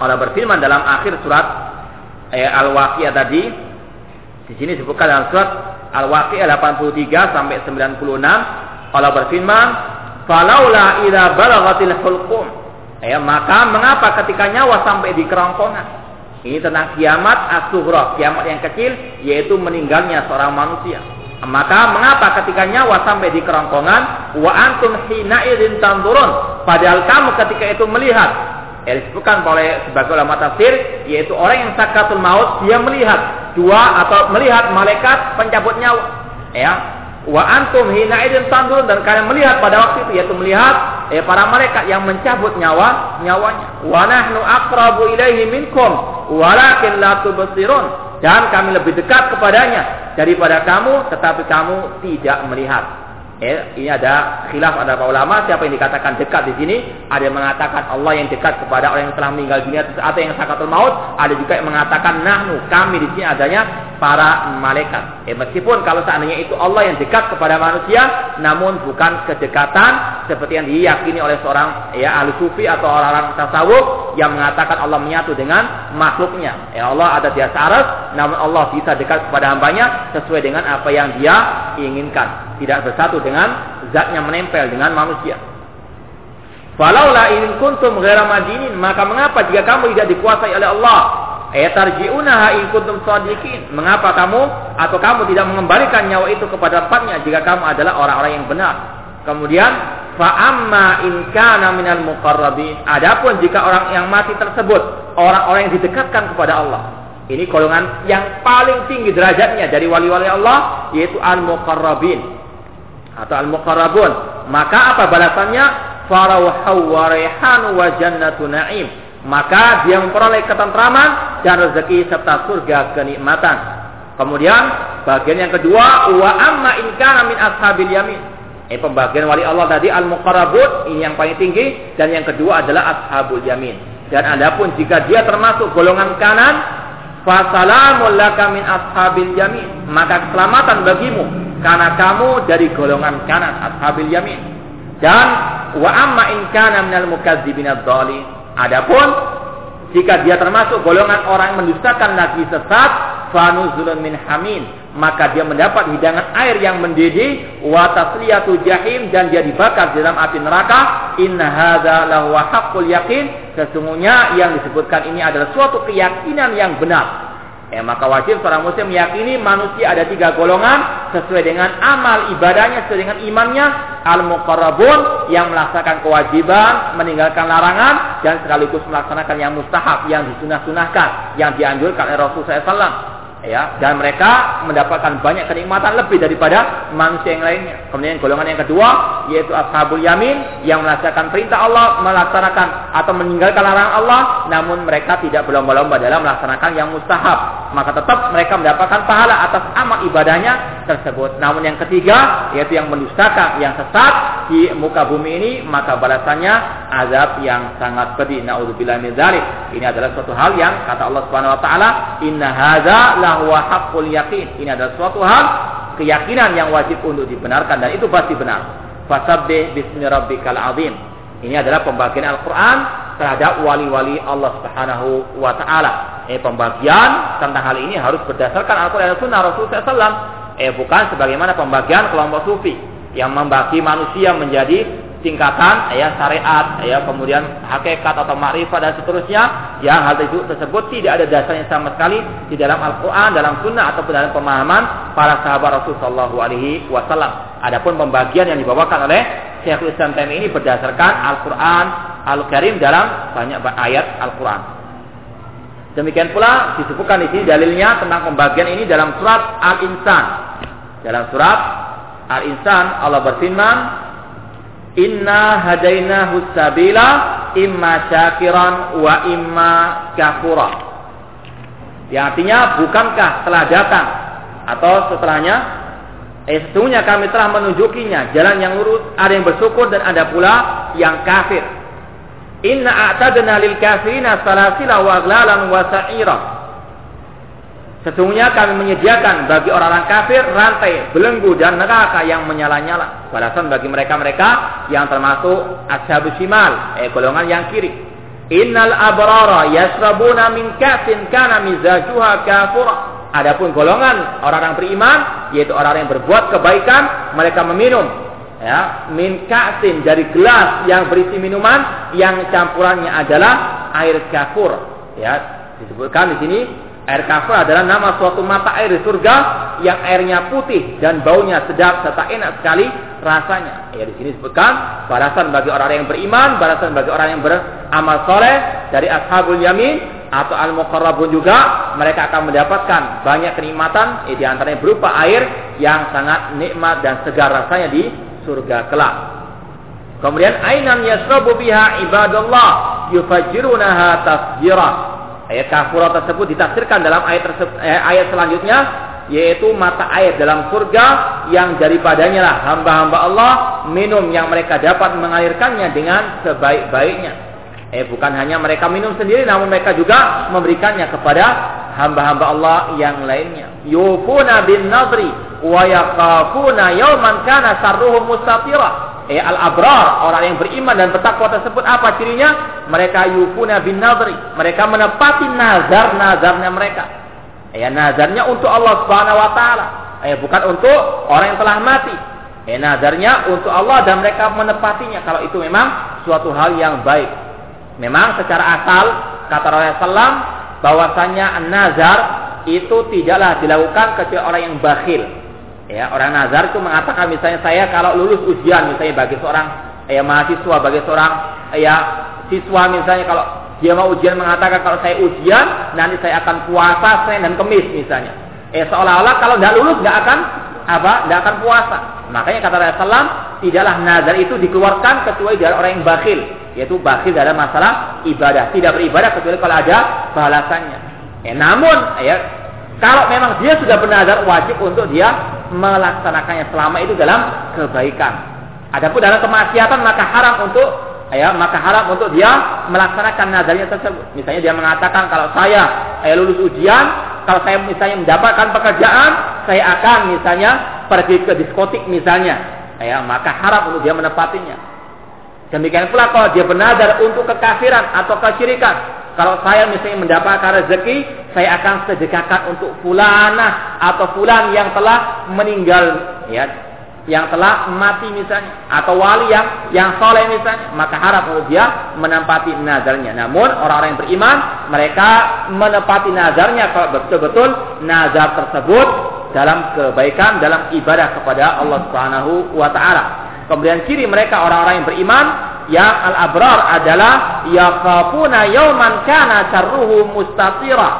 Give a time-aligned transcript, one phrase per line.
[0.00, 1.46] Allah berfirman dalam akhir surat
[2.34, 3.42] eh, Al-Waqiah tadi,
[4.50, 5.48] di sini disebutkan dalam surat
[5.94, 9.66] Al-Waqiah 83 sampai 96, Allah berfirman,
[10.26, 12.46] "Falaula idza balagatil hulqum."
[13.04, 16.04] Ya, maka mengapa ketika nyawa sampai di kerongkongan?
[16.44, 17.64] Ini tentang kiamat as
[18.20, 18.92] kiamat yang kecil
[19.24, 21.00] yaitu meninggalnya seorang manusia.
[21.44, 24.02] Maka mengapa ketika nyawa sampai di kerongkongan
[24.40, 28.30] wa antum hina idzin tanzurun padahal kamu ketika itu melihat
[28.88, 30.72] ya disebutkan oleh sebagai ulama tafsir
[31.08, 36.04] yaitu orang yang sakatul maut dia melihat dua atau melihat malaikat pencabut nyawa.
[36.56, 36.72] Ya.
[37.24, 41.48] Wa antum hina idzin tanzurun dan kalian melihat pada waktu itu yaitu melihat ya para
[41.48, 43.84] malaikat yang mencabut nyawa nyawanya.
[43.84, 45.92] Wa nahnu aqrabu ilaihi minkum
[46.32, 53.04] walakin la tubsirun dan kami lebih dekat kepadanya daripada kamu tetapi kamu tidak melihat.
[53.42, 55.42] Eh, ini ada khilaf ada para ulama.
[55.42, 56.76] Siapa yang dikatakan dekat di sini?
[57.10, 60.70] Ada yang mengatakan Allah yang dekat kepada orang yang telah meninggal dunia atau yang sakatul
[60.70, 61.18] maut.
[61.18, 63.60] Ada juga yang mengatakan nahnu kami di sini adanya
[64.04, 70.20] para malaikat eh, meskipun kalau seandainya itu Allah yang dekat kepada manusia namun bukan kedekatan
[70.28, 75.32] seperti yang diyakini oleh seorang ya ahli sufi atau orang-orang tasawuf yang mengatakan Allah menyatu
[75.32, 76.76] dengan makhluknya.
[76.76, 81.16] Ya Allah ada di atas namun Allah bisa dekat kepada hambanya sesuai dengan apa yang
[81.16, 81.36] dia
[81.80, 82.60] inginkan.
[82.60, 85.40] Tidak bersatu dengan zatnya menempel dengan manusia.
[86.74, 91.00] Falaula in kuntum ghaira madinin, maka mengapa jika kamu tidak dikuasai oleh Allah?
[91.54, 92.98] Etarji'unaha in kuntum.
[93.70, 94.40] Mengapa kamu
[94.74, 98.74] atau kamu tidak mengembalikan nyawa itu kepada tempatnya jika kamu adalah orang-orang yang benar?
[99.22, 99.70] Kemudian
[100.18, 102.82] fa amma in kana minal muqarrabin.
[102.82, 106.82] Adapun jika orang yang mati tersebut orang-orang yang didekatkan kepada Allah.
[107.24, 112.20] Ini golongan yang paling tinggi derajatnya dari wali-wali Allah yaitu al-muqarrabin
[113.14, 114.12] atau al-muqarrabun.
[114.50, 115.66] Maka apa balasannya?
[116.04, 117.08] Farauhu wa.
[119.24, 123.56] Maka dia memperoleh ketentraman dan rezeki serta surga kenikmatan.
[124.20, 124.62] Kemudian
[125.08, 128.20] bagian yang kedua wa amma in kana min ashabil yamin.
[128.68, 133.40] Eh pembagian wali Allah tadi al-muqarrabun ini yang paling tinggi dan yang kedua adalah ashabul
[133.48, 133.80] yamin.
[134.12, 136.54] Dan adapun jika dia termasuk golongan kanan
[137.24, 141.24] fasalamul laka min ashabil yamin, maka keselamatan bagimu
[141.64, 144.36] karena kamu dari golongan kanan ashabil yamin.
[145.00, 145.26] Dan
[145.80, 148.33] wa amma in kana minal mukadzibin adh-dhalin.
[148.54, 149.08] Adapun
[149.94, 152.90] jika dia termasuk golongan orang yang mendustakan nabi sesat,
[153.30, 154.66] fanuzulun min hamin,
[154.98, 160.18] maka dia mendapat hidangan air yang mendidih wa tasliyatu jahim dan dia dibakar di dalam
[160.18, 160.80] api neraka.
[161.22, 163.54] Inna hadza lahu haqqul yakin.
[163.54, 167.33] Sesungguhnya yang disebutkan ini adalah suatu keyakinan yang benar.
[167.74, 173.02] Ya, maka wajib seorang muslim meyakini manusia ada tiga golongan sesuai dengan amal ibadahnya, sesuai
[173.02, 173.66] dengan imannya.
[174.06, 182.14] Al-muqarrabun yang melaksanakan kewajiban, meninggalkan larangan dan sekaligus melaksanakan yang mustahab, yang disunah-sunahkan, yang dianjurkan
[182.14, 183.13] oleh Rasulullah SAW
[183.44, 187.76] ya dan mereka mendapatkan banyak kenikmatan lebih daripada manusia yang lainnya.
[187.92, 188.88] Kemudian golongan yang kedua
[189.28, 195.44] yaitu ashabul yamin yang melaksanakan perintah Allah, melaksanakan atau meninggalkan larangan Allah, namun mereka tidak
[195.44, 197.70] berlomba-lomba dalam melaksanakan yang mustahab.
[197.76, 201.36] Maka tetap mereka mendapatkan pahala atas amal ibadahnya tersebut.
[201.40, 204.14] Namun yang ketiga yaitu yang mendustakan, yang sesat
[204.48, 206.54] di muka bumi ini, maka balasannya
[206.92, 208.44] azab yang sangat pedih.
[208.44, 211.88] Nauzubillah Ini adalah suatu hal yang kata Allah Subhanahu wa taala,
[212.22, 212.98] "Inna hadza
[213.42, 214.60] huwa haqqul yakin.
[214.60, 215.44] Ini adalah suatu hal
[215.98, 218.84] keyakinan yang wajib untuk dibenarkan dan itu pasti benar.
[219.10, 220.94] Fasabbih bismi rabbikal azim.
[221.44, 222.78] Ini adalah pembagian Al-Qur'an
[223.20, 225.92] terhadap wali-wali Allah Subhanahu wa taala.
[226.24, 230.14] Eh pembagian tentang hal ini harus berdasarkan Al-Qur'an dan Sunnah Rasulullah SAW.
[230.56, 232.72] Eh bukan sebagaimana pembagian kelompok sufi
[233.12, 239.42] yang membagi manusia menjadi tingkatan ya syariat ya kemudian hakikat atau makrifat dan seterusnya
[239.80, 242.20] yang hal itu tersebut tidak ada dasarnya sama sekali
[242.52, 247.56] di dalam Al-Qur'an dalam sunnah ataupun dalam pemahaman para sahabat Rasulullah Shallallahu alaihi wasallam.
[247.64, 249.24] Adapun pembagian yang dibawakan oleh
[249.64, 251.86] Syekhul Islam ini berdasarkan Al-Qur'an
[252.28, 254.60] Al-Karim dalam banyak ayat Al-Qur'an.
[255.96, 260.24] Demikian pula disebutkan di sini dalilnya tentang pembagian ini dalam surat Al-Insan.
[261.00, 261.58] Dalam surat
[262.28, 264.03] Al-Insan Allah berfirman,
[264.94, 267.06] Inna hadaina husabila
[267.58, 269.72] imma syakiran wa imma
[270.14, 270.70] kafura.
[272.14, 274.06] Yang artinya bukankah telah datang
[274.70, 275.56] atau setelahnya
[276.46, 280.54] eh sesungguhnya kami telah menunjukinya jalan yang lurus, ada yang bersyukur dan ada pula
[280.94, 281.64] yang kafir.
[282.62, 286.38] Inna a'tadna lil kafirina salasila wa aglalan wa sa'ira.
[288.04, 293.32] Sesungguhnya kami menyediakan bagi orang-orang kafir rantai, belenggu dan neraka yang menyala-nyala.
[293.32, 294.48] Balasan bagi mereka-mereka
[294.92, 297.88] yang termasuk ashabu shimal, eh, golongan yang kiri.
[298.52, 302.94] Innal abrara yasrabuna min ka'sin kana mizajuha kafura.
[303.32, 305.18] Adapun golongan orang-orang beriman
[305.56, 308.04] yaitu orang yang berbuat kebaikan, mereka meminum
[308.60, 314.76] ya, min ka'sin dari gelas yang berisi minuman yang campurannya adalah air kafur.
[315.16, 315.40] Ya,
[315.80, 316.58] disebutkan di sini
[317.04, 319.36] Air kafir adalah nama suatu mata air di surga
[319.84, 322.88] yang airnya putih dan baunya sedap serta enak sekali
[323.20, 323.92] rasanya.
[323.92, 328.88] Ya di sini disebutkan balasan bagi orang yang beriman, balasan bagi orang yang beramal soleh
[328.88, 330.00] dari ashabul yamin
[330.32, 335.44] atau al muqarrabun juga mereka akan mendapatkan banyak kenikmatan ya, di antaranya berupa air
[335.76, 338.08] yang sangat nikmat dan segar rasanya di
[338.48, 339.14] surga kelak.
[340.24, 342.72] Kemudian ainan yasrabu biha ibadallah
[343.12, 345.13] yufajjirunaha tasjirah
[345.44, 348.78] Ayat kafurah tersebut ditafsirkan dalam ayat tersebut, eh, ayat selanjutnya
[349.32, 351.06] yaitu mata air dalam surga
[351.48, 353.52] yang daripadanya lah hamba-hamba Allah
[353.88, 357.32] minum yang mereka dapat mengalirkannya dengan sebaik-baiknya.
[357.94, 361.44] Eh bukan hanya mereka minum sendiri namun mereka juga memberikannya kepada
[361.94, 363.86] hamba-hamba Allah yang lainnya.
[363.86, 365.30] Yufuna bin nadri
[365.64, 372.20] wa yaqafuna yawman kana sarruhu mustatira eh al-abrar, orang yang beriman dan bertakwa tersebut apa
[372.20, 372.84] cirinya?
[372.92, 374.36] Mereka yufuna bin nadri.
[374.56, 377.04] Mereka menepati nazar-nazarnya mereka.
[377.72, 379.86] Ya, nazarnya untuk Allah Subhanahu wa taala.
[380.28, 381.00] Eh, bukan untuk
[381.32, 382.16] orang yang telah mati.
[382.68, 387.28] Eh, nazarnya untuk Allah dan mereka menepatinya kalau itu memang suatu hal yang baik.
[388.00, 389.04] Memang secara asal
[389.48, 390.32] kata Rasulullah
[390.80, 392.18] bahwasanya nazar
[392.64, 395.43] itu tidaklah dilakukan kecuali orang yang bakhil
[395.84, 399.66] Ya, orang nazar itu mengatakan misalnya saya kalau lulus ujian misalnya bagi seorang
[400.08, 401.32] ya mahasiswa bagi seorang
[401.76, 401.94] ya
[402.48, 403.44] siswa misalnya kalau
[403.84, 408.32] dia mau ujian mengatakan kalau saya ujian nanti saya akan puasa Senin dan Kamis misalnya.
[408.72, 410.38] Eh seolah-olah kalau tidak lulus nggak akan
[410.88, 411.12] apa?
[411.28, 411.98] Tidak akan puasa.
[412.32, 413.24] Makanya kata Rasulullah
[413.60, 416.40] tidaklah nazar itu dikeluarkan kecuali dari orang yang bakhil,
[416.80, 419.98] yaitu bakhil dalam masalah ibadah, tidak beribadah kecuali kalau ada
[420.32, 420.98] balasannya.
[421.44, 422.40] Eh, namun ya
[423.04, 427.40] kalau memang dia sudah bernazar wajib untuk dia melaksanakannya selama itu dalam
[427.74, 428.32] kebaikan.
[428.94, 430.88] Adapun dalam kemaksiatan maka haram untuk
[431.34, 434.38] ya maka haram untuk dia melaksanakan nazarnya tersebut.
[434.38, 435.82] Misalnya dia mengatakan kalau saya
[436.22, 437.04] saya lulus ujian,
[437.42, 439.30] kalau saya misalnya mendapatkan pekerjaan,
[439.66, 440.70] saya akan misalnya
[441.10, 442.86] pergi ke diskotik misalnya.
[443.02, 444.78] Ya, maka haram untuk dia menepatinya.
[445.74, 451.16] Demikian pula kalau dia bernazar untuk kekafiran atau kesyirikan, kalau saya misalnya mendapatkan rezeki,
[451.54, 456.04] saya akan sedekahkan untuk fulana atau fulan yang telah meninggal,
[456.50, 456.64] ya,
[457.26, 463.34] yang telah mati misalnya, atau wali yang yang soleh misalnya, maka harap dia menempati nazarnya.
[463.34, 464.56] Namun orang-orang yang beriman,
[464.92, 465.30] mereka
[465.72, 467.68] menempati nazarnya kalau betul-betul
[468.06, 469.08] nazar tersebut
[469.50, 473.24] dalam kebaikan, dalam ibadah kepada Allah Subhanahu wa taala.
[473.66, 475.46] Kemudian ciri mereka orang-orang yang beriman
[475.92, 481.10] yang al-abrar adalah yakhafuna yauman kana syarruhu mustatira.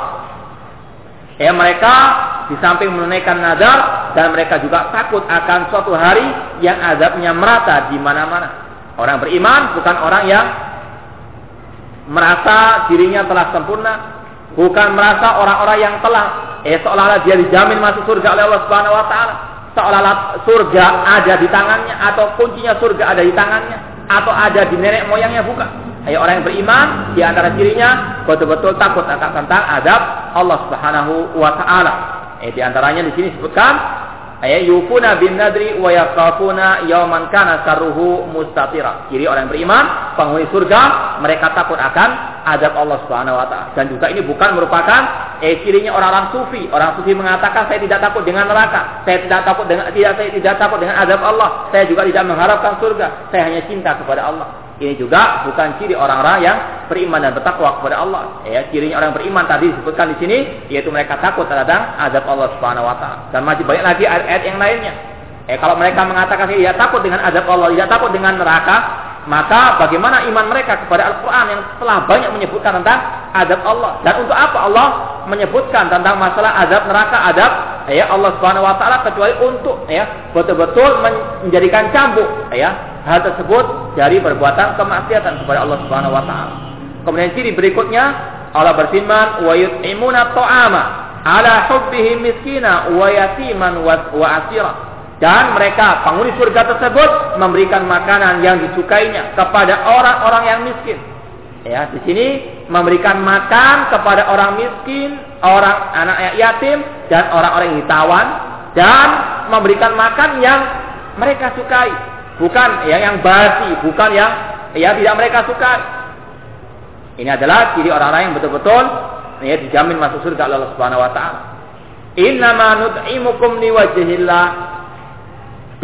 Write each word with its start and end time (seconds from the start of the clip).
Ya 1.37 1.51
mereka 1.51 1.95
di 2.49 2.57
samping 2.63 2.95
menunaikan 2.95 3.43
nazar 3.43 4.13
dan 4.15 4.31
mereka 4.33 4.63
juga 4.63 4.95
takut 4.95 5.27
akan 5.27 5.69
suatu 5.69 5.93
hari 5.93 6.25
yang 6.63 6.79
azabnya 6.79 7.35
merata 7.35 7.91
di 7.91 7.99
mana-mana. 7.99 8.49
Orang 8.95 9.19
beriman 9.19 9.75
bukan 9.75 9.97
orang 9.99 10.25
yang 10.31 10.47
merasa 12.07 12.87
dirinya 12.87 13.27
telah 13.27 13.51
sempurna, 13.51 13.93
bukan 14.55 14.95
merasa 14.95 15.43
orang-orang 15.43 15.79
yang 15.83 15.95
telah 15.99 16.25
eh 16.63 16.79
seolah-olah 16.81 17.27
dia 17.27 17.37
dijamin 17.37 17.83
masuk 17.83 18.07
surga 18.07 18.39
oleh 18.39 18.45
Allah 18.49 18.63
Subhanahu 18.71 18.95
wa 18.95 19.07
taala. 19.11 19.35
Seolah-olah 19.75 20.17
surga 20.47 20.87
ada 21.03 21.35
di 21.43 21.49
tangannya 21.51 21.95
atau 21.99 22.39
kuncinya 22.39 22.79
surga 22.79 23.05
ada 23.11 23.23
di 23.27 23.35
tangannya 23.35 23.94
atau 24.09 24.33
ada 24.33 24.69
di 24.69 24.77
nenek 24.77 25.09
moyangnya 25.09 25.45
bukan. 25.45 25.95
Ayo 26.05 26.21
orang 26.21 26.41
yang 26.41 26.47
beriman 26.47 26.87
di 27.17 27.25
antara 27.25 27.57
cirinya 27.57 28.21
betul-betul 28.29 28.77
takut 28.77 29.09
akan 29.09 29.31
tentang 29.41 29.63
adab 29.81 30.01
Allah 30.37 30.59
Subhanahu 30.69 31.33
wa 31.41 31.51
taala. 31.57 31.93
Eh 32.45 32.53
di 32.53 32.61
antaranya 32.61 33.01
di 33.09 33.13
sini 33.17 33.33
disebutkan 33.33 33.73
ayat 34.45 34.69
yufuna 34.69 35.17
bin 35.17 35.41
nadri 35.41 35.81
wa 35.81 35.89
yaqafuna 35.89 36.85
yauman 36.85 37.33
kana 37.33 37.65
sarruhu 37.65 38.29
mustatira. 38.29 39.09
Ciri 39.09 39.25
orang 39.25 39.49
yang 39.49 39.53
beriman, 39.57 39.85
penghuni 40.21 40.45
surga, 40.53 40.81
mereka 41.25 41.57
takut 41.57 41.81
akan 41.81 42.09
adab 42.53 42.77
Allah 42.77 42.99
Subhanahu 43.09 43.41
wa 43.41 43.47
taala. 43.49 43.67
Dan 43.73 43.89
juga 43.89 44.13
ini 44.13 44.21
bukan 44.29 44.61
merupakan 44.61 45.01
eh 45.43 45.63
cirinya 45.67 45.95
orang-orang 45.95 46.31
sufi. 46.31 46.63
Orang 46.71 47.01
sufi 47.01 47.17
mengatakan 47.17 47.67
saya 47.67 47.81
tidak 47.83 47.99
takut 48.03 48.23
dengan 48.23 48.47
neraka, 48.47 49.03
saya 49.03 49.23
tidak 49.25 49.41
takut 49.43 49.67
dengan 49.67 49.91
tidak 49.91 50.13
saya 50.19 50.31
tidak 50.31 50.55
takut 50.61 50.79
dengan 50.79 50.97
adab 51.01 51.21
Allah, 51.25 51.71
saya 51.75 51.85
juga 51.89 52.07
tidak 52.07 52.25
mengharapkan 52.29 52.73
surga, 52.79 53.07
saya 53.33 53.43
hanya 53.51 53.61
cinta 53.67 53.97
kepada 53.99 54.23
Allah. 54.31 54.49
Ini 54.75 54.99
juga 54.99 55.47
bukan 55.47 55.79
ciri 55.79 55.95
orang-orang 55.95 56.43
yang 56.43 56.59
beriman 56.91 57.23
dan 57.23 57.31
bertakwa 57.31 57.79
kepada 57.79 58.03
Allah. 58.03 58.43
Ya, 58.43 58.67
cirinya 58.75 58.99
orang 58.99 59.15
beriman 59.15 59.47
tadi 59.47 59.71
disebutkan 59.71 60.11
di 60.13 60.17
sini 60.19 60.67
yaitu 60.67 60.91
mereka 60.91 61.15
takut 61.23 61.47
terhadap 61.47 61.95
azab 61.95 62.27
Allah 62.27 62.51
Subhanahu 62.59 62.83
wa 62.83 62.99
taala. 62.99 63.31
Dan 63.31 63.47
masih 63.47 63.63
banyak 63.63 63.87
lagi 63.87 64.03
ayat-ayat 64.03 64.43
yang 64.43 64.59
lainnya. 64.59 64.93
Eh, 65.47 65.61
kalau 65.61 65.77
mereka 65.77 66.03
mengatakan 66.09 66.51
tidak 66.51 66.75
takut 66.81 67.05
dengan 67.05 67.21
azab 67.23 67.47
Allah, 67.47 67.71
tidak 67.71 67.89
takut 67.93 68.11
dengan 68.11 68.35
neraka, 68.41 68.77
maka 69.25 69.81
bagaimana 69.81 70.29
iman 70.29 70.53
mereka 70.53 70.85
kepada 70.85 71.09
Al-Quran 71.09 71.45
yang 71.57 71.61
telah 71.81 72.05
banyak 72.05 72.31
menyebutkan 72.37 72.81
tentang 72.81 72.99
azab 73.33 73.61
Allah? 73.65 74.01
Dan 74.05 74.15
untuk 74.25 74.37
apa 74.37 74.59
Allah 74.69 74.87
menyebutkan 75.29 75.89
tentang 75.89 76.21
masalah 76.21 76.65
azab 76.65 76.85
neraka, 76.85 77.17
azab 77.33 77.53
ya 77.89 78.09
Allah 78.13 78.31
Subhanahu 78.37 78.65
Wa 78.69 78.77
Taala 78.77 78.97
kecuali 79.05 79.33
untuk 79.41 79.89
ya 79.89 80.33
betul-betul 80.37 81.01
menjadikan 81.45 81.89
cambuk 81.93 82.29
ya 82.53 82.95
hal 83.05 83.21
tersebut 83.21 83.95
dari 83.95 84.19
perbuatan 84.19 84.81
kemaksiatan 84.81 85.45
kepada 85.45 85.59
Allah 85.63 85.79
Subhanahu 85.85 86.17
wa 86.17 86.25
taala. 86.25 86.55
Kemudian 87.05 87.37
ciri 87.37 87.53
berikutnya 87.53 88.05
Allah 88.57 88.73
berfirman 88.81 89.45
wa 89.45 89.53
yut'imuna 89.53 90.33
ta'ama 90.33 90.83
ala 91.21 91.69
hubbihi 91.69 92.17
miskina 92.17 92.89
wa 92.97 93.07
yatiman 93.13 93.85
wa 93.85 94.27
asira. 94.41 94.73
Dan 95.23 95.55
mereka 95.55 96.03
penghuni 96.03 96.35
surga 96.35 96.75
tersebut 96.75 97.39
memberikan 97.39 97.87
makanan 97.87 98.43
yang 98.43 98.59
disukainya 98.61 99.33
kepada 99.39 99.87
orang-orang 99.87 100.45
yang 100.45 100.61
miskin. 100.67 100.99
Ya, 101.65 101.89
di 101.89 101.97
sini 102.05 102.27
memberikan 102.69 103.25
makan 103.25 103.89
kepada 103.89 104.29
orang 104.29 104.61
miskin, 104.61 105.17
orang 105.41 105.77
anak 105.97 106.37
yatim 106.37 106.83
dan 107.09 107.33
orang-orang 107.33 107.67
yang 107.73 107.81
ditawan 107.87 108.27
dan 108.77 109.09
memberikan 109.49 109.97
makan 109.97 110.45
yang 110.45 110.61
mereka 111.17 111.57
sukai 111.57 112.15
bukan 112.39 112.91
ya 112.91 112.99
yang 112.99 113.23
basi, 113.23 113.79
bukan 113.83 114.11
yang 114.15 114.33
ya 114.75 114.95
tidak 114.97 115.15
mereka 115.19 115.39
suka. 115.47 115.73
Ini 117.15 117.31
adalah 117.31 117.79
ciri 117.79 117.95
orang-orang 117.95 118.31
yang 118.31 118.35
betul-betul 118.35 118.85
ya 119.47 119.55
dijamin 119.63 120.03
masuk 120.03 120.27
surga 120.27 120.51
Allah 120.51 120.75
Subhanahu 120.75 121.03
wa 121.03 121.11
taala. 121.15 121.41
Innama 122.19 122.83
nut'imukum 122.83 123.63
liwajhillah. 123.63 124.74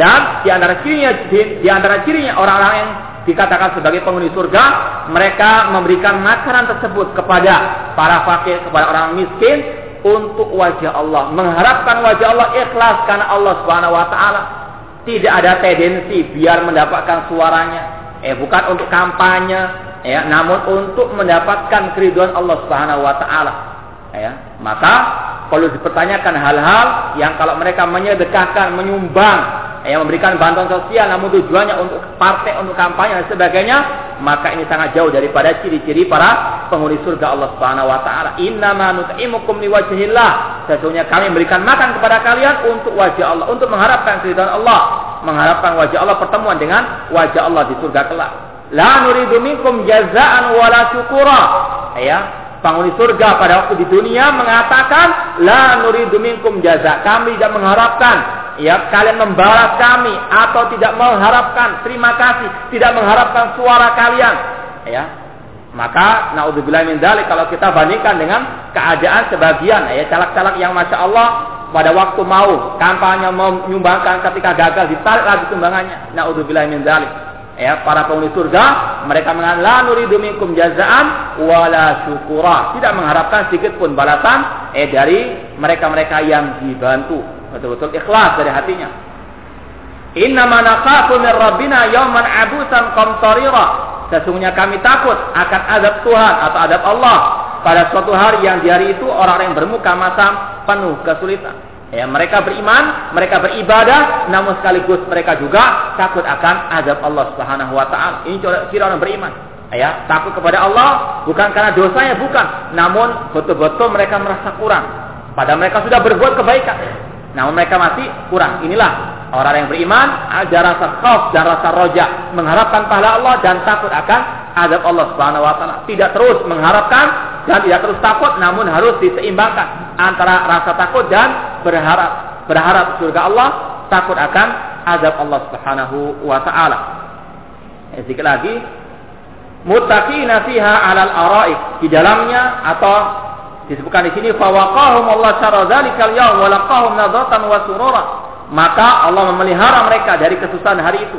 Dan 0.01 0.41
di 0.41 0.49
antara 0.49 0.81
cirinya 0.81 1.29
di, 1.29 1.61
di 1.61 1.69
antara 1.69 2.01
cirinya 2.09 2.41
orang-orang 2.41 2.75
yang 2.81 2.91
dikatakan 3.29 3.77
sebagai 3.77 4.01
penghuni 4.01 4.33
surga, 4.33 4.65
mereka 5.13 5.69
memberikan 5.77 6.25
makanan 6.25 6.73
tersebut 6.73 7.13
kepada 7.13 7.93
para 7.93 8.25
fakir, 8.25 8.65
kepada 8.65 8.89
orang 8.89 9.21
miskin 9.21 9.61
untuk 10.01 10.49
wajah 10.57 10.97
Allah, 10.97 11.29
mengharapkan 11.37 12.01
wajah 12.01 12.27
Allah 12.33 12.49
ikhlas 12.57 12.97
karena 13.05 13.27
Allah 13.29 13.53
Subhanahu 13.61 13.93
wa 13.93 14.07
taala 14.09 14.41
tidak 15.05 15.33
ada 15.45 15.61
tendensi 15.61 16.25
biar 16.33 16.65
mendapatkan 16.65 17.29
suaranya. 17.29 17.83
Eh 18.25 18.33
bukan 18.41 18.73
untuk 18.73 18.89
kampanye, 18.89 19.61
ya, 20.01 20.25
namun 20.25 20.65
untuk 20.65 21.13
mendapatkan 21.13 21.93
keriduan 21.93 22.33
Allah 22.33 22.57
Subhanahu 22.65 23.05
wa 23.05 23.15
taala. 23.21 23.53
Ya, 24.17 24.57
maka 24.65 24.95
perlu 25.53 25.71
dipertanyakan 25.71 26.35
hal-hal 26.35 26.87
yang 27.21 27.37
kalau 27.37 27.61
mereka 27.61 27.87
menyedekahkan, 27.87 28.75
menyumbang, 28.75 29.70
yang 29.81 30.05
memberikan 30.05 30.37
bantuan 30.37 30.69
sosial 30.69 31.09
namun 31.09 31.33
tujuannya 31.33 31.73
untuk 31.81 32.01
partai, 32.21 32.53
untuk 32.61 32.77
kampanye 32.77 33.17
dan 33.17 33.27
sebagainya, 33.33 33.79
maka 34.21 34.53
ini 34.53 34.69
sangat 34.69 34.93
jauh 34.93 35.09
daripada 35.09 35.57
ciri-ciri 35.65 36.05
para 36.05 36.69
penghuni 36.69 37.01
surga 37.01 37.33
Allah 37.33 37.49
Subhanahu 37.57 37.89
wa 37.89 38.05
taala. 38.05 38.37
Innama 38.37 38.93
nut'imukum 39.01 39.57
liwajhillah. 39.57 40.31
Sesungguhnya 40.69 41.09
kami 41.09 41.33
memberikan 41.33 41.65
makan 41.65 41.97
kepada 41.97 42.21
kalian 42.21 42.69
untuk 42.69 42.93
wajah 42.93 43.27
Allah, 43.33 43.47
untuk 43.49 43.73
mengharapkan 43.73 44.21
keridhaan 44.21 44.53
Allah, 44.61 44.81
mengharapkan 45.25 45.73
wajah 45.81 45.99
Allah 46.05 46.17
pertemuan 46.21 46.61
dengan 46.61 47.09
wajah 47.09 47.49
Allah 47.49 47.63
di 47.73 47.75
surga 47.81 48.01
kelak. 48.13 48.33
La 48.77 49.09
nuridu 49.09 49.41
minkum 49.41 49.89
jazaan 49.89 50.61
wala 50.61 50.93
syukura. 50.93 51.43
Ya, 51.97 52.19
penghuni 52.61 52.93
surga 53.01 53.41
pada 53.41 53.65
waktu 53.65 53.81
di 53.81 53.87
dunia 53.89 54.29
mengatakan 54.37 55.41
la 55.41 55.81
nuridu 55.81 56.21
minkum 56.21 56.61
jaza. 56.61 57.01
Kami 57.01 57.41
tidak 57.41 57.57
mengharapkan 57.57 58.40
ya 58.61 58.93
kalian 58.93 59.17
membalas 59.17 59.81
kami 59.81 60.13
atau 60.13 60.69
tidak 60.77 60.93
mengharapkan 60.95 61.81
terima 61.83 62.15
kasih, 62.15 62.49
tidak 62.77 62.93
mengharapkan 62.95 63.57
suara 63.57 63.97
kalian, 63.97 64.35
ya. 64.87 65.05
Maka 65.71 66.35
naudzubillah 66.35 66.83
min 66.83 66.99
dzalik 66.99 67.31
kalau 67.31 67.47
kita 67.47 67.71
bandingkan 67.71 68.19
dengan 68.19 68.71
keadaan 68.75 69.31
sebagian 69.31 69.87
ya 69.95 70.03
caleg-caleg 70.11 70.59
yang 70.59 70.75
masya 70.75 70.99
Allah 70.99 71.29
pada 71.71 71.95
waktu 71.95 72.19
mau 72.27 72.75
kampanye 72.75 73.31
menyumbangkan 73.31 74.19
ketika 74.27 74.51
gagal 74.59 74.91
ditarik 74.91 75.23
lagi 75.23 75.47
sumbangannya. 75.47 76.11
Naudzubillah 76.19 76.67
min 76.67 76.83
dzalik 76.83 77.31
ya 77.55 77.87
para 77.87 78.11
penghuni 78.11 78.35
surga 78.35 78.65
mereka 79.07 79.31
mengatakan 79.31 79.87
nuridu 79.87 80.17
minkum 80.19 80.57
jazaan 80.59 81.39
wala 81.45 82.09
syukura 82.09 82.75
tidak 82.75 82.93
mengharapkan 82.97 83.41
sedikit 83.53 83.77
pun 83.77 83.93
balasan 83.93 84.73
eh 84.73 84.89
dari 84.89 85.19
mereka-mereka 85.61 86.25
yang 86.25 86.65
dibantu 86.65 87.21
betul-betul 87.55 87.91
ikhlas 87.95 88.39
dari 88.39 88.51
hatinya 88.51 88.89
inna 90.19 90.47
ma 90.47 90.59
nakhafu 90.63 91.19
min 91.19 91.33
rabbina 91.35 91.91
yawman 91.91 92.27
abusan 92.27 92.85
qamtarira 92.95 93.67
sesungguhnya 94.11 94.55
kami 94.55 94.83
takut 94.83 95.15
akan 95.15 95.63
azab 95.79 95.95
Tuhan 96.03 96.35
atau 96.51 96.59
azab 96.67 96.83
Allah 96.83 97.19
pada 97.63 97.93
suatu 97.95 98.11
hari 98.11 98.43
yang 98.43 98.59
di 98.65 98.69
hari 98.73 98.97
itu 98.97 99.07
orang-orang 99.07 99.55
yang 99.55 99.59
bermuka 99.59 99.93
masam 99.95 100.33
penuh 100.67 100.99
kesulitan 101.07 101.71
Ya, 101.91 102.07
mereka 102.07 102.47
beriman, 102.47 103.11
mereka 103.11 103.43
beribadah, 103.43 104.31
namun 104.31 104.63
sekaligus 104.63 105.03
mereka 105.11 105.35
juga 105.43 105.91
takut 105.99 106.23
akan 106.23 106.71
azab 106.79 107.03
Allah 107.03 107.35
Subhanahu 107.35 107.75
wa 107.75 107.91
taala. 107.91 108.23
Ini 108.31 108.39
kira 108.71 108.87
orang 108.87 109.03
beriman. 109.03 109.33
Ya, 109.75 110.07
takut 110.07 110.31
kepada 110.39 110.71
Allah 110.71 111.23
bukan 111.27 111.51
karena 111.51 111.75
dosanya 111.75 112.15
bukan, 112.15 112.47
namun 112.79 113.35
betul-betul 113.35 113.91
mereka 113.91 114.23
merasa 114.23 114.55
kurang. 114.55 114.87
Padahal 115.35 115.59
mereka 115.59 115.83
sudah 115.83 115.99
berbuat 115.99 116.39
kebaikan. 116.39 116.79
Namun 117.35 117.55
mereka 117.55 117.79
masih 117.79 118.07
kurang. 118.27 118.67
Inilah 118.67 118.91
orang 119.31 119.65
yang 119.65 119.69
beriman 119.71 120.09
ada 120.31 120.59
rasa 120.75 120.87
khauf 120.99 121.23
dan 121.31 121.47
rasa 121.47 121.69
roja, 121.71 122.35
mengharapkan 122.35 122.91
pahala 122.91 123.23
Allah 123.23 123.35
dan 123.39 123.63
takut 123.63 123.91
akan 123.91 124.21
azab 124.59 124.83
Allah 124.83 125.05
Subhanahu 125.15 125.43
wa 125.47 125.55
taala. 125.55 125.75
Tidak 125.87 126.11
terus 126.11 126.39
mengharapkan 126.51 127.07
dan 127.47 127.63
tidak 127.63 127.81
terus 127.87 127.99
takut 128.03 128.33
namun 128.43 128.67
harus 128.67 128.99
diseimbangkan 128.99 129.95
antara 129.95 130.51
rasa 130.51 130.75
takut 130.75 131.07
dan 131.07 131.61
berharap. 131.63 132.43
Berharap 132.51 132.99
surga 132.99 133.21
Allah, 133.31 133.49
takut 133.87 134.19
akan 134.19 134.49
azab 134.91 135.15
Allah 135.23 135.41
Subhanahu 135.51 135.99
wa 136.27 136.39
taala. 136.43 136.79
Eh, 137.95 138.03
sedikit 138.07 138.27
lagi 138.27 138.55
muttaqina 139.67 140.47
fiha 140.49 140.75
'alal 140.83 141.13
araik 141.15 141.61
di 141.85 141.89
dalamnya 141.93 142.65
atau 142.75 142.97
disebutkan 143.71 144.11
di 144.11 144.13
sini 144.19 144.35
fawaqahum 144.35 145.07
Allah 145.07 145.39
syarra 145.39 145.63
dzalikal 145.71 146.13
yaum 146.19 146.43
wa 146.43 146.49
laqahum 146.51 146.93
maka 148.51 149.07
Allah 149.07 149.31
memelihara 149.31 149.87
mereka 149.87 150.19
dari 150.19 150.35
kesusahan 150.43 150.83
hari 150.83 151.07
itu 151.07 151.19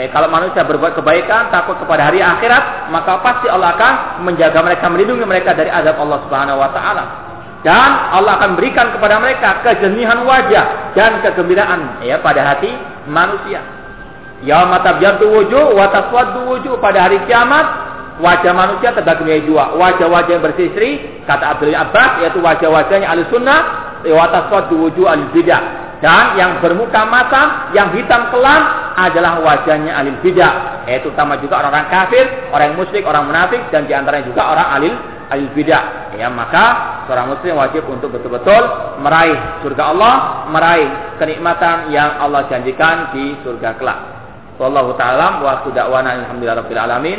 Eh, 0.00 0.08
kalau 0.08 0.32
manusia 0.32 0.64
berbuat 0.64 0.96
kebaikan, 0.96 1.52
takut 1.52 1.76
kepada 1.76 2.08
hari 2.08 2.24
akhirat, 2.24 2.88
maka 2.88 3.20
pasti 3.20 3.52
Allah 3.52 3.76
akan 3.76 4.24
menjaga 4.24 4.64
mereka, 4.64 4.88
melindungi 4.88 5.28
mereka 5.28 5.52
dari 5.52 5.68
azab 5.68 6.00
Allah 6.00 6.24
Subhanahu 6.24 6.56
wa 6.56 6.70
taala. 6.72 7.04
Dan 7.60 7.90
Allah 8.16 8.40
akan 8.40 8.56
berikan 8.56 8.96
kepada 8.96 9.20
mereka 9.20 9.60
kejernihan 9.60 10.24
wajah 10.24 10.96
dan 10.96 11.20
kegembiraan 11.20 12.00
ya 12.00 12.16
pada 12.24 12.40
hati 12.48 12.72
manusia. 13.12 13.60
Ya 14.40 14.64
mata 14.64 14.96
biar 14.96 15.20
wa 15.20 15.86
taswaddu 15.92 16.72
pada 16.80 17.04
hari 17.04 17.20
kiamat 17.28 17.89
wajah 18.20 18.52
manusia 18.52 18.92
terbagi 18.94 19.24
menjadi 19.26 19.44
dua. 19.48 19.64
Wajah-wajah 19.74 20.32
yang 20.36 20.44
berseri, 20.44 21.24
kata 21.26 21.58
Abdul 21.58 21.74
Abbas, 21.74 22.22
yaitu 22.24 22.38
wajah-wajahnya 22.40 23.08
ahli 23.08 23.24
sunnah, 23.32 23.60
wa 24.04 24.24
taswaddu 24.28 24.76
wujud 24.76 25.08
al 25.08 25.32
bidah 25.32 25.90
dan 26.00 26.40
yang 26.40 26.64
bermuka 26.64 27.04
masam, 27.04 27.76
yang 27.76 27.92
hitam 27.92 28.32
kelam 28.32 28.62
adalah 28.96 29.36
wajahnya 29.44 30.00
alil 30.00 30.16
bidah. 30.24 30.84
Yaitu 30.88 31.12
utama 31.12 31.36
juga 31.36 31.60
orang-orang 31.60 31.92
kafir, 31.92 32.24
orang 32.56 32.72
musyrik, 32.72 33.04
orang 33.04 33.28
munafik, 33.28 33.60
dan 33.68 33.84
di 33.84 33.92
antaranya 33.92 34.24
juga 34.24 34.48
orang 34.48 34.68
alil 34.80 34.94
alil 35.28 35.52
bidah. 35.52 36.16
Ya, 36.16 36.32
maka 36.32 36.64
seorang 37.04 37.36
muslim 37.36 37.60
wajib 37.60 37.84
untuk 37.84 38.16
betul-betul 38.16 38.62
meraih 39.04 39.60
surga 39.60 39.82
Allah, 39.92 40.14
meraih 40.48 40.88
kenikmatan 41.20 41.92
yang 41.92 42.16
Allah 42.16 42.48
janjikan 42.48 43.12
di 43.12 43.36
surga 43.44 43.76
kelak. 43.76 44.00
Wallahu 44.56 44.96
ta'ala 44.96 45.44
wa 45.44 45.68
da'wana 45.68 46.16
alhamdulillah 46.24 46.64
rabbil 46.64 46.80
alamin. 46.80 47.18